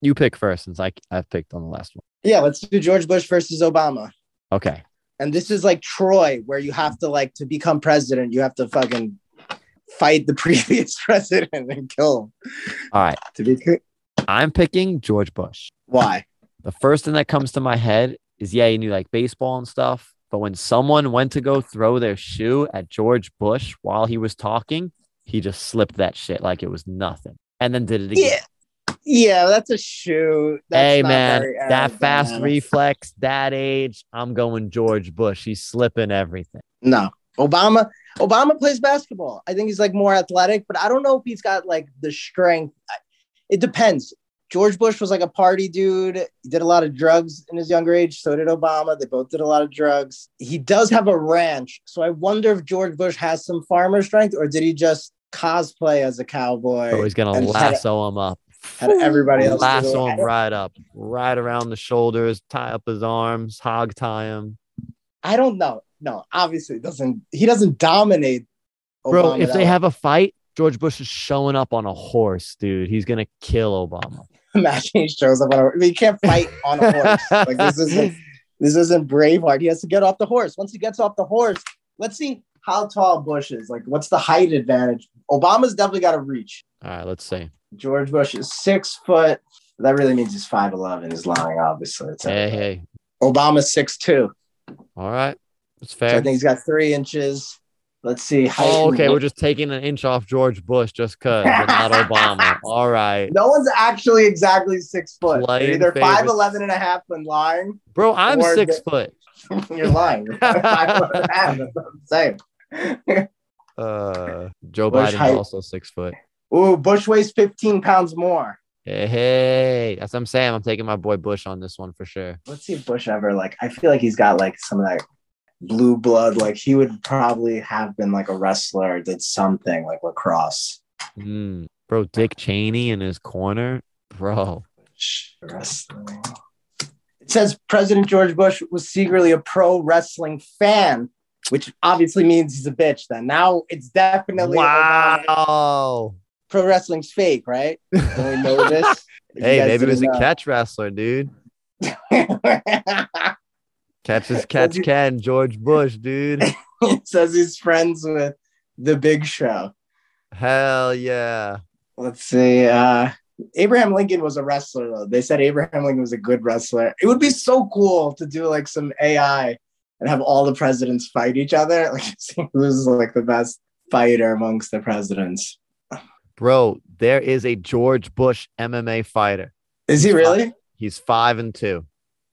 you 0.00 0.14
pick 0.14 0.34
first 0.34 0.64
since 0.64 0.80
I 0.80 0.90
I've 1.12 1.30
picked 1.30 1.54
on 1.54 1.62
the 1.62 1.68
last 1.68 1.94
one. 1.94 2.02
yeah, 2.24 2.40
let's 2.40 2.58
do 2.58 2.80
George 2.80 3.06
Bush 3.06 3.28
versus 3.28 3.62
Obama. 3.62 4.10
Okay. 4.50 4.82
And 5.20 5.32
this 5.32 5.48
is 5.48 5.62
like 5.62 5.80
Troy, 5.80 6.42
where 6.44 6.58
you 6.58 6.72
have 6.72 6.98
to 6.98 7.08
like 7.08 7.34
to 7.34 7.46
become 7.46 7.78
president, 7.78 8.32
you 8.32 8.40
have 8.40 8.56
to 8.56 8.66
fucking 8.66 9.16
fight 10.00 10.26
the 10.26 10.34
previous 10.44 10.96
president 11.04 11.70
and 11.70 11.88
kill 11.88 12.24
him. 12.24 12.50
All 12.92 13.02
right. 13.02 13.18
To 13.36 13.44
be 13.44 13.56
I'm 14.30 14.50
picking 14.50 15.00
George 15.00 15.34
Bush. 15.34 15.70
why? 15.86 16.24
The 16.62 16.72
first 16.72 17.04
thing 17.04 17.14
that 17.14 17.26
comes 17.26 17.52
to 17.52 17.60
my 17.60 17.76
head 17.76 18.16
is 18.38 18.54
yeah, 18.54 18.68
he 18.68 18.78
knew 18.78 18.90
like 18.90 19.10
baseball 19.10 19.58
and 19.58 19.66
stuff. 19.66 20.12
But 20.30 20.38
when 20.38 20.54
someone 20.54 21.10
went 21.10 21.32
to 21.32 21.40
go 21.40 21.60
throw 21.60 21.98
their 21.98 22.16
shoe 22.16 22.68
at 22.72 22.88
George 22.88 23.32
Bush 23.40 23.74
while 23.82 24.06
he 24.06 24.18
was 24.18 24.34
talking, 24.34 24.92
he 25.24 25.40
just 25.40 25.62
slipped 25.62 25.96
that 25.96 26.16
shit 26.16 26.40
like 26.40 26.62
it 26.62 26.70
was 26.70 26.86
nothing. 26.86 27.36
And 27.58 27.74
then 27.74 27.86
did 27.86 28.02
it 28.02 28.12
again. 28.12 28.38
Yeah, 28.88 28.94
yeah, 29.04 29.46
that's 29.46 29.70
a 29.70 29.78
shoe. 29.78 30.60
That's 30.68 30.94
hey 30.94 31.02
man, 31.02 31.42
uh, 31.42 31.68
that 31.68 31.92
fast 31.92 32.40
reflex, 32.40 33.12
that 33.18 33.52
age, 33.52 34.04
I'm 34.12 34.34
going 34.34 34.70
George 34.70 35.12
Bush. 35.14 35.44
He's 35.44 35.62
slipping 35.62 36.10
everything. 36.10 36.62
No. 36.82 37.10
Obama 37.38 37.88
Obama 38.18 38.58
plays 38.58 38.80
basketball. 38.80 39.42
I 39.46 39.54
think 39.54 39.68
he's 39.68 39.78
like 39.78 39.94
more 39.94 40.14
athletic, 40.14 40.64
but 40.66 40.78
I 40.78 40.88
don't 40.88 41.02
know 41.02 41.16
if 41.16 41.22
he's 41.24 41.42
got 41.42 41.66
like 41.66 41.88
the 42.00 42.12
strength. 42.12 42.74
It 43.48 43.60
depends. 43.60 44.14
George 44.50 44.78
Bush 44.78 45.00
was 45.00 45.10
like 45.10 45.20
a 45.20 45.28
party 45.28 45.68
dude. 45.68 46.26
He 46.42 46.48
did 46.48 46.60
a 46.60 46.64
lot 46.64 46.82
of 46.82 46.96
drugs 46.96 47.46
in 47.50 47.56
his 47.56 47.70
younger 47.70 47.94
age. 47.94 48.20
So 48.20 48.34
did 48.34 48.48
Obama. 48.48 48.98
They 48.98 49.06
both 49.06 49.28
did 49.28 49.40
a 49.40 49.46
lot 49.46 49.62
of 49.62 49.70
drugs. 49.70 50.28
He 50.38 50.58
does 50.58 50.90
have 50.90 51.06
a 51.06 51.16
ranch. 51.16 51.80
So 51.84 52.02
I 52.02 52.10
wonder 52.10 52.50
if 52.52 52.64
George 52.64 52.96
Bush 52.96 53.14
has 53.16 53.44
some 53.44 53.62
farmer 53.68 54.02
strength 54.02 54.34
or 54.36 54.48
did 54.48 54.64
he 54.64 54.74
just 54.74 55.12
cosplay 55.32 56.02
as 56.02 56.18
a 56.18 56.24
cowboy? 56.24 56.90
Oh, 56.90 57.04
he's 57.04 57.14
gonna 57.14 57.38
lasso 57.40 58.08
him 58.08 58.18
up. 58.18 58.40
had 58.78 58.90
everybody 58.90 59.46
else 59.46 59.60
lasso 59.60 60.06
him 60.06 60.20
right 60.20 60.52
up, 60.52 60.72
right 60.94 61.38
around 61.38 61.70
the 61.70 61.76
shoulders, 61.76 62.42
tie 62.50 62.70
up 62.70 62.82
his 62.86 63.04
arms, 63.04 63.60
hog 63.60 63.94
tie 63.94 64.26
him. 64.26 64.58
I 65.22 65.36
don't 65.36 65.58
know. 65.58 65.82
no, 66.00 66.24
obviously 66.32 66.80
doesn't. 66.80 67.22
He 67.30 67.46
doesn't 67.46 67.78
dominate. 67.78 68.46
Bro, 69.04 69.34
if 69.34 69.52
they 69.52 69.64
have 69.64 69.84
a 69.84 69.90
fight, 69.90 70.34
George 70.56 70.78
Bush 70.78 71.00
is 71.00 71.06
showing 71.06 71.56
up 71.56 71.72
on 71.72 71.86
a 71.86 71.94
horse, 71.94 72.56
dude. 72.56 72.88
He's 72.88 73.04
gonna 73.04 73.26
kill 73.40 73.88
Obama. 73.88 74.26
imagine 74.54 75.02
he 75.02 75.08
shows 75.08 75.40
up 75.40 75.52
on 75.52 75.60
a. 75.60 75.68
I 75.68 75.74
mean, 75.74 75.90
he 75.90 75.94
can't 75.94 76.18
fight 76.24 76.48
on 76.64 76.80
a 76.80 76.92
horse. 76.92 77.22
like 77.30 77.56
this 77.56 77.78
isn't 77.78 78.16
this 78.58 78.76
isn't 78.76 79.08
Braveheart. 79.08 79.60
He 79.60 79.66
has 79.68 79.80
to 79.80 79.86
get 79.86 80.02
off 80.02 80.18
the 80.18 80.26
horse. 80.26 80.56
Once 80.58 80.72
he 80.72 80.78
gets 80.78 81.00
off 81.00 81.16
the 81.16 81.24
horse, 81.24 81.62
let's 81.98 82.16
see 82.16 82.42
how 82.62 82.86
tall 82.88 83.20
Bush 83.20 83.52
is. 83.52 83.70
Like, 83.70 83.82
what's 83.86 84.08
the 84.08 84.18
height 84.18 84.52
advantage? 84.52 85.08
Obama's 85.30 85.74
definitely 85.74 86.00
got 86.00 86.12
to 86.12 86.20
reach. 86.20 86.64
All 86.84 86.90
right, 86.90 87.06
let's 87.06 87.24
see. 87.24 87.50
George 87.76 88.10
Bush 88.10 88.34
is 88.34 88.52
six 88.52 88.98
foot. 89.06 89.40
That 89.78 89.96
really 89.96 90.14
means 90.14 90.32
he's 90.32 90.46
five 90.46 90.72
eleven. 90.72 91.12
Is 91.12 91.26
lying, 91.26 91.58
obviously. 91.58 92.12
It's 92.12 92.24
Hey, 92.24 92.50
hey. 92.50 92.82
Obama's 93.22 93.72
six 93.72 93.96
two. 93.96 94.32
All 94.96 95.10
right. 95.10 95.36
It's 95.80 95.96
So 95.96 96.06
I 96.06 96.20
think 96.20 96.26
he's 96.26 96.42
got 96.42 96.58
three 96.64 96.92
inches. 96.92 97.58
Let's 98.02 98.22
see. 98.22 98.50
Oh, 98.58 98.90
okay. 98.92 99.10
We're 99.10 99.18
just 99.20 99.36
taking 99.36 99.70
an 99.70 99.82
inch 99.82 100.06
off 100.06 100.24
George 100.26 100.64
Bush 100.64 100.90
just 100.92 101.18
because, 101.18 101.44
not 101.44 101.90
Obama. 102.08 102.58
All 102.64 102.88
right. 102.90 103.30
No 103.32 103.48
one's 103.48 103.68
actually 103.76 104.26
exactly 104.26 104.80
six 104.80 105.18
foot. 105.20 105.44
They're 105.46 105.72
either 105.74 105.92
favorites. 105.92 106.00
five 106.00 106.26
eleven 106.26 106.62
and 106.62 106.70
a 106.70 106.78
half 106.78 107.02
and 107.10 107.26
lying. 107.26 107.78
Bro, 107.92 108.14
I'm 108.14 108.40
six 108.40 108.80
the- 108.80 108.90
foot. 108.90 109.14
You're 109.70 109.88
lying. 109.88 110.24
You're 110.26 110.38
five 110.38 110.98
foot 110.98 111.10
and 111.14 111.24
a 111.30 111.32
half. 111.32 111.58
That's 111.58 111.74
what 111.74 111.84
I'm 111.86 112.00
saying. 112.06 113.28
Uh, 113.78 114.50
Joe 114.70 114.90
Bush 114.90 115.08
Biden's 115.10 115.14
height. 115.14 115.34
also 115.34 115.60
six 115.62 115.90
foot. 115.90 116.12
Ooh, 116.54 116.76
Bush 116.76 117.08
weighs 117.08 117.32
15 117.32 117.80
pounds 117.80 118.14
more. 118.14 118.58
Hey, 118.84 119.06
hey, 119.06 119.96
that's 119.98 120.12
what 120.12 120.18
I'm 120.18 120.26
saying. 120.26 120.52
I'm 120.52 120.62
taking 120.62 120.84
my 120.84 120.96
boy 120.96 121.16
Bush 121.16 121.46
on 121.46 121.60
this 121.60 121.78
one 121.78 121.94
for 121.94 122.04
sure. 122.04 122.38
Let's 122.46 122.64
see 122.66 122.74
if 122.74 122.84
Bush 122.84 123.08
ever 123.08 123.32
like. 123.32 123.56
I 123.62 123.68
feel 123.70 123.90
like 123.90 124.02
he's 124.02 124.16
got 124.16 124.38
like 124.38 124.58
some 124.58 124.80
of 124.80 124.86
that 124.86 125.02
blue 125.60 125.96
blood. 125.96 126.36
Like 126.36 126.56
he 126.56 126.74
would 126.74 127.02
probably 127.02 127.60
have 127.60 127.96
been 127.96 128.12
like 128.12 128.28
a 128.28 128.36
wrestler, 128.36 129.00
did 129.00 129.22
something 129.22 129.84
like 129.84 130.02
lacrosse. 130.02 130.80
Mm. 131.18 131.66
Bro, 131.88 132.04
Dick 132.04 132.36
Cheney 132.36 132.90
in 132.90 133.00
his 133.00 133.18
corner, 133.18 133.82
bro. 134.16 134.64
Wrestling. 135.42 136.18
It 137.20 137.30
says 137.30 137.58
President 137.68 138.06
George 138.06 138.36
Bush 138.36 138.62
was 138.70 138.88
secretly 138.88 139.32
a 139.32 139.38
pro 139.38 139.80
wrestling 139.80 140.40
fan, 140.58 141.10
which 141.48 141.72
obviously 141.82 142.24
means 142.24 142.54
he's 142.54 142.66
a 142.66 142.72
bitch. 142.72 143.06
Then 143.08 143.26
now 143.26 143.62
it's 143.68 143.88
definitely 143.88 144.58
Wow. 144.58 146.14
pro 146.48 146.66
wrestling's 146.66 147.12
fake, 147.12 147.44
right? 147.46 147.80
Don't 147.92 148.36
we 148.36 148.42
know 148.42 148.68
this? 148.68 149.04
Hey, 149.34 149.58
maybe 149.66 149.84
it 149.84 149.88
was 149.88 150.02
a 150.02 150.08
catch 150.18 150.46
wrestler, 150.46 150.90
dude. 150.90 151.30
Catch 154.04 154.30
as 154.30 154.44
catch 154.48 154.80
can, 154.82 155.20
George 155.20 155.58
Bush, 155.58 155.96
dude. 155.96 156.42
it 156.82 157.08
says 157.08 157.34
he's 157.34 157.56
friends 157.56 158.04
with 158.04 158.34
the 158.78 158.96
Big 158.96 159.24
Show. 159.24 159.72
Hell 160.32 160.94
yeah. 160.94 161.58
Let's 161.96 162.22
see. 162.22 162.66
Uh, 162.66 163.10
Abraham 163.56 163.92
Lincoln 163.92 164.22
was 164.22 164.36
a 164.36 164.44
wrestler, 164.44 164.90
though. 164.90 165.06
They 165.06 165.22
said 165.22 165.40
Abraham 165.40 165.84
Lincoln 165.84 166.00
was 166.00 166.12
a 166.12 166.18
good 166.18 166.42
wrestler. 166.44 166.94
It 167.02 167.06
would 167.06 167.18
be 167.18 167.30
so 167.30 167.68
cool 167.72 168.12
to 168.14 168.26
do 168.26 168.46
like 168.46 168.68
some 168.68 168.92
AI 169.00 169.56
and 170.00 170.08
have 170.08 170.20
all 170.20 170.44
the 170.44 170.54
presidents 170.54 171.08
fight 171.08 171.36
each 171.36 171.54
other. 171.54 171.92
Like, 172.36 172.50
who's 172.52 172.86
like 172.86 173.14
the 173.14 173.22
best 173.22 173.60
fighter 173.90 174.32
amongst 174.32 174.70
the 174.70 174.80
presidents. 174.80 175.58
Bro, 176.36 176.80
there 176.98 177.20
is 177.20 177.44
a 177.44 177.56
George 177.56 178.14
Bush 178.14 178.48
MMA 178.58 179.04
fighter. 179.04 179.52
Is 179.88 180.02
he 180.02 180.12
really? 180.12 180.54
He's 180.76 180.98
five 180.98 181.38
and 181.38 181.54
two. 181.54 181.86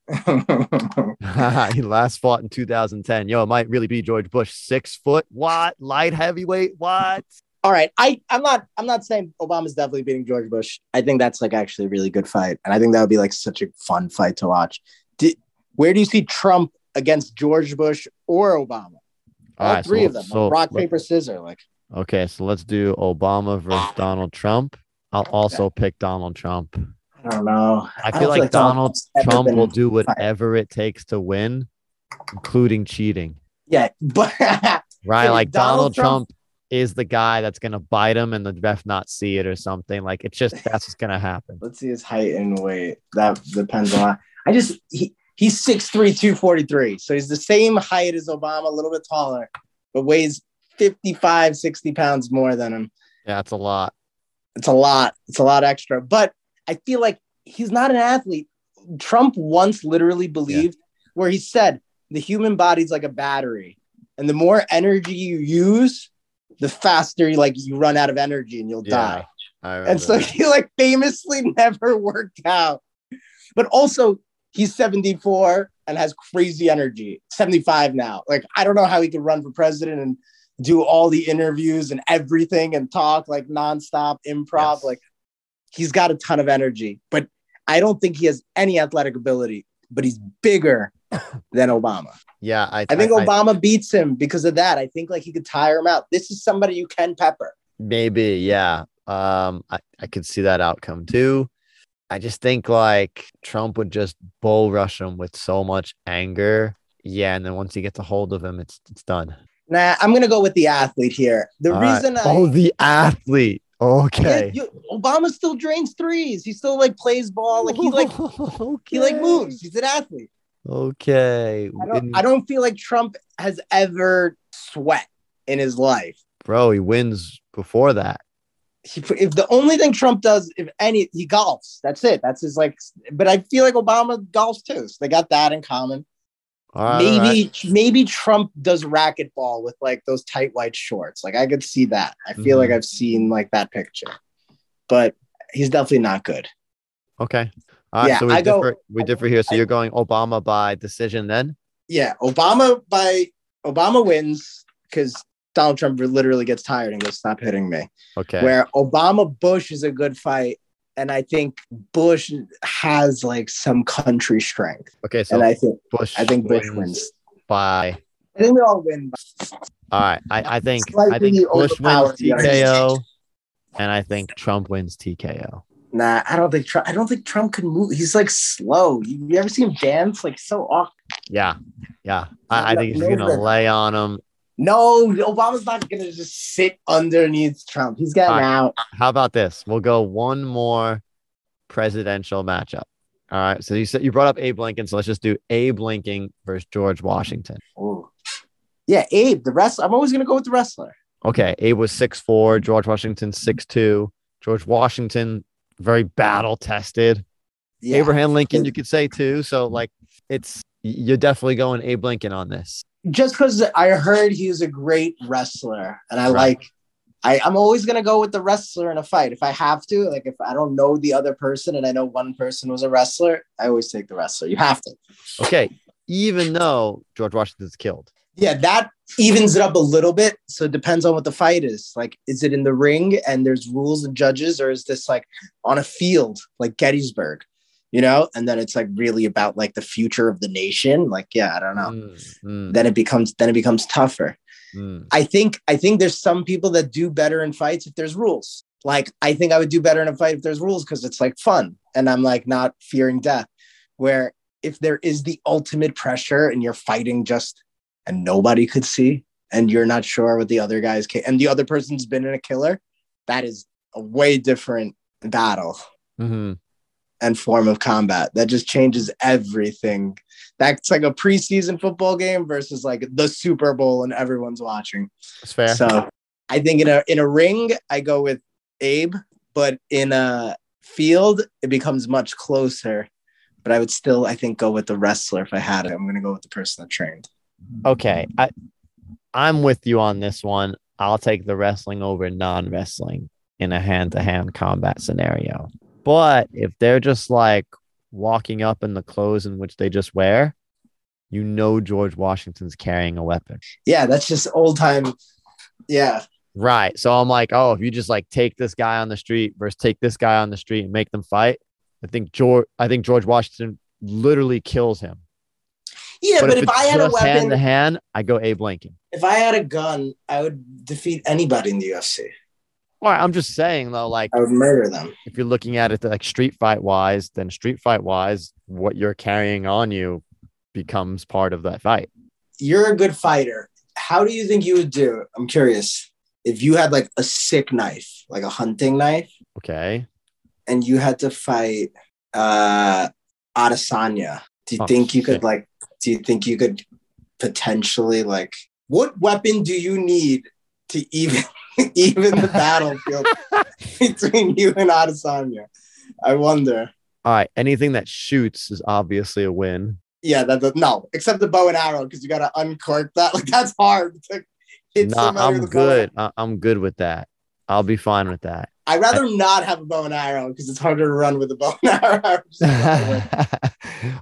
he 1.73 1.81
last 1.81 2.19
fought 2.19 2.41
in 2.41 2.49
2010. 2.49 3.29
Yo, 3.29 3.43
it 3.43 3.45
might 3.47 3.69
really 3.69 3.87
be 3.87 4.01
George 4.01 4.29
Bush. 4.29 4.51
Six 4.53 4.95
foot. 4.97 5.25
What? 5.29 5.75
Light 5.79 6.13
heavyweight. 6.13 6.73
What? 6.77 7.25
all 7.63 7.71
right. 7.71 7.91
I, 7.97 8.21
I'm 8.29 8.41
not 8.41 8.65
I'm 8.77 8.85
not 8.85 9.03
saying 9.03 9.33
Obama's 9.41 9.73
definitely 9.73 10.03
beating 10.03 10.25
George 10.25 10.49
Bush. 10.49 10.79
I 10.93 11.01
think 11.01 11.19
that's 11.19 11.41
like 11.41 11.53
actually 11.53 11.85
a 11.87 11.89
really 11.89 12.09
good 12.09 12.27
fight. 12.27 12.59
And 12.63 12.73
I 12.73 12.79
think 12.79 12.93
that 12.93 13.01
would 13.01 13.09
be 13.09 13.17
like 13.17 13.33
such 13.33 13.61
a 13.61 13.67
fun 13.75 14.09
fight 14.09 14.37
to 14.37 14.47
watch. 14.47 14.81
Did, 15.17 15.35
where 15.75 15.93
do 15.93 15.99
you 15.99 16.05
see 16.05 16.21
Trump 16.23 16.71
against 16.95 17.35
George 17.35 17.75
Bush 17.75 18.07
or 18.25 18.55
Obama? 18.57 18.93
All 19.57 19.67
All 19.67 19.73
right, 19.73 19.85
three 19.85 20.01
so- 20.01 20.05
of 20.05 20.13
them. 20.13 20.23
so 20.23 20.49
rock, 20.49 20.69
let- 20.71 20.81
paper, 20.81 20.99
scissors. 20.99 21.39
Like 21.41 21.59
Okay, 21.95 22.27
so 22.27 22.43
let's 22.45 22.63
do 22.63 22.93
Obama 22.95 23.59
versus 23.59 23.95
Donald 23.95 24.33
Trump. 24.33 24.77
I'll 25.11 25.23
also 25.23 25.69
pick 25.69 25.97
Donald 25.99 26.35
Trump. 26.35 26.77
I 27.27 27.35
don't 27.35 27.45
know. 27.45 27.89
I 28.03 28.17
feel 28.17 28.29
like 28.29 28.51
Donald 28.51 28.97
Trump 29.23 29.49
will 29.51 29.67
do 29.67 29.89
whatever 29.89 30.55
it 30.55 30.69
takes 30.69 31.05
to 31.05 31.19
win, 31.19 31.67
including 32.33 32.85
cheating. 32.85 33.35
Yeah, 33.67 33.89
but 34.01 34.33
Right? 35.07 35.29
Like 35.29 35.51
Donald 35.51 35.77
Donald, 35.77 35.95
Trump- 35.95 36.27
Trump, 36.29 36.33
is 36.69 36.93
the 36.93 37.05
guy 37.05 37.39
that's 37.39 37.59
gonna 37.59 37.79
bite 37.79 38.17
him 38.17 38.33
and 38.33 38.45
the 38.45 38.53
ref 38.61 38.85
not 38.85 39.09
see 39.09 39.37
it 39.37 39.47
or 39.47 39.55
something. 39.55 40.03
Like 40.03 40.25
it's 40.25 40.37
just 40.37 40.55
that's 40.65 40.85
what's 40.85 40.95
gonna 40.95 41.19
happen. 41.19 41.59
let's 41.61 41.79
see 41.79 41.87
his 41.87 42.03
height 42.03 42.35
and 42.35 42.59
weight. 42.59 42.97
That 43.13 43.41
depends 43.43 43.93
a 43.93 43.97
lot. 43.97 44.19
I 44.45 44.51
just 44.51 44.77
he 44.91 45.15
he's 45.35 45.65
6'3", 45.65 46.19
243. 46.19 46.97
So 46.97 47.13
he's 47.13 47.29
the 47.29 47.37
same 47.37 47.77
height 47.77 48.15
as 48.15 48.27
Obama, 48.27 48.65
a 48.65 48.73
little 48.73 48.91
bit 48.91 49.03
taller, 49.09 49.49
but 49.93 50.03
weighs 50.03 50.41
55, 50.77 51.55
60 51.55 51.91
pounds 51.93 52.31
more 52.31 52.55
than 52.55 52.73
him. 52.73 52.91
Yeah, 53.25 53.35
that's 53.35 53.51
a 53.51 53.55
lot. 53.57 53.93
It's 54.57 54.67
a 54.67 54.73
lot. 54.73 55.13
It's 55.27 55.39
a 55.39 55.43
lot 55.43 55.63
extra. 55.63 56.01
But 56.01 56.33
I 56.67 56.75
feel 56.85 56.99
like 56.99 57.19
he's 57.45 57.71
not 57.71 57.91
an 57.91 57.97
athlete. 57.97 58.47
Trump 58.99 59.35
once 59.37 59.83
literally 59.83 60.27
believed 60.27 60.77
where 61.13 61.29
he 61.29 61.37
said 61.37 61.81
the 62.11 62.19
human 62.19 62.55
body's 62.55 62.91
like 62.91 63.03
a 63.03 63.09
battery. 63.09 63.77
And 64.17 64.27
the 64.27 64.33
more 64.33 64.63
energy 64.69 65.13
you 65.13 65.37
use, 65.37 66.09
the 66.59 66.69
faster 66.69 67.29
you 67.29 67.37
like 67.37 67.53
you 67.55 67.77
run 67.77 67.97
out 67.97 68.09
of 68.09 68.17
energy 68.17 68.59
and 68.59 68.69
you'll 68.69 68.83
Yeah, 68.85 68.95
die. 68.95 69.25
And 69.91 70.01
so 70.01 70.17
he 70.17 70.45
like 70.45 70.69
famously 70.77 71.41
never 71.57 71.97
worked 71.97 72.41
out. 72.45 72.81
But 73.55 73.67
also 73.67 74.19
he's 74.51 74.73
74 74.75 75.69
and 75.85 75.97
has 75.97 76.13
crazy 76.13 76.69
energy. 76.69 77.21
75 77.31 77.93
now. 77.95 78.23
Like 78.27 78.43
I 78.55 78.63
don't 78.63 78.75
know 78.75 78.85
how 78.85 79.01
he 79.01 79.09
could 79.09 79.21
run 79.21 79.43
for 79.43 79.51
president 79.51 80.01
and 80.01 80.17
do 80.61 80.81
all 80.81 81.09
the 81.09 81.27
interviews 81.27 81.91
and 81.91 82.01
everything 82.07 82.75
and 82.75 82.91
talk 82.91 83.27
like 83.27 83.47
nonstop 83.47 84.17
improv. 84.27 84.75
Yes. 84.77 84.83
Like 84.83 84.99
he's 85.77 85.91
got 85.91 86.11
a 86.11 86.15
ton 86.15 86.39
of 86.39 86.49
energy, 86.49 86.99
but 87.11 87.27
I 87.67 87.79
don't 87.79 87.99
think 88.01 88.17
he 88.17 88.25
has 88.25 88.43
any 88.55 88.79
athletic 88.79 89.15
ability, 89.15 89.65
but 89.91 90.03
he's 90.03 90.19
bigger 90.41 90.91
than 91.51 91.69
Obama. 91.69 92.17
yeah, 92.41 92.67
I, 92.71 92.85
I 92.89 92.95
think 92.95 93.11
Obama 93.11 93.59
beats 93.59 93.93
him 93.93 94.15
because 94.15 94.43
of 94.45 94.55
that. 94.55 94.77
I 94.77 94.87
think 94.87 95.09
like 95.09 95.23
he 95.23 95.31
could 95.31 95.45
tire 95.45 95.79
him 95.79 95.87
out. 95.87 96.05
This 96.11 96.31
is 96.31 96.43
somebody 96.43 96.75
you 96.75 96.87
can 96.87 97.15
pepper. 97.15 97.53
Maybe, 97.79 98.37
yeah. 98.37 98.85
Um, 99.05 99.63
I, 99.69 99.79
I 99.99 100.07
could 100.07 100.25
see 100.25 100.41
that 100.41 100.59
outcome 100.59 101.05
too. 101.05 101.49
I 102.09 102.19
just 102.19 102.41
think 102.41 102.69
like 102.69 103.25
Trump 103.41 103.77
would 103.77 103.91
just 103.91 104.15
bull 104.41 104.71
rush 104.71 104.99
him 104.99 105.17
with 105.17 105.35
so 105.35 105.63
much 105.63 105.93
anger. 106.05 106.75
Yeah, 107.03 107.35
and 107.35 107.45
then 107.45 107.55
once 107.55 107.73
he 107.73 107.81
gets 107.81 107.99
a 107.99 108.03
hold 108.03 108.33
of 108.33 108.43
him, 108.43 108.59
it's 108.59 108.79
it's 108.89 109.03
done. 109.03 109.35
Nah, 109.69 109.95
I'm 109.99 110.13
gonna 110.13 110.27
go 110.27 110.41
with 110.41 110.53
the 110.53 110.67
athlete 110.67 111.11
here. 111.11 111.49
The 111.59 111.73
All 111.73 111.79
right. 111.81 111.93
reason 111.93 112.17
I 112.17 112.21
Oh, 112.25 112.47
the 112.47 112.73
athlete. 112.79 113.61
Okay. 113.79 114.51
Yeah, 114.53 114.63
you- 114.63 114.83
Obama 114.91 115.29
still 115.29 115.55
drains 115.55 115.93
threes. 115.95 116.43
He 116.43 116.53
still 116.53 116.77
like 116.77 116.97
plays 116.97 117.29
ball. 117.29 117.65
Like 117.65 117.75
he 117.75 117.89
like 117.91 118.19
okay. 118.19 118.83
he 118.89 118.99
like 118.99 119.21
moves. 119.21 119.61
He's 119.61 119.75
an 119.75 119.83
athlete. 119.83 120.31
Okay. 120.67 121.69
I 121.81 121.85
don't 121.85 121.97
In- 121.97 122.11
I 122.15 122.21
don't 122.21 122.47
feel 122.47 122.61
like 122.61 122.75
Trump 122.75 123.15
has 123.39 123.59
ever 123.71 124.35
sweat 124.51 125.07
in 125.45 125.59
his 125.59 125.77
life. 125.77 126.17
Bro, 126.43 126.71
he 126.71 126.79
wins 126.79 127.39
before 127.53 127.93
that. 127.93 128.21
He, 128.83 129.01
if 129.01 129.31
the 129.31 129.45
only 129.49 129.77
thing 129.77 129.91
Trump 129.91 130.21
does, 130.21 130.51
if 130.57 130.69
any, 130.79 131.09
he 131.11 131.27
golfs. 131.27 131.79
That's 131.83 132.03
it. 132.03 132.21
That's 132.23 132.41
his 132.41 132.55
like. 132.57 132.77
But 133.11 133.27
I 133.27 133.39
feel 133.39 133.63
like 133.63 133.73
Obama 133.73 134.17
golfs 134.31 134.63
too. 134.63 134.87
So 134.87 134.97
they 135.01 135.07
got 135.09 135.29
that 135.29 135.51
in 135.51 135.61
common. 135.61 136.05
All 136.73 136.83
right, 136.83 136.91
all 136.93 136.99
maybe 136.99 137.43
right. 137.45 137.71
maybe 137.71 138.03
Trump 138.03 138.51
does 138.61 138.83
racquetball 138.83 139.63
with 139.63 139.75
like 139.81 140.03
those 140.05 140.23
tight 140.25 140.51
white 140.53 140.75
shorts. 140.75 141.23
Like 141.23 141.35
I 141.35 141.47
could 141.47 141.63
see 141.63 141.85
that. 141.85 142.15
I 142.27 142.33
feel 142.33 142.57
Mhm. 142.57 142.59
like 142.61 142.71
I've 142.71 142.85
seen 142.85 143.29
like 143.29 143.49
that 143.51 143.71
picture. 143.71 144.11
But 144.89 145.15
he's 145.53 145.69
definitely 145.69 145.99
not 145.99 146.23
good. 146.23 146.47
Okay. 147.19 147.51
All 147.93 148.01
right, 148.03 148.09
Yeah, 148.09 148.19
so 148.19 148.27
we 148.27 148.33
I 148.33 148.41
go- 148.41 148.61
differ 148.61 148.75
we 148.91 149.03
differ 149.03 149.27
here. 149.27 149.43
So 149.43 149.53
I- 149.53 149.57
you're 149.57 149.65
going 149.65 149.91
Obama 149.91 150.43
by 150.43 150.75
decision 150.75 151.27
then? 151.27 151.55
yeah, 151.87 152.13
Obama 152.21 152.81
by 152.89 153.27
Obama 153.65 154.05
wins 154.05 154.65
because 154.83 155.15
Donald 155.55 155.77
Trump 155.77 155.99
literally 155.99 156.45
gets 156.45 156.61
tired 156.63 156.93
and 156.93 157.01
goes, 157.01 157.17
"Stop 157.17 157.39
hitting 157.39 157.69
me." 157.69 157.89
Okay. 158.17 158.43
Where 158.43 158.67
Obama 158.75 159.37
Bush 159.39 159.71
is 159.71 159.83
a 159.83 159.91
good 159.91 160.17
fight, 160.17 160.59
and 160.97 161.11
I 161.11 161.21
think 161.21 161.59
Bush 161.93 162.33
has 162.63 163.23
like 163.23 163.49
some 163.49 163.83
country 163.83 164.41
strength, 164.41 164.95
okay, 165.05 165.23
so 165.23 165.35
and 165.35 165.43
I 165.43 165.53
think 165.53 165.79
Bush 165.91 166.15
I 166.17 166.25
think 166.25 166.47
Bush 166.47 166.69
wins. 166.71 167.11
by 167.47 167.97
I 168.35 168.41
think 168.41 168.55
we 168.55 168.61
all 168.61 168.81
win. 168.81 169.11
all 169.91 169.99
right. 169.99 170.21
I, 170.29 170.57
I 170.57 170.59
think 170.59 170.83
I 170.97 171.17
think 171.17 171.37
Bush 171.51 171.79
wins. 171.79 172.11
TKO 172.13 172.99
and 173.77 173.91
I 173.91 174.01
think 174.01 174.35
Trump 174.35 174.69
wins 174.69 174.97
TKO. 174.97 175.63
Nah, 175.93 176.21
I 176.29 176.35
don't 176.35 176.51
think 176.51 176.65
Trump. 176.65 176.87
I 176.87 176.91
don't 176.91 177.07
think 177.07 177.25
Trump 177.25 177.53
can 177.53 177.67
move. 177.67 177.91
He's 177.91 178.13
like 178.13 178.29
slow. 178.29 179.01
You, 179.01 179.27
you 179.29 179.39
ever 179.39 179.49
see 179.49 179.63
him 179.63 179.73
dance? 179.73 180.23
Like 180.23 180.37
so 180.37 180.63
awkward. 180.63 180.93
Yeah, 181.29 181.55
yeah. 182.03 182.25
I, 182.49 182.73
I 182.73 182.75
think 182.75 182.95
he's 182.95 183.03
gonna 183.03 183.41
lay 183.41 183.67
on 183.67 183.95
him. 183.95 184.19
No, 184.57 185.07
Obama's 185.07 185.65
not 185.65 185.87
gonna 185.89 186.11
just 186.11 186.53
sit 186.53 186.79
underneath 186.87 187.63
Trump. 187.67 187.99
He's 187.99 188.13
getting 188.13 188.37
right. 188.37 188.43
out. 188.43 188.75
How 188.93 189.09
about 189.09 189.33
this? 189.33 189.63
We'll 189.67 189.79
go 189.79 190.01
one 190.01 190.43
more 190.43 191.03
presidential 191.67 192.43
matchup. 192.43 192.83
All 193.31 193.39
right. 193.39 193.63
So 193.63 193.75
you 193.75 193.85
said 193.85 194.03
you 194.03 194.11
brought 194.11 194.27
up 194.27 194.39
Abe 194.39 194.59
Lincoln, 194.59 194.87
so 194.87 194.95
let's 194.95 195.05
just 195.05 195.21
do 195.21 195.37
Abe 195.49 195.79
Lincoln 195.79 196.33
versus 196.45 196.65
George 196.71 197.01
Washington. 197.01 197.57
Ooh. 197.77 198.09
Yeah, 198.87 199.05
Abe, 199.11 199.43
the 199.43 199.51
wrestler. 199.51 199.85
I'm 199.85 199.93
always 199.93 200.11
gonna 200.11 200.25
go 200.25 200.35
with 200.35 200.45
the 200.45 200.51
wrestler. 200.51 200.95
Okay, 201.25 201.53
Abe 201.59 201.77
was 201.77 201.91
six 201.91 202.19
four, 202.19 202.59
George 202.59 202.87
Washington 202.87 203.33
six 203.33 203.65
two. 203.65 204.11
George 204.41 204.65
Washington 204.65 205.43
very 205.79 206.03
battle 206.03 206.57
tested. 206.57 207.23
Yeah. 207.81 207.97
Abraham 207.97 208.33
Lincoln, 208.33 208.65
you 208.65 208.71
could 208.71 208.87
say 208.87 209.07
too. 209.07 209.43
So 209.43 209.67
like, 209.67 209.91
it's 210.29 210.61
you're 210.81 211.17
definitely 211.17 211.55
going 211.55 211.81
Abe 211.83 212.03
Lincoln 212.03 212.33
on 212.33 212.49
this. 212.49 212.83
Just 213.11 213.33
because 213.35 213.61
I 213.75 213.89
heard 213.89 214.31
he 214.31 214.47
was 214.49 214.61
a 214.61 214.67
great 214.67 215.15
wrestler, 215.27 215.99
and 216.11 216.19
I 216.19 216.25
Right. 216.29 216.57
like. 216.57 216.65
I, 217.23 217.41
I'm 217.43 217.57
always 217.57 217.83
gonna 217.83 218.03
go 218.03 218.19
with 218.19 218.31
the 218.31 218.41
wrestler 218.43 218.91
in 218.91 218.97
a 218.99 219.03
fight 219.03 219.33
if 219.33 219.41
I 219.41 219.49
have 219.49 219.85
to. 219.87 220.07
Like 220.07 220.27
if 220.27 220.35
I 220.39 220.53
don't 220.53 220.75
know 220.75 220.97
the 220.97 221.13
other 221.13 221.33
person 221.33 221.75
and 221.75 221.85
I 221.85 221.91
know 221.91 222.05
one 222.05 222.35
person 222.35 222.71
was 222.71 222.83
a 222.83 222.89
wrestler, 222.91 223.41
I 223.59 223.67
always 223.67 223.91
take 223.91 224.07
the 224.07 224.13
wrestler. 224.15 224.47
You 224.47 224.55
have 224.57 224.81
to. 224.81 224.95
Okay, 225.41 225.67
even 226.07 226.53
though 226.53 227.03
George 227.15 227.33
Washington's 227.33 227.75
killed. 227.75 228.11
Yeah, 228.35 228.53
that 228.53 228.91
evens 229.17 229.55
it 229.55 229.63
up 229.63 229.73
a 229.73 229.79
little 229.79 230.13
bit. 230.13 230.37
So 230.47 230.65
it 230.65 230.71
depends 230.71 231.05
on 231.05 231.15
what 231.15 231.23
the 231.23 231.31
fight 231.31 231.63
is. 231.63 231.91
Like, 231.95 232.17
is 232.27 232.43
it 232.43 232.53
in 232.53 232.63
the 232.63 232.73
ring 232.73 233.19
and 233.27 233.45
there's 233.47 233.67
rules 233.67 234.05
and 234.05 234.15
judges, 234.15 234.61
or 234.61 234.69
is 234.69 234.83
this 234.83 235.09
like 235.09 235.25
on 235.65 235.79
a 235.79 235.83
field 235.83 236.39
like 236.59 236.77
Gettysburg? 236.77 237.41
You 237.91 238.01
know, 238.01 238.29
and 238.35 238.47
then 238.47 238.59
it's 238.59 238.75
like 238.75 238.87
really 238.95 239.23
about 239.25 239.55
like 239.55 239.73
the 239.73 239.81
future 239.81 240.27
of 240.27 240.41
the 240.41 240.49
nation. 240.49 241.09
Like, 241.09 241.27
yeah, 241.33 241.55
I 241.55 241.59
don't 241.61 241.75
know. 241.75 241.91
Mm, 241.91 242.35
mm, 242.43 242.73
Then 242.73 242.85
it 242.85 242.93
becomes 242.93 243.33
then 243.35 243.49
it 243.49 243.53
becomes 243.53 243.85
tougher. 243.85 244.37
mm. 244.75 245.05
I 245.11 245.23
think 245.23 245.61
I 245.67 245.77
think 245.77 245.99
there's 245.99 246.19
some 246.19 246.43
people 246.43 246.69
that 246.71 246.91
do 246.91 247.09
better 247.09 247.41
in 247.43 247.53
fights 247.53 247.87
if 247.87 247.95
there's 247.95 248.15
rules. 248.15 248.63
Like 248.83 249.11
I 249.21 249.33
think 249.33 249.53
I 249.53 249.59
would 249.59 249.69
do 249.69 249.81
better 249.81 250.01
in 250.01 250.07
a 250.09 250.15
fight 250.15 250.35
if 250.35 250.41
there's 250.43 250.59
rules 250.59 250.83
because 250.83 251.03
it's 251.05 251.21
like 251.21 251.39
fun 251.39 251.77
and 251.95 252.09
I'm 252.09 252.23
like 252.23 252.45
not 252.45 252.75
fearing 252.81 253.21
death. 253.21 253.47
Where 253.95 254.33
if 254.61 254.79
there 254.79 254.99
is 255.01 255.23
the 255.23 255.39
ultimate 255.45 255.95
pressure 255.95 256.49
and 256.49 256.61
you're 256.61 256.73
fighting 256.73 257.23
just 257.23 257.63
and 258.05 258.23
nobody 258.23 258.67
could 258.67 258.83
see 258.85 259.23
and 259.51 259.71
you're 259.71 259.85
not 259.85 260.03
sure 260.03 260.37
what 260.37 260.49
the 260.49 260.59
other 260.59 260.81
guys 260.81 261.07
can 261.07 261.21
and 261.25 261.39
the 261.39 261.47
other 261.47 261.63
person's 261.65 262.05
been 262.05 262.25
in 262.25 262.33
a 262.33 262.39
killer, 262.39 262.81
that 263.27 263.45
is 263.45 263.65
a 263.95 264.01
way 264.01 264.37
different 264.37 264.95
battle 265.21 265.79
Mhm. 266.19 266.59
And 267.21 267.37
form 267.37 267.67
of 267.67 267.79
combat. 267.79 268.31
That 268.33 268.47
just 268.47 268.67
changes 268.67 269.11
everything. 269.21 270.17
That's 270.59 270.89
like 270.89 271.03
a 271.03 271.13
preseason 271.13 271.79
football 271.79 272.15
game 272.17 272.47
versus 272.47 272.83
like 272.83 273.07
the 273.11 273.27
Super 273.27 273.73
Bowl 273.73 274.03
and 274.03 274.13
everyone's 274.13 274.61
watching. 274.61 275.09
It's 275.41 275.53
fair. 275.53 275.69
So 275.69 276.09
I 276.49 276.59
think 276.59 276.81
in 276.81 276.87
a 276.87 277.03
in 277.07 277.19
a 277.19 277.27
ring, 277.27 277.71
I 277.89 278.01
go 278.01 278.21
with 278.21 278.41
Abe, 278.81 279.15
but 279.53 279.79
in 279.89 280.11
a 280.11 280.55
field, 280.81 281.41
it 281.61 281.67
becomes 281.67 282.07
much 282.07 282.35
closer. 282.35 283.07
But 283.63 283.71
I 283.71 283.79
would 283.79 283.91
still, 283.91 284.25
I 284.25 284.35
think, 284.35 284.57
go 284.57 284.71
with 284.71 284.87
the 284.87 284.97
wrestler 284.97 285.41
if 285.41 285.53
I 285.53 285.59
had 285.59 285.85
it. 285.85 285.91
I'm 285.91 286.07
gonna 286.07 286.21
go 286.21 286.33
with 286.33 286.43
the 286.43 286.49
person 286.49 286.83
that 286.83 286.89
trained. 286.89 287.27
okay, 287.85 288.27
I 288.37 288.49
I'm 289.33 289.61
with 289.61 289.85
you 289.85 289.99
on 289.99 290.19
this 290.19 290.43
one. 290.43 290.75
I'll 290.97 291.17
take 291.17 291.45
the 291.45 291.55
wrestling 291.55 292.01
over 292.01 292.29
non-wrestling 292.29 293.29
in 293.59 293.71
a 293.71 293.79
hand-to-hand 293.79 294.53
combat 294.53 295.01
scenario. 295.01 295.69
But 296.07 296.47
if 296.53 296.71
they're 296.79 297.01
just 297.01 297.29
like 297.29 297.67
walking 298.11 298.61
up 298.61 298.83
in 298.83 298.93
the 298.93 299.03
clothes 299.03 299.45
in 299.45 299.57
which 299.57 299.75
they 299.75 299.89
just 299.89 300.15
wear, 300.15 300.55
you 301.29 301.43
know 301.43 301.81
George 301.81 302.15
Washington's 302.15 302.75
carrying 302.75 303.17
a 303.17 303.23
weapon. 303.23 303.59
Yeah, 303.85 304.05
that's 304.05 304.27
just 304.27 304.47
old 304.53 304.77
time. 304.77 305.13
Yeah, 305.87 306.23
Right. 306.57 306.97
So 306.97 307.13
I'm 307.13 307.29
like, 307.29 307.49
oh, 307.53 307.73
if 307.73 307.81
you 307.81 307.91
just 307.91 308.09
like 308.09 308.27
take 308.29 308.57
this 308.57 308.73
guy 308.73 308.97
on 308.97 309.09
the 309.09 309.17
street 309.17 309.53
versus 309.57 309.75
take 309.75 309.99
this 309.99 310.17
guy 310.17 310.37
on 310.37 310.49
the 310.49 310.57
street 310.57 310.85
and 310.85 310.91
make 310.91 311.11
them 311.11 311.21
fight, 311.21 311.59
I 312.03 312.07
think 312.07 312.31
George 312.31 312.65
I 312.79 312.87
think 312.87 313.05
George 313.05 313.25
Washington 313.25 313.77
literally 314.01 314.59
kills 314.59 314.99
him. 314.99 315.19
yeah. 316.19 316.39
But, 316.41 316.51
if, 316.51 316.63
it's 316.63 316.71
I 316.71 316.85
had 316.85 316.99
a 316.99 317.09
just 317.09 317.19
hand 317.19 317.35
weapon, 317.35 317.49
to 317.51 317.57
hand, 317.57 317.99
I 318.15 318.23
go 318.23 318.39
Abe 318.39 318.61
Lincoln. 318.61 318.97
if 319.11 319.23
I 319.23 319.35
had 319.35 319.53
a 319.53 319.63
gun, 319.63 320.13
I 320.27 320.41
would 320.41 320.85
defeat 320.85 321.21
anybody 321.27 321.69
in 321.69 321.77
the 321.77 321.91
UFC. 321.91 322.29
All 323.01 323.11
right, 323.11 323.21
I'm 323.21 323.31
just 323.33 323.53
saying 323.53 323.91
though, 323.91 324.09
like 324.09 324.31
I 324.35 324.39
would 324.39 324.49
murder 324.49 324.89
them. 324.89 325.13
if 325.25 325.37
you're 325.37 325.45
looking 325.45 325.77
at 325.77 325.91
it 325.91 326.03
like 326.03 326.23
street 326.23 326.55
fight 326.59 326.81
wise, 326.81 327.29
then 327.35 327.49
street 327.51 327.79
fight 327.79 328.03
wise, 328.03 328.53
what 328.65 328.95
you're 328.95 329.13
carrying 329.13 329.67
on 329.67 329.91
you 329.91 330.23
becomes 330.73 331.23
part 331.25 331.53
of 331.53 331.63
that 331.63 331.81
fight. 331.81 332.09
You're 332.59 332.91
a 332.91 332.95
good 332.95 333.15
fighter. 333.15 333.69
How 333.95 334.23
do 334.25 334.33
you 334.33 334.47
think 334.47 334.65
you 334.65 334.75
would 334.77 334.89
do? 334.89 335.25
I'm 335.37 335.47
curious. 335.47 336.11
If 336.43 336.63
you 336.63 336.75
had 336.75 336.91
like 336.91 337.09
a 337.17 337.23
sick 337.23 337.71
knife, 337.71 338.25
like 338.29 338.43
a 338.43 338.49
hunting 338.49 338.97
knife, 338.97 339.31
Okay. 339.57 340.07
and 340.67 340.83
you 340.83 340.97
had 340.97 341.19
to 341.19 341.29
fight 341.29 341.91
uh 342.33 343.09
Adesanya, 343.55 344.41
do 344.65 344.75
you 344.75 344.81
Oh, 344.83 344.87
think 344.87 345.13
you 345.13 345.21
shit. 345.21 345.25
could 345.25 345.43
like 345.43 345.67
do 346.01 346.11
you 346.11 346.17
think 346.19 346.45
you 346.47 346.57
could 346.57 346.83
potentially 347.39 348.23
like 348.23 348.53
what 348.87 349.19
weapon 349.19 349.63
do 349.63 349.73
you 349.79 349.99
need 349.99 350.43
to 350.89 351.05
even 351.15 351.43
even 351.95 352.39
the 352.39 352.47
battlefield 352.47 353.25
between 353.99 354.55
you 354.57 354.73
and 354.77 354.89
Adesanya? 354.89 355.65
I 356.23 356.35
wonder. 356.35 356.89
All 357.25 357.33
right. 357.33 357.49
Anything 357.55 357.91
that 357.93 358.07
shoots 358.07 358.71
is 358.71 358.81
obviously 358.87 359.43
a 359.43 359.51
win. 359.51 359.99
Yeah, 360.23 360.43
that, 360.45 360.61
that 360.61 360.75
no, 360.75 361.07
except 361.13 361.39
the 361.39 361.47
bow 361.47 361.67
and 361.67 361.77
arrow 361.77 362.03
because 362.05 362.23
you 362.23 362.29
got 362.29 362.39
to 362.39 362.51
uncork 362.55 363.11
that. 363.15 363.33
Like 363.33 363.45
that's 363.45 363.73
hard 363.79 364.17
to 364.31 364.43
hit 364.93 365.09
Nah, 365.11 365.33
I'm 365.35 365.35
with 365.35 365.43
a 365.45 365.45
bow 365.45 365.61
and- 365.61 365.69
good. 365.71 366.11
I- 366.17 366.31
I'm 366.37 366.57
good 366.57 366.77
with 366.79 366.97
that. 366.97 367.27
I'll 367.69 367.83
be 367.83 367.97
fine 367.97 368.29
with 368.29 368.41
that. 368.41 368.69
I'd 368.89 369.01
rather 369.01 369.29
not 369.29 369.65
have 369.65 369.81
a 369.81 369.85
bow 369.85 370.05
and 370.05 370.13
arrow 370.13 370.47
because 370.47 370.69
it's 370.69 370.79
harder 370.79 371.05
to 371.05 371.11
run 371.11 371.37
with 371.37 371.51
a 371.51 371.55
bow 371.57 371.77
and 371.83 372.03
arrow. 372.03 372.41
Just 372.49 372.61
not 372.61 373.09
with- 373.09 373.73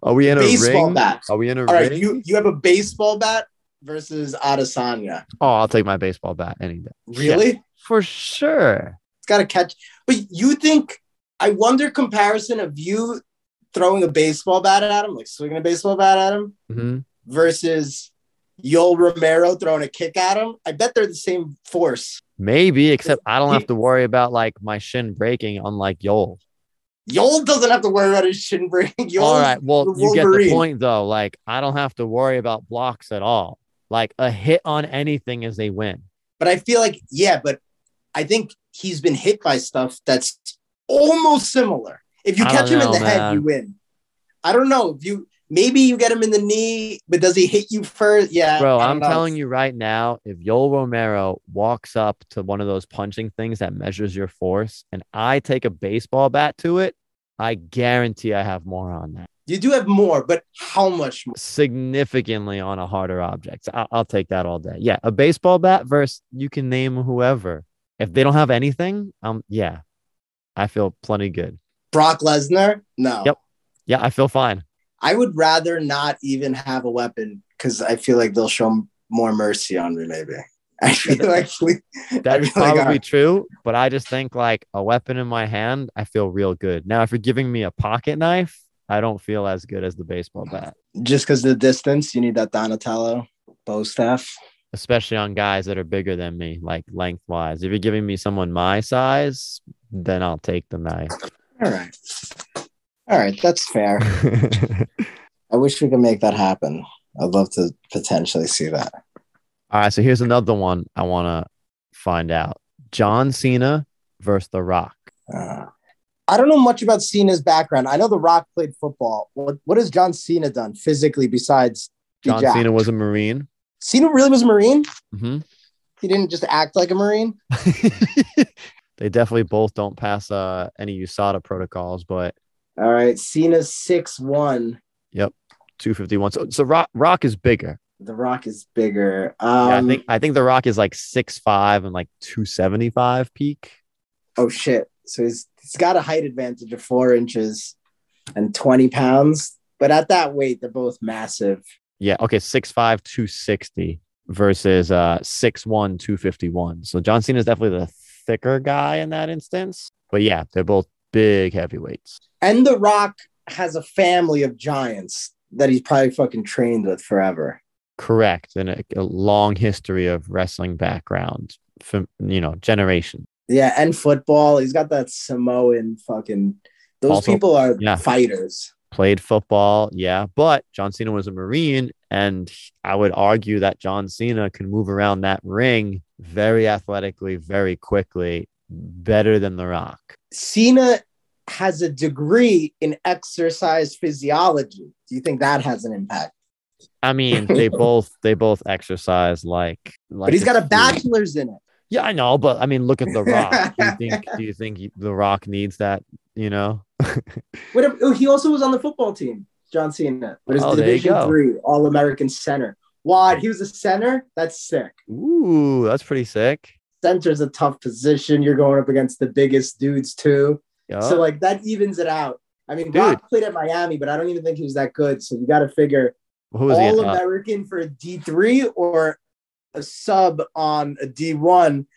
Are 0.04 0.14
we 0.16 0.28
in 0.30 0.40
a 0.40 0.42
Baseball 0.42 0.86
ring? 0.86 0.94
bat. 0.96 1.22
Are 1.30 1.38
we 1.38 1.50
in 1.50 1.58
a 1.60 1.62
All 1.62 1.68
right, 1.74 1.92
ring? 1.92 2.02
you 2.02 2.22
you 2.26 2.36
have 2.36 2.48
a 2.48 2.52
baseball 2.52 3.18
bat 3.20 3.46
versus 3.84 4.36
Adesanya. 4.42 5.26
oh, 5.42 5.48
I'll 5.56 5.68
take 5.68 5.86
my 5.86 5.98
baseball 5.98 6.34
bat 6.34 6.58
any 6.62 6.76
day. 6.80 6.92
Really? 7.08 7.64
For 7.78 8.02
sure. 8.02 8.98
It's 9.20 9.28
got 9.28 9.38
to 9.40 9.46
catch. 9.46 9.76
But 10.08 10.18
you 10.30 10.56
think? 10.56 11.00
I 11.40 11.52
wonder 11.52 11.92
comparison 11.92 12.60
of 12.60 12.80
you 12.80 13.22
throwing 13.74 14.04
a 14.04 14.08
baseball 14.08 14.62
bat 14.62 14.84
at 14.84 15.04
him, 15.06 15.16
like 15.16 15.28
swinging 15.28 15.58
a 15.58 15.62
baseball 15.62 15.98
bat 15.98 16.18
at 16.18 16.34
him, 16.34 16.54
Mhm. 16.72 17.04
versus 17.28 18.12
Yoel 18.64 18.98
Romero 18.98 19.56
throwing 19.56 19.84
a 19.84 19.88
kick 19.90 20.16
at 20.16 20.38
him. 20.38 20.56
I 20.66 20.72
bet 20.72 20.94
they're 20.96 21.06
the 21.08 21.14
same 21.14 21.58
force. 21.66 22.22
Maybe, 22.40 22.92
except 22.92 23.22
I 23.26 23.40
don't 23.40 23.52
have 23.54 23.68
to 23.68 23.76
worry 23.76 24.06
about 24.06 24.32
like 24.32 24.54
my 24.62 24.78
shin 24.78 25.14
breaking, 25.14 25.60
unlike 25.64 26.00
Yoel. 26.00 26.38
Yoel 27.10 27.46
doesn't 27.46 27.70
have 27.70 27.82
to 27.82 27.90
worry 27.90 28.10
about 28.10 28.24
his 28.26 28.38
shin 28.38 28.70
breaking. 28.70 29.12
All 29.20 29.40
right. 29.40 29.62
Well, 29.62 29.94
you 29.98 30.14
get 30.16 30.24
the 30.24 30.50
point 30.50 30.80
though. 30.80 31.06
Like, 31.06 31.38
I 31.46 31.60
don't 31.62 31.76
have 31.76 31.94
to 31.96 32.06
worry 32.08 32.38
about 32.38 32.68
blocks 32.70 33.12
at 33.12 33.22
all. 33.22 33.60
Like 33.90 34.14
a 34.18 34.32
hit 34.32 34.62
on 34.66 34.86
anything 34.86 35.44
is 35.44 35.60
a 35.60 35.70
win. 35.70 36.04
But 36.40 36.48
I 36.48 36.58
feel 36.58 36.82
like, 36.82 37.00
yeah, 37.12 37.40
but 37.44 37.60
I 38.14 38.24
think 38.24 38.54
he's 38.72 39.02
been 39.02 39.16
hit 39.16 39.42
by 39.42 39.58
stuff 39.58 40.00
that's 40.06 40.40
almost 40.88 41.52
similar. 41.52 42.02
If 42.24 42.40
you 42.40 42.46
catch 42.46 42.70
don't 42.70 42.82
him 42.82 42.82
in 42.82 42.86
know, 42.86 42.92
the 42.94 43.06
head, 43.06 43.34
you 43.34 43.42
win. 43.42 43.76
I 44.44 44.54
don't 44.54 44.70
know 44.70 44.96
if 44.96 45.06
you 45.06 45.28
maybe 45.50 45.82
you 45.82 45.98
get 45.98 46.12
him 46.12 46.24
in 46.24 46.32
the 46.32 46.42
knee, 46.42 47.00
but 47.08 47.22
does 47.22 47.36
he 47.36 47.46
hit 47.46 47.72
you 47.72 47.84
first? 47.84 48.32
Yeah, 48.32 48.60
Bro, 48.60 48.80
I'm 48.80 49.00
know. 49.00 49.08
telling 49.08 49.36
you 49.36 49.48
right 49.48 49.74
now, 49.74 50.20
if 50.26 50.38
Yoel 50.38 50.72
Romero 50.72 51.42
walks 51.52 51.96
up 51.96 52.24
to 52.32 52.44
one 52.44 52.62
of 52.62 52.68
those 52.68 52.86
punching 52.86 53.32
things 53.32 53.60
that 53.60 53.74
measures 53.74 54.16
your 54.16 54.28
force 54.28 54.84
and 54.92 55.04
I 55.14 55.40
take 55.40 55.66
a 55.66 55.70
baseball 55.70 56.30
bat 56.30 56.58
to 56.60 56.80
it, 56.80 56.96
I 57.38 57.56
guarantee 57.56 58.34
I 58.34 58.44
have 58.44 58.66
more 58.66 58.92
on 58.92 59.14
that. 59.14 59.30
You 59.48 59.58
do 59.60 59.72
have 59.72 59.88
more, 59.88 60.26
but 60.26 60.44
how 60.58 60.90
much 60.90 61.26
more? 61.28 61.36
Significantly 61.38 62.60
on 62.60 62.80
a 62.80 62.88
harder 62.88 63.22
object. 63.22 63.70
I- 63.74 63.86
I'll 63.92 64.06
take 64.06 64.30
that 64.30 64.46
all 64.46 64.60
day. 64.60 64.78
Yeah. 64.80 64.98
A 65.04 65.12
baseball 65.12 65.60
bat 65.60 65.86
versus 65.86 66.22
you 66.32 66.50
can 66.50 66.70
name 66.70 66.96
whoever. 67.04 67.64
If 68.00 68.12
they 68.14 68.24
don't 68.24 68.34
have 68.34 68.50
anything, 68.50 69.14
um, 69.24 69.44
yeah, 69.48 69.80
I 70.56 70.68
feel 70.68 70.96
plenty 71.04 71.30
good. 71.30 71.60
Brock 71.92 72.20
Lesnar? 72.20 72.82
No. 72.98 73.24
Yep. 73.26 73.38
Yeah, 73.86 74.04
I 74.04 74.10
feel 74.10 74.28
fine. 74.28 74.64
I 75.02 75.14
would 75.14 75.36
rather 75.36 75.80
not 75.80 76.18
even 76.24 76.54
have 76.54 76.84
a 76.86 76.90
weapon 76.90 77.44
because 77.58 77.82
I 77.82 77.96
feel 77.96 78.18
like 78.18 78.34
they'll 78.34 78.50
show 78.50 78.86
more 79.10 79.32
mercy 79.34 79.78
on 79.78 79.96
me. 79.96 80.06
Maybe 80.08 80.34
I 80.82 80.94
feel 80.94 81.26
like 81.28 81.48
That's 82.24 82.26
like 82.26 82.54
probably 82.54 82.96
I- 82.96 82.98
true, 82.98 83.48
but 83.64 83.76
I 83.76 83.88
just 83.90 84.10
think 84.10 84.36
like 84.36 84.66
a 84.74 84.84
weapon 84.84 85.16
in 85.18 85.28
my 85.28 85.46
hand, 85.46 85.90
I 85.96 86.04
feel 86.06 86.30
real 86.30 86.56
good. 86.56 86.86
Now, 86.86 87.04
if 87.04 87.12
you're 87.12 87.20
giving 87.20 87.50
me 87.52 87.64
a 87.64 87.72
pocket 87.72 88.18
knife, 88.18 88.60
I 88.88 89.02
don't 89.02 89.20
feel 89.20 89.48
as 89.48 89.66
good 89.66 89.84
as 89.84 89.96
the 89.96 90.04
baseball 90.04 90.46
bat, 90.52 90.76
just 91.02 91.26
because 91.26 91.42
the 91.42 91.56
distance, 91.56 92.14
you 92.14 92.22
need 92.22 92.36
that 92.36 92.52
Donatello 92.52 93.28
bow 93.66 93.84
staff. 93.84 94.36
especially 94.74 95.18
on 95.18 95.34
guys 95.34 95.66
that 95.66 95.78
are 95.78 95.84
bigger 95.84 96.16
than 96.16 96.38
me, 96.38 96.60
like 96.62 96.84
lengthwise. 96.92 97.64
If 97.64 97.70
you're 97.70 97.80
giving 97.80 98.06
me 98.06 98.18
someone 98.18 98.52
my 98.52 98.82
size, 98.82 99.62
then 99.92 100.22
I'll 100.22 100.38
take 100.38 100.66
the 100.70 100.78
knife. 100.78 101.12
All 101.64 101.72
right, 101.72 101.96
all 103.08 103.18
right, 103.18 103.40
that's 103.42 103.70
fair. 103.72 104.00
I 105.52 105.58
wish 105.58 105.82
we 105.82 105.90
could 105.90 106.00
make 106.00 106.22
that 106.22 106.34
happen. 106.34 106.86
I'd 107.20 107.30
love 107.30 107.50
to 107.52 107.74
potentially 107.92 108.48
see 108.48 108.68
that. 108.70 108.94
All 109.72 109.80
right, 109.82 109.94
so 109.94 110.02
here's 110.02 110.22
another 110.22 110.54
one 110.54 110.86
I 110.96 111.04
want 111.04 111.26
to 111.28 111.50
find 111.98 112.30
out: 112.30 112.62
John 112.92 113.32
Cena 113.32 113.86
versus 114.22 114.50
The 114.50 114.62
Rock. 114.62 114.96
Uh, 115.34 115.66
I 116.28 116.38
don't 116.38 116.50
know 116.50 116.58
much 116.58 116.82
about 116.82 117.02
Cena's 117.04 117.42
background. 117.42 117.88
I 117.88 117.98
know 117.98 118.08
The 118.08 118.18
Rock 118.20 118.48
played 118.56 118.76
football. 118.76 119.30
What 119.34 119.58
what 119.66 119.78
has 119.78 119.90
John 119.90 120.12
Cena 120.14 120.50
done 120.50 120.74
physically 120.74 121.28
besides 121.28 121.90
John 122.24 122.42
jacked? 122.42 122.58
Cena 122.58 122.72
was 122.72 122.88
a 122.88 122.92
Marine. 122.92 123.48
Cena 123.80 124.10
really 124.12 124.30
was 124.32 124.42
a 124.42 124.46
Marine? 124.48 124.84
hmm 125.12 125.38
He 126.02 126.08
didn't 126.08 126.32
just 126.32 126.44
act 126.46 126.76
like 126.76 126.90
a 126.90 126.96
Marine? 126.96 127.36
they 128.98 129.10
definitely 129.10 129.44
both 129.44 129.74
don't 129.74 129.96
pass 129.96 130.32
uh, 130.32 130.70
any 130.80 131.00
USADA 131.02 131.44
protocols, 131.44 132.04
but 132.04 132.34
All 132.78 132.92
right. 132.92 133.18
Cena's 133.20 133.74
six 133.74 134.20
one. 134.20 134.80
Yep, 135.12 135.34
251. 135.80 136.32
So, 136.32 136.50
so 136.50 136.64
Rock, 136.64 136.90
Rock 136.94 137.24
is 137.24 137.36
bigger. 137.36 137.80
The 138.00 138.14
Rock 138.16 138.48
is 138.48 138.68
bigger. 138.76 139.36
Um, 139.40 139.70
yeah, 139.70 139.78
I 139.78 139.82
think 139.82 140.04
I 140.10 140.20
think 140.20 140.34
The 140.34 140.44
Rock 140.44 140.68
is 140.68 140.78
like 140.78 140.96
six 140.96 141.40
five 141.40 141.86
and 141.86 141.94
like 141.94 142.10
275 142.22 143.34
peak. 143.34 143.72
oh 144.38 144.50
shit. 144.50 144.90
So 145.08 145.24
he's 145.24 145.48
he's 145.62 145.76
got 145.78 145.96
a 145.96 146.02
height 146.02 146.24
advantage 146.24 146.74
of 146.74 146.82
four 146.82 147.14
inches 147.14 147.76
and 148.36 148.54
20 148.54 148.90
pounds. 148.90 149.58
But 149.80 149.92
at 149.92 150.10
that 150.10 150.34
weight, 150.34 150.62
they're 150.62 150.70
both 150.70 150.98
massive. 151.02 151.64
Yeah, 152.00 152.18
okay, 152.20 152.38
6'5, 152.38 152.74
260 153.04 154.00
versus 154.28 154.92
uh 154.92 155.20
6'1, 155.22 156.00
251. 156.00 156.84
So 156.84 157.00
John 157.00 157.22
Cena 157.22 157.40
is 157.40 157.46
definitely 157.46 157.80
the 157.80 157.92
thicker 158.26 158.60
guy 158.60 158.98
in 158.98 159.10
that 159.10 159.30
instance. 159.30 159.90
But 160.12 160.22
yeah, 160.22 160.44
they're 160.54 160.64
both 160.64 160.88
big 161.12 161.54
heavyweights. 161.54 162.20
And 162.42 162.66
The 162.66 162.78
Rock 162.78 163.18
has 163.48 163.76
a 163.76 163.84
family 163.84 164.44
of 164.44 164.58
giants 164.58 165.34
that 165.52 165.70
he's 165.70 165.82
probably 165.82 166.12
fucking 166.12 166.44
trained 166.44 166.86
with 166.86 167.02
forever. 167.02 167.62
Correct. 167.98 168.56
And 168.56 168.70
a, 168.70 168.84
a 168.96 169.04
long 169.04 169.56
history 169.56 170.08
of 170.08 170.30
wrestling 170.30 170.76
background 170.76 171.58
from 171.82 172.08
you 172.20 172.42
know, 172.42 172.56
generation. 172.56 173.28
Yeah, 173.48 173.74
and 173.78 173.96
football. 173.96 174.58
He's 174.58 174.74
got 174.74 174.90
that 174.90 175.10
Samoan 175.10 175.98
fucking. 175.98 176.56
Those 177.02 177.12
Also- 177.12 177.32
people 177.34 177.56
are 177.56 177.78
yeah. 177.80 177.96
fighters. 177.96 178.72
Played 178.92 179.20
football, 179.20 179.90
yeah, 179.92 180.28
but 180.36 180.64
John 180.72 180.94
Cena 180.94 181.12
was 181.12 181.28
a 181.28 181.32
Marine, 181.32 181.92
and 182.10 182.50
I 182.82 182.96
would 182.96 183.12
argue 183.14 183.60
that 183.60 183.78
John 183.78 184.08
Cena 184.08 184.50
can 184.50 184.70
move 184.72 184.88
around 184.88 185.22
that 185.22 185.42
ring 185.44 186.02
very 186.20 186.66
athletically, 186.66 187.36
very 187.36 187.76
quickly, 187.76 188.48
better 188.70 189.38
than 189.38 189.58
The 189.58 189.68
Rock. 189.68 190.00
Cena 190.32 191.02
has 191.50 191.82
a 191.82 191.90
degree 191.90 192.74
in 192.80 192.96
exercise 193.04 193.98
physiology. 193.98 194.94
Do 195.10 195.16
you 195.16 195.20
think 195.22 195.42
that 195.42 195.62
has 195.64 195.84
an 195.84 195.92
impact? 195.92 196.32
I 197.04 197.12
mean, 197.14 197.48
they 197.48 197.68
both 197.70 198.10
they 198.24 198.34
both 198.34 198.64
exercise 198.66 199.44
like 199.44 199.94
like 200.10 200.28
but 200.28 200.34
he's 200.34 200.44
got 200.46 200.56
a 200.56 200.62
bachelor's 200.62 201.36
in 201.36 201.50
it. 201.50 201.56
Yeah, 201.90 202.02
I 202.02 202.12
know, 202.14 202.38
but 202.38 202.62
I 202.62 202.66
mean, 202.66 202.84
look 202.86 203.02
at 203.02 203.10
The 203.14 203.24
Rock. 203.24 203.76
do 203.80 203.86
you 203.86 203.92
think 203.98 204.26
do 204.38 204.44
you 204.44 204.54
think 204.54 204.78
he- 204.78 204.92
The 204.98 205.14
Rock 205.14 205.48
needs 205.48 205.78
that? 205.78 206.04
You 206.36 206.50
know, 206.50 206.84
What 207.74 207.98
oh, 208.02 208.12
he 208.12 208.28
also 208.28 208.52
was 208.52 208.62
on 208.62 208.72
the 208.72 208.80
football 208.80 209.14
team, 209.14 209.46
John 209.72 209.92
Cena, 209.92 210.38
but 210.46 210.56
his 210.56 210.64
Oh, 210.64 210.76
Division. 210.76 211.28
Three 211.28 211.56
All 211.64 211.86
American 211.88 212.28
center. 212.30 212.76
Why? 213.04 213.38
He 213.38 213.48
was 213.48 213.62
a 213.62 213.66
center. 213.68 214.26
That's 214.36 214.60
sick. 214.68 214.92
ooh, 215.10 215.86
that's 215.86 216.04
pretty 216.04 216.26
sick. 216.26 216.74
Center's 217.04 217.40
a 217.40 217.48
tough 217.50 217.80
position. 217.80 218.42
You're 218.42 218.56
going 218.56 218.80
up 218.82 218.90
against 218.90 219.20
the 219.20 219.28
biggest 219.28 219.80
dudes 219.80 220.16
too. 220.16 220.60
Yeah, 220.90 221.02
So 221.02 221.20
like 221.20 221.40
that 221.42 221.64
evens 221.66 222.00
it 222.00 222.08
out. 222.08 222.42
I 222.68 222.74
mean, 222.76 222.88
Dude. 222.88 222.96
Rock 222.96 223.30
played 223.30 223.44
at 223.44 223.54
Miami, 223.54 223.98
but 223.98 224.10
I 224.10 224.18
don't 224.18 224.30
even 224.30 224.44
think 224.44 224.58
he 224.58 224.64
was 224.64 224.74
that 224.74 224.94
good. 224.94 225.22
So 225.22 225.36
you 225.36 225.46
got 225.46 225.60
to 225.60 225.70
figure 225.70 226.16
who 226.52 226.66
was 226.66 226.80
he? 226.80 226.86
all? 226.86 227.00
American 227.02 227.66
for 227.66 227.86
D 227.86 228.18
three 228.18 228.66
or 228.76 229.20
a 229.76 229.84
sub 229.84 230.42
on 230.56 230.98
a 231.02 231.08
D 231.08 231.34
one. 231.34 231.88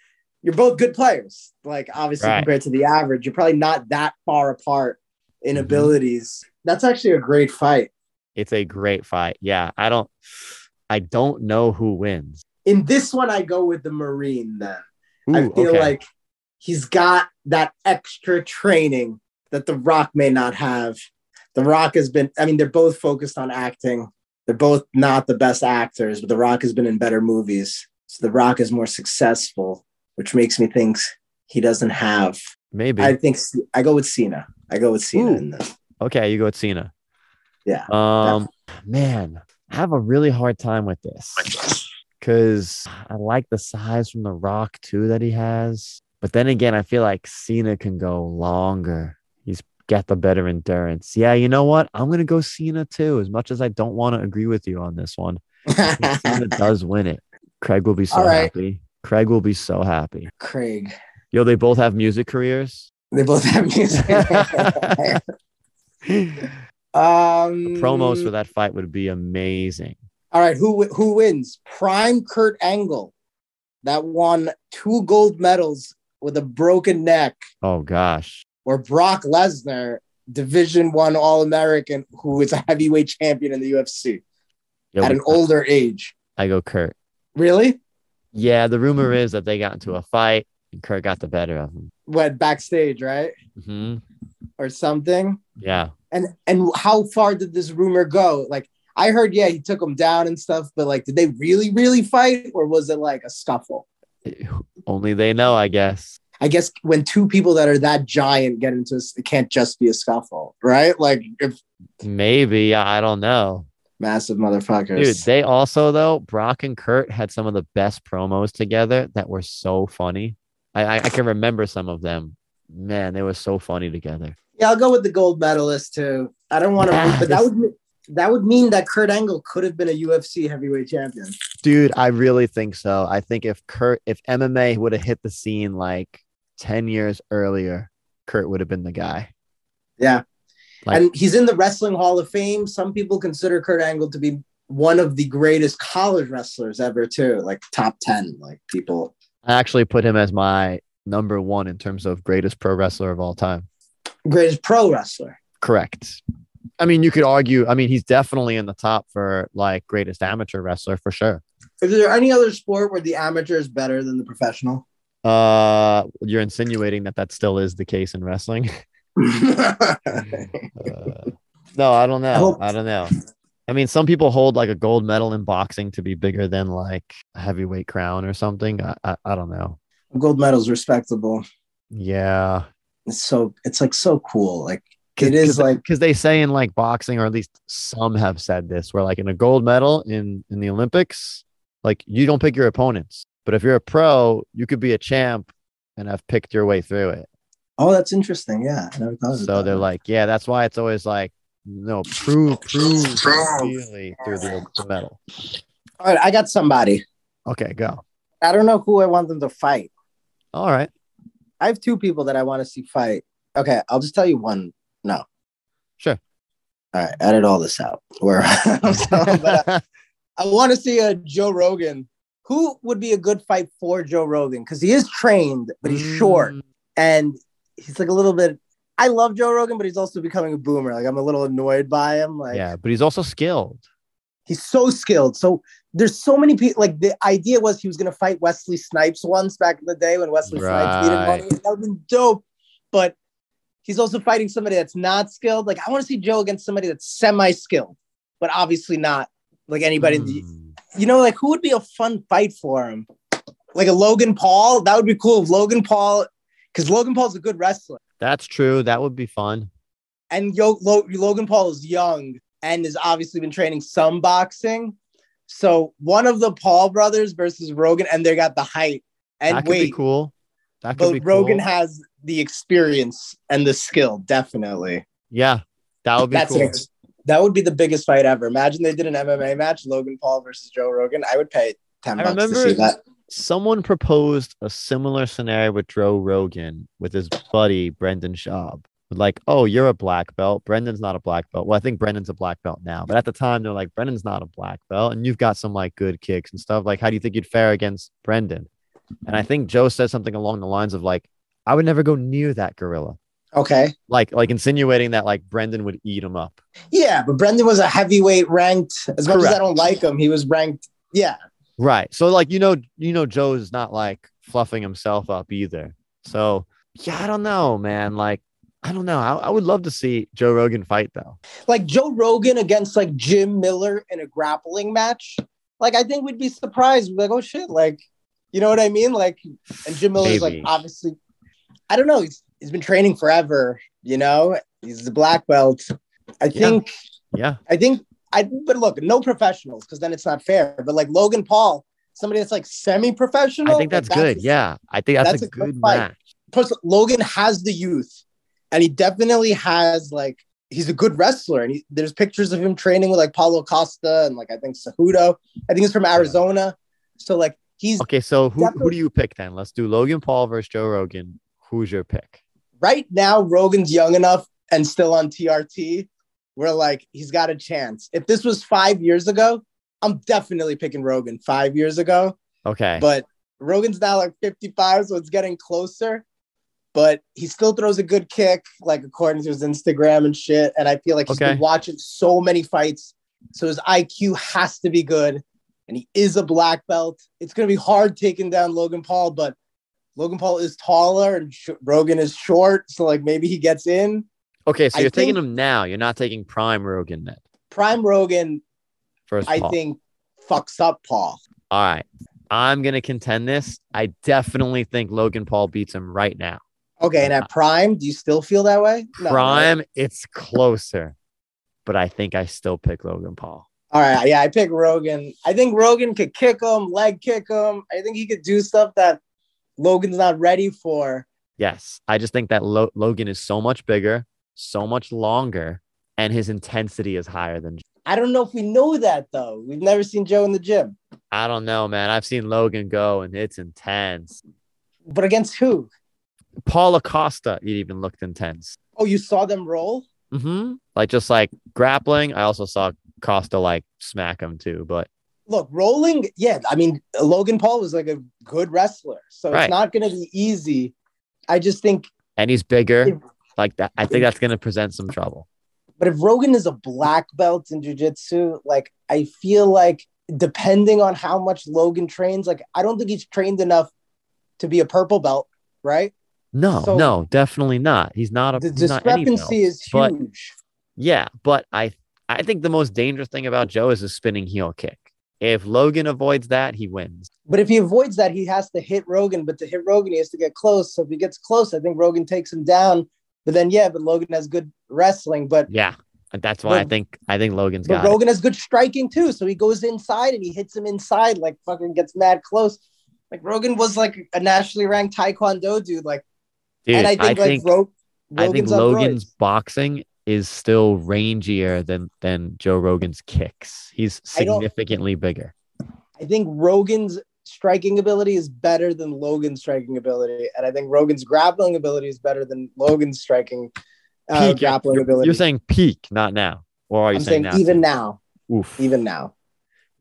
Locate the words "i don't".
9.77-10.09, 10.89-11.43, 53.61-53.95, 112.75-113.21, 126.51-126.75, 171.93-172.23, 172.63-172.87, 179.25-179.51, 208.43-208.67, 309.47-309.77, 317.23-317.43, 318.83-319.07, 331.89-332.07, 428.05-428.33, 431.31-431.65, 462.75-462.99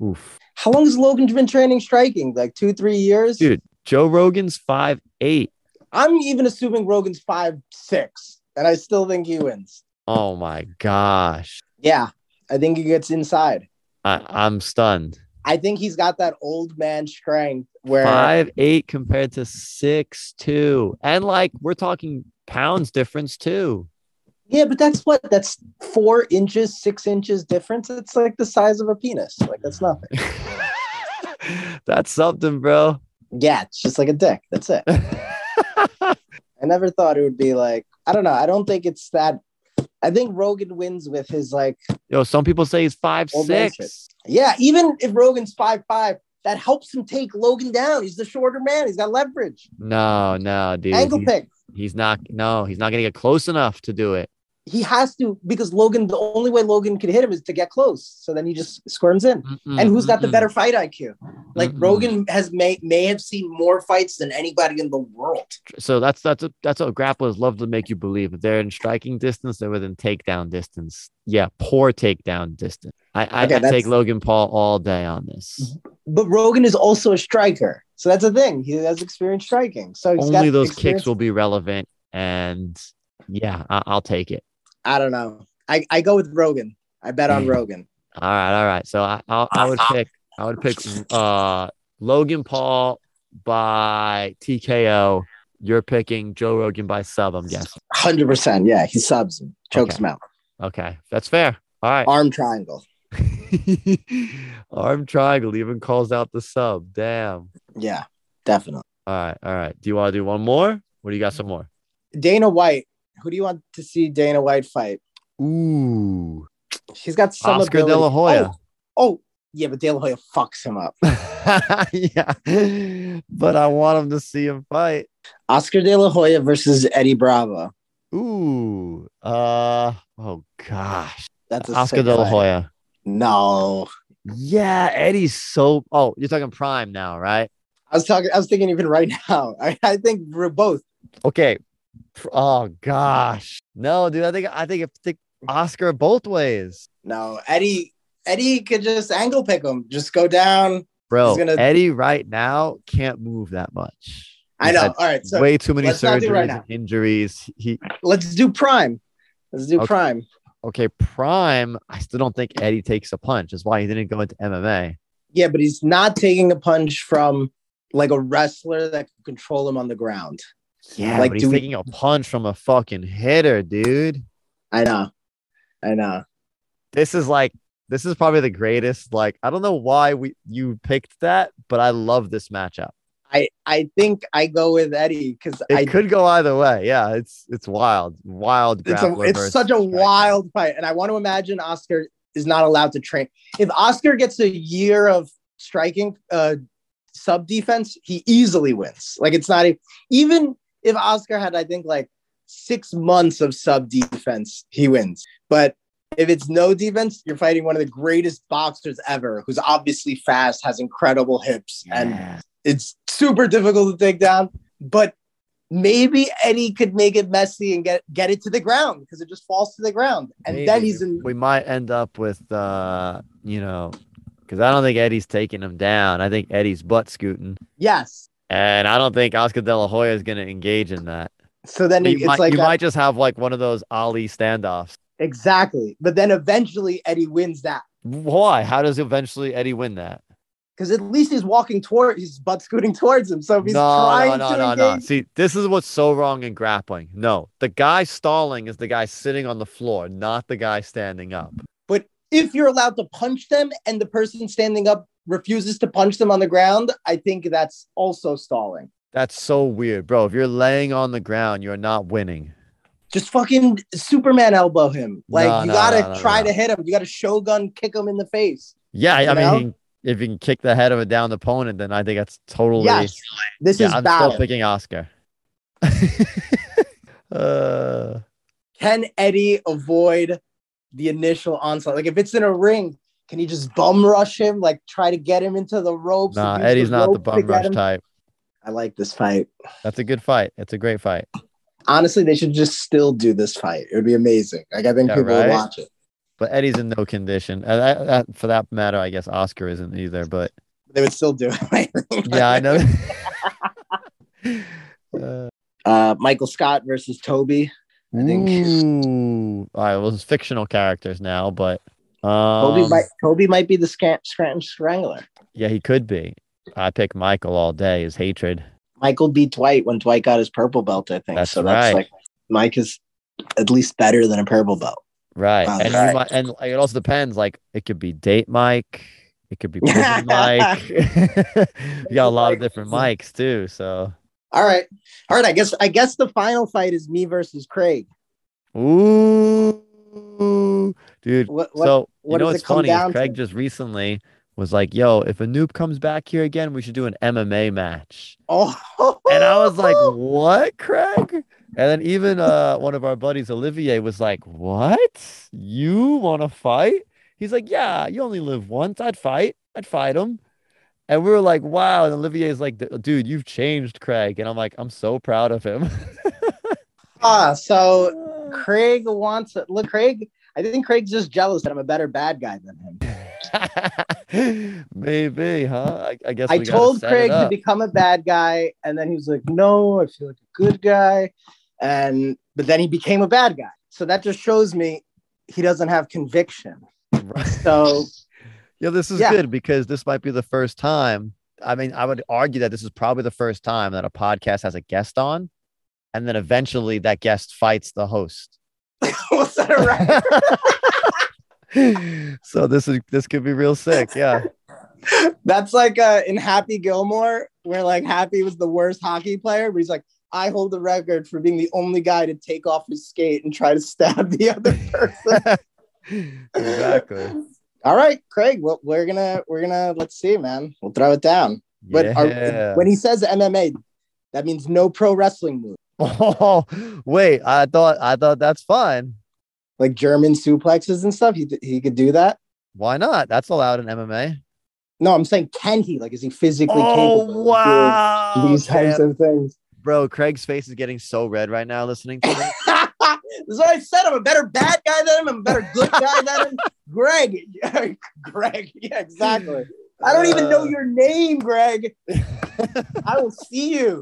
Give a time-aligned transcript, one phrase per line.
[0.04, 0.40] Oof.
[0.56, 2.34] How long has Logan been training striking?
[2.34, 3.38] Like two, three years?
[3.38, 5.54] Dude, Joe Rogan's five eight.
[5.94, 9.86] I'm even assuming Rogan's five six, and I still think he wins.
[10.08, 11.60] Oh my gosh.
[11.80, 12.10] Yeah,
[12.50, 13.68] I think he gets inside.
[14.06, 15.20] I, I'm stunned.
[15.44, 20.98] I think he's got that old man strength where Five eight compared to six two.
[21.02, 23.88] And like we're talking pounds difference too.
[24.48, 27.90] yeah, but that's what that's four inches, six inches difference.
[27.90, 29.38] It's like the size of a penis.
[29.42, 30.10] Like that's nothing.
[31.86, 33.00] That's something, bro.
[33.32, 34.42] Yeah, it's just like a dick.
[34.52, 34.84] That's it.
[34.88, 36.16] I
[36.64, 38.34] never thought it would be like I don't know.
[38.34, 39.40] I don't think it's that.
[40.02, 41.78] I think Rogan wins with his like
[42.10, 44.08] Yo, some people say he's five six.
[44.26, 44.54] yeah.
[44.60, 48.04] Even if Rogan's five five, that helps him take Logan down.
[48.04, 48.88] He's the shorter man.
[48.88, 49.70] He's got leverage.
[49.78, 50.94] No, no, dude.
[50.94, 51.50] Angle he's, pick.
[51.76, 54.30] he's not no, he's not gonna get close enough to do it.
[54.68, 56.08] He has to because Logan.
[56.08, 58.06] The only way Logan can hit him is to get close.
[58.22, 59.42] So then he just squirms in.
[59.66, 60.32] and who's got the Mm-mm.
[60.34, 61.14] better fight IQ?
[61.56, 61.82] Like Mm-mm.
[61.82, 65.48] Rogan has may may have seen more fights than anybody in the world.
[65.80, 68.34] So that's that's a, that's what grapplers love to make you believe.
[68.34, 71.10] If they're in striking distance, they're within takedown distance.
[71.26, 72.94] Yeah, poor takedown distance.
[73.16, 75.78] I I, Okay, take Logan Paul all day on this.
[76.06, 78.64] But Rogan is also a striker, so that's a thing.
[78.64, 82.78] He has experience striking, so Only those experience- kicks will be relevant, and
[83.28, 84.44] yeah, I, I'll take it.
[84.88, 85.46] I don't know.
[85.68, 86.76] I, I go with Rogan.
[87.04, 87.50] I bet on Mm.
[87.50, 87.88] Rogan.
[88.16, 88.88] All right, all right.
[88.88, 90.08] So I I, I would pick
[90.40, 90.78] I would pick
[91.12, 91.68] uh
[92.00, 93.00] Logan Paul
[93.44, 95.24] by TKO.
[95.60, 97.36] You're picking Joe Rogan by sub.
[97.36, 97.82] I'm guessing.
[97.94, 98.66] Hundred percent.
[98.66, 100.02] Yeah, he subs him, chokes Okay.
[100.04, 100.20] him out.
[100.62, 101.58] Okay, that's fair.
[101.84, 102.08] All right.
[102.08, 102.84] Arm triangle.
[104.72, 106.94] Arm triangle even calls out the sub.
[106.94, 107.50] Damn.
[107.76, 108.06] Yeah,
[108.46, 108.84] definitely.
[109.06, 109.80] All right, all right.
[109.80, 110.82] Do you want to do one more?
[111.02, 111.34] What do you got?
[111.34, 111.70] Some more?
[112.18, 112.88] Dana White.
[113.22, 115.02] Who do you want to see Dana White fight?
[115.42, 116.48] Ooh,
[116.96, 117.94] She's got some of Oscar ability.
[117.94, 118.52] De La Hoya.
[118.52, 118.56] Oh,
[118.98, 119.22] oh,
[119.54, 120.96] yeah, but De La Hoya fucks him up.
[121.94, 122.34] yeah,
[123.30, 125.08] but I want him to see him fight.
[125.50, 127.72] Oscar De La Hoya versus Eddie Bravo.
[128.16, 132.30] Ooh, uh, oh gosh, That's a Oscar De La fight.
[132.30, 132.72] Hoya.
[133.06, 133.88] No,
[134.26, 135.86] Yeah, Eddie's so.
[135.92, 137.50] Oh, you're talking prime now, right?
[137.90, 138.30] I was talking.
[138.34, 139.56] I was thinking even right now.
[139.62, 140.82] I, I think we're both.
[141.24, 141.58] Okay.
[142.32, 144.24] Oh gosh, no, dude.
[144.24, 145.18] I think I think I think
[145.48, 147.94] Oscar both ways, No, Eddie.
[148.26, 149.86] Eddie could just ankle pick him.
[149.88, 150.86] Just go down.
[151.10, 151.30] bro.
[151.30, 154.34] He's gonna- Eddie right now can't move that much.
[154.60, 154.94] I know.
[154.98, 157.50] All right, so way too many let's not do it surgeries right and injuries.
[157.56, 159.00] He let's do Prime.
[159.54, 159.86] Let's do Okay.
[159.86, 160.26] Prime.
[160.64, 161.78] okay, prime.
[161.88, 163.52] I still don't think Eddie takes a punch.
[163.52, 164.98] That's why he didn't go into MMA.
[165.32, 167.52] Yeah, but he's not taking a punch from
[167.94, 170.40] like a wrestler that can control him on the ground.
[170.96, 174.24] Yeah, Like, but he's we- taking a punch from a fucking hitter, dude.
[174.72, 175.10] I know.
[175.84, 176.24] I know.
[176.94, 177.54] This is like
[177.90, 179.14] this is probably the greatest.
[179.14, 182.90] Like, I don't know why we you picked that, but I love this matchup.
[183.32, 186.86] I I think I go with Eddie because It I could go either way.
[186.88, 188.82] Yeah, it's it's wild, wild.
[188.88, 192.64] it's a, it's such a wild fight, and I want to imagine Oscar is not
[192.64, 193.28] allowed to train.
[193.60, 196.56] If Oscar gets a year of striking uh
[197.14, 199.18] sub defense, he easily wins.
[199.20, 199.66] Like it's not
[200.10, 202.10] even if Oscar had, I think, like
[202.46, 205.26] six months of sub defense, he wins.
[205.50, 205.76] But
[206.18, 210.66] if it's no defense, you're fighting one of the greatest boxers ever, who's obviously fast,
[210.66, 214.50] has incredible hips, and it's super difficult to take down.
[214.80, 215.14] But
[215.70, 219.28] maybe Eddie could make it messy and get get it to the ground because it
[219.28, 221.22] just falls to the ground, and then he's in.
[221.24, 223.92] We might end up with, uh, you know,
[224.40, 226.22] because I don't think Eddie's taking him down.
[226.22, 228.30] I think Eddie's butt scooting, Yes.
[228.50, 231.32] And I don't think Oscar De La Hoya is going to engage in that.
[231.66, 233.84] So then You, it's might, like you a- might just have like one of those
[233.92, 234.96] Ali standoffs.
[235.20, 235.98] exactly.
[236.00, 238.64] But then eventually Eddie wins that Why?
[238.64, 240.22] How does eventually Eddie win that?
[240.76, 243.42] because at least he's walking toward, he's butt scooting towards him.
[243.42, 244.90] So if he's no, trying no, no, to no, no.
[244.92, 247.10] engage, See, this is what's so wrong in grappling.
[247.16, 251.34] No, the guy stalling is the guy sitting on the floor, not the guy standing
[251.34, 251.52] up.
[251.88, 256.18] but if you're allowed to punch them and the person standing up refuses to punch
[256.18, 258.90] them on the ground, I think that's also stalling.
[259.14, 260.26] That's so weird, bro.
[260.26, 262.54] If you're laying on the ground, you're not winning.
[263.12, 265.24] Just fucking Superman elbow him.
[265.30, 266.82] Like No, you no, gotta no, try to hit him.
[266.84, 268.76] You gotta shogun kick him in the face.
[268.92, 269.74] Yeah, I mean, he
[270.12, 272.86] if you can kick the head of a downed opponent, then I think that's totally.
[272.86, 273.20] Yes,
[273.60, 274.32] this yeah, is I'm battle.
[274.32, 275.10] still picking Oscar.
[277.32, 278.20] uh,
[278.80, 280.40] Can Eddie avoid
[280.94, 281.96] the initial onslaught?
[281.96, 282.98] Like if it's in a ring,
[283.28, 284.60] can he just bum rush him?
[284.60, 286.36] Like try to get him into the ropes?
[286.36, 288.04] nah, Eddie's not the rope to bum rush type.
[288.64, 289.48] I like this fight.
[289.84, 290.52] That's a good fight.
[290.58, 291.26] It's a great fight.
[291.88, 293.86] Honestly, they should just still do this fight.
[293.92, 294.66] It would be amazing.
[294.74, 295.48] Like I think Yeah, people right?
[295.48, 295.88] would watch it.
[296.38, 297.64] But Eddie's in no condition.
[297.66, 300.26] Uh, that, that, for that matter, I guess Oscar isn't either.
[300.26, 300.52] But
[300.94, 301.90] They would still do it.
[302.28, 302.78] yeah, I know.
[305.20, 305.50] uh,
[305.86, 307.72] uh, Michael Scott versus Toby.
[308.18, 309.70] I think Ooh.
[309.74, 309.98] All right.
[309.98, 311.82] Well, it's fictional characters now, but
[312.28, 315.26] Toby um, might Toby might be the Scant- Scranton Strangler.
[315.54, 316.34] yeah, he could be.
[316.76, 318.04] I pick Michael all day.
[318.04, 318.64] His hatred.
[319.02, 321.12] Michael beat Dwight when Dwight got his purple belt.
[321.12, 321.62] I think That's so.
[321.64, 321.96] That's right.
[321.96, 322.10] like
[322.50, 323.00] Mike is
[323.58, 325.02] at least better than a purple belt.
[325.36, 325.68] Right.
[325.68, 325.78] Wow.
[325.80, 326.14] and you Right.
[326.16, 327.38] might, and it also depends.
[327.38, 329.02] Like it could be date Mike.
[329.52, 330.90] It could be prison Mike.
[330.90, 333.68] you got a lot of different mics too.
[333.68, 334.12] So
[334.52, 334.86] All right,
[335.30, 335.46] all right.
[335.46, 338.08] I guess I guess the final fight is me versus Craig.
[338.76, 339.84] ooh,
[341.22, 341.48] dude.
[341.48, 343.38] What, what, so you know what's funny is Craig to?
[343.38, 344.20] just recently
[344.56, 347.72] was like, "Yo, if a noob comes back here again, we should do an MMA
[347.72, 348.76] match." oh,
[349.32, 351.44] And I was like, "What, Craig?" And
[351.76, 355.48] then even uh, one of our buddies, Olivier, was like, "What?
[355.52, 357.04] You want to fight?"
[357.38, 359.00] He's like, "Yeah, you only live once.
[359.00, 359.56] I'd fight.
[359.76, 360.40] I'd fight him."
[361.10, 364.76] And we were like, "Wow!" And Olivier's like, "Dude, you've changed, Craig." And I'm like,
[364.78, 365.90] "I'm so proud of him."
[367.22, 369.70] ah, so Craig wants it.
[369.70, 370.30] Look, Craig.
[370.58, 373.00] I think Craig's just jealous that I'm a better bad guy than him.
[374.96, 376.08] Maybe, huh?
[376.10, 379.28] I, I guess I told Craig to become a bad guy, and then he was
[379.28, 381.32] like, "No, I feel like a good guy,"
[381.80, 383.70] and but then he became a bad guy.
[383.90, 385.04] So that just shows me
[385.48, 386.82] he doesn't have conviction.
[387.62, 388.06] So
[388.80, 389.32] Yeah, this is Yeah.
[389.32, 391.34] good because this might be the first time.
[391.64, 394.62] I mean, I would argue that this is probably the first time that a podcast
[394.64, 395.50] has a guest on,
[396.14, 398.60] and then eventually that guest fights the host.
[399.32, 400.24] was that a record?
[402.44, 404.16] so this is this could be real sick.
[404.16, 404.46] Yeah.
[405.46, 409.78] That's like uh, in Happy Gilmore, where like Happy was the worst hockey player, but
[409.78, 413.08] he's like, I hold the record for being the only guy to take off his
[413.08, 415.58] skate and try to stab the other person.
[416.56, 417.44] exactly.
[417.84, 418.60] All right, Craig.
[418.62, 420.74] Well, we're gonna we're gonna let's see, man.
[420.82, 421.62] We'll throw it down.
[421.84, 423.74] But are- when he says MMA,
[424.34, 426.66] that means no pro wrestling move, oh,
[427.06, 429.16] wait, I thought I thought that's fine.
[429.80, 431.36] like German suplexes and stuff.
[431.36, 432.38] He he could do that.
[432.76, 433.28] Why not?
[433.30, 434.38] That's allowed in MMA.
[435.00, 436.00] No, I'm saying can he?
[436.00, 439.58] Like, is he physically Oh capable of wow, these types of things?
[439.82, 440.08] bro!
[440.10, 442.54] Craig's face is getting so red right now listening to this.
[443.48, 444.04] is what I said.
[444.06, 445.28] I'm a better bad guy than him.
[445.30, 446.58] I'm a better good guy than him.
[446.92, 447.40] Greg.
[448.22, 448.72] Greg.
[448.76, 449.64] Yeah, exactly.
[450.04, 450.66] I don't even know Uh.
[450.66, 451.96] your name, Greg.
[453.06, 454.02] I will see you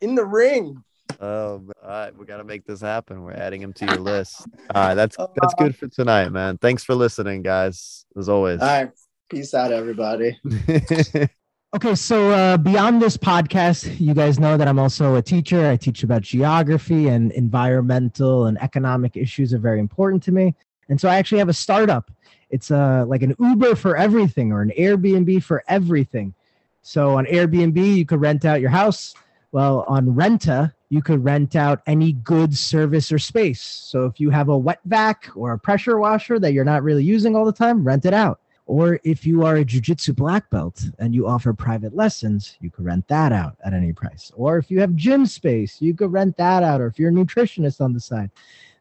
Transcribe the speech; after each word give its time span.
in 0.00 0.14
the 0.14 0.24
ring. 0.24 0.82
Oh, 1.20 1.58
man. 1.58 1.72
all 1.82 1.88
right, 1.88 2.16
we 2.16 2.26
got 2.26 2.38
to 2.38 2.44
make 2.44 2.64
this 2.64 2.80
happen. 2.80 3.22
We're 3.22 3.32
adding 3.32 3.62
him 3.62 3.72
to 3.74 3.86
your 3.86 3.98
list. 3.98 4.46
All 4.74 4.88
right, 4.88 4.94
that's 4.94 5.16
that's 5.16 5.54
good 5.54 5.76
for 5.76 5.88
tonight, 5.88 6.30
man. 6.30 6.58
Thanks 6.58 6.84
for 6.84 6.94
listening, 6.94 7.42
guys. 7.42 8.04
As 8.16 8.28
always. 8.28 8.60
All 8.60 8.66
right. 8.66 8.90
Peace 9.30 9.54
out, 9.54 9.72
everybody. 9.72 10.38
Okay, 11.74 11.94
so 11.94 12.30
uh, 12.30 12.56
beyond 12.56 13.02
this 13.02 13.18
podcast, 13.18 14.00
you 14.00 14.14
guys 14.14 14.38
know 14.38 14.56
that 14.56 14.66
I'm 14.66 14.78
also 14.78 15.16
a 15.16 15.20
teacher. 15.20 15.68
I 15.68 15.76
teach 15.76 16.04
about 16.04 16.22
geography 16.22 17.08
and 17.08 17.32
environmental 17.32 18.46
and 18.46 18.56
economic 18.62 19.14
issues 19.14 19.52
are 19.52 19.58
very 19.58 19.78
important 19.78 20.22
to 20.22 20.32
me. 20.32 20.54
And 20.88 20.98
so 20.98 21.08
I 21.08 21.16
actually 21.16 21.38
have 21.40 21.50
a 21.50 21.52
startup. 21.52 22.10
It's 22.48 22.70
uh, 22.70 23.04
like 23.06 23.22
an 23.22 23.34
Uber 23.38 23.74
for 23.74 23.94
everything 23.94 24.52
or 24.52 24.62
an 24.62 24.72
Airbnb 24.78 25.42
for 25.42 25.64
everything. 25.68 26.32
So 26.80 27.18
on 27.18 27.26
Airbnb, 27.26 27.96
you 27.96 28.06
could 28.06 28.22
rent 28.22 28.46
out 28.46 28.62
your 28.62 28.70
house. 28.70 29.14
Well, 29.52 29.84
on 29.86 30.06
Rentah, 30.14 30.72
you 30.88 31.02
could 31.02 31.24
rent 31.24 31.56
out 31.56 31.82
any 31.86 32.12
goods, 32.12 32.60
service, 32.60 33.10
or 33.10 33.18
space. 33.18 33.60
So 33.62 34.06
if 34.06 34.20
you 34.20 34.30
have 34.30 34.48
a 34.48 34.56
wet 34.56 34.80
vac 34.84 35.28
or 35.34 35.52
a 35.52 35.58
pressure 35.58 35.98
washer 35.98 36.38
that 36.38 36.52
you're 36.52 36.64
not 36.64 36.82
really 36.82 37.04
using 37.04 37.34
all 37.34 37.44
the 37.44 37.52
time, 37.52 37.84
rent 37.84 38.04
it 38.04 38.14
out. 38.14 38.40
Or 38.66 38.98
if 39.04 39.24
you 39.24 39.44
are 39.44 39.56
a 39.56 39.64
jujitsu 39.64 40.14
black 40.14 40.50
belt 40.50 40.84
and 40.98 41.14
you 41.14 41.28
offer 41.28 41.52
private 41.52 41.94
lessons, 41.94 42.56
you 42.60 42.70
could 42.70 42.84
rent 42.84 43.06
that 43.08 43.32
out 43.32 43.56
at 43.64 43.72
any 43.72 43.92
price. 43.92 44.32
Or 44.34 44.58
if 44.58 44.70
you 44.70 44.80
have 44.80 44.94
gym 44.96 45.24
space, 45.26 45.80
you 45.80 45.94
could 45.94 46.12
rent 46.12 46.36
that 46.36 46.64
out. 46.64 46.80
Or 46.80 46.88
if 46.88 46.98
you're 46.98 47.10
a 47.10 47.12
nutritionist 47.12 47.80
on 47.80 47.92
the 47.92 48.00
side. 48.00 48.30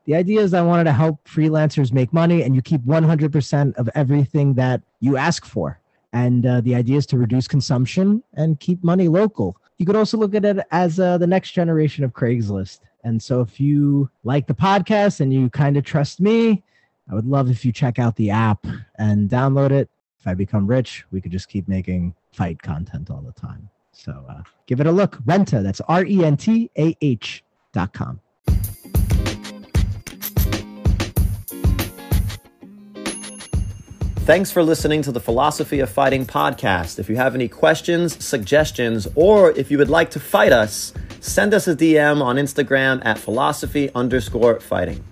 The 0.05 0.15
idea 0.15 0.41
is 0.41 0.53
I 0.53 0.61
wanted 0.61 0.83
to 0.85 0.93
help 0.93 1.23
freelancers 1.27 1.91
make 1.91 2.13
money 2.13 2.43
and 2.43 2.55
you 2.55 2.61
keep 2.61 2.81
100% 2.81 3.75
of 3.75 3.89
everything 3.95 4.53
that 4.55 4.81
you 4.99 5.17
ask 5.17 5.45
for. 5.45 5.79
And 6.13 6.45
uh, 6.45 6.61
the 6.61 6.75
idea 6.75 6.97
is 6.97 7.05
to 7.07 7.17
reduce 7.17 7.47
consumption 7.47 8.23
and 8.35 8.59
keep 8.59 8.83
money 8.83 9.07
local. 9.07 9.57
You 9.77 9.85
could 9.85 9.95
also 9.95 10.17
look 10.17 10.33
at 10.35 10.45
it 10.45 10.65
as 10.71 10.99
uh, 10.99 11.17
the 11.17 11.27
next 11.27 11.51
generation 11.51 12.03
of 12.03 12.13
Craigslist. 12.13 12.79
And 13.03 13.21
so 13.21 13.41
if 13.41 13.59
you 13.59 14.09
like 14.23 14.47
the 14.47 14.53
podcast 14.53 15.19
and 15.19 15.33
you 15.33 15.49
kind 15.49 15.77
of 15.77 15.83
trust 15.83 16.19
me, 16.19 16.63
I 17.09 17.13
would 17.13 17.27
love 17.27 17.51
if 17.51 17.63
you 17.65 17.71
check 17.71 17.99
out 17.99 18.15
the 18.15 18.29
app 18.31 18.65
and 18.97 19.29
download 19.29 19.71
it. 19.71 19.89
If 20.19 20.27
I 20.27 20.33
become 20.33 20.65
rich, 20.65 21.05
we 21.11 21.21
could 21.21 21.31
just 21.31 21.49
keep 21.49 21.67
making 21.67 22.15
fight 22.31 22.61
content 22.61 23.11
all 23.11 23.21
the 23.21 23.39
time. 23.39 23.69
So 23.91 24.25
uh, 24.27 24.41
give 24.65 24.79
it 24.79 24.87
a 24.87 24.91
look. 24.91 25.17
Rentah, 25.25 25.61
that's 25.61 25.81
R 25.81 26.03
E 26.05 26.23
N 26.23 26.35
T 26.35 26.71
A 26.77 26.97
H 27.01 27.43
dot 27.73 27.93
com. 27.93 28.19
Thanks 34.25 34.49
for 34.49 34.63
listening 34.63 35.03
to 35.03 35.11
the 35.11 35.19
Philosophy 35.19 35.81
of 35.81 35.89
Fighting 35.91 36.25
podcast. 36.25 36.97
If 36.97 37.09
you 37.09 37.15
have 37.15 37.35
any 37.35 37.47
questions, 37.47 38.25
suggestions, 38.25 39.07
or 39.13 39.51
if 39.51 39.69
you 39.69 39.77
would 39.77 39.91
like 39.91 40.09
to 40.09 40.19
fight 40.19 40.51
us, 40.51 40.93
send 41.19 41.53
us 41.53 41.67
a 41.67 41.75
DM 41.75 42.23
on 42.23 42.37
Instagram 42.37 43.05
at 43.05 43.19
philosophy 43.19 43.91
underscore 43.93 44.59
fighting. 44.59 45.03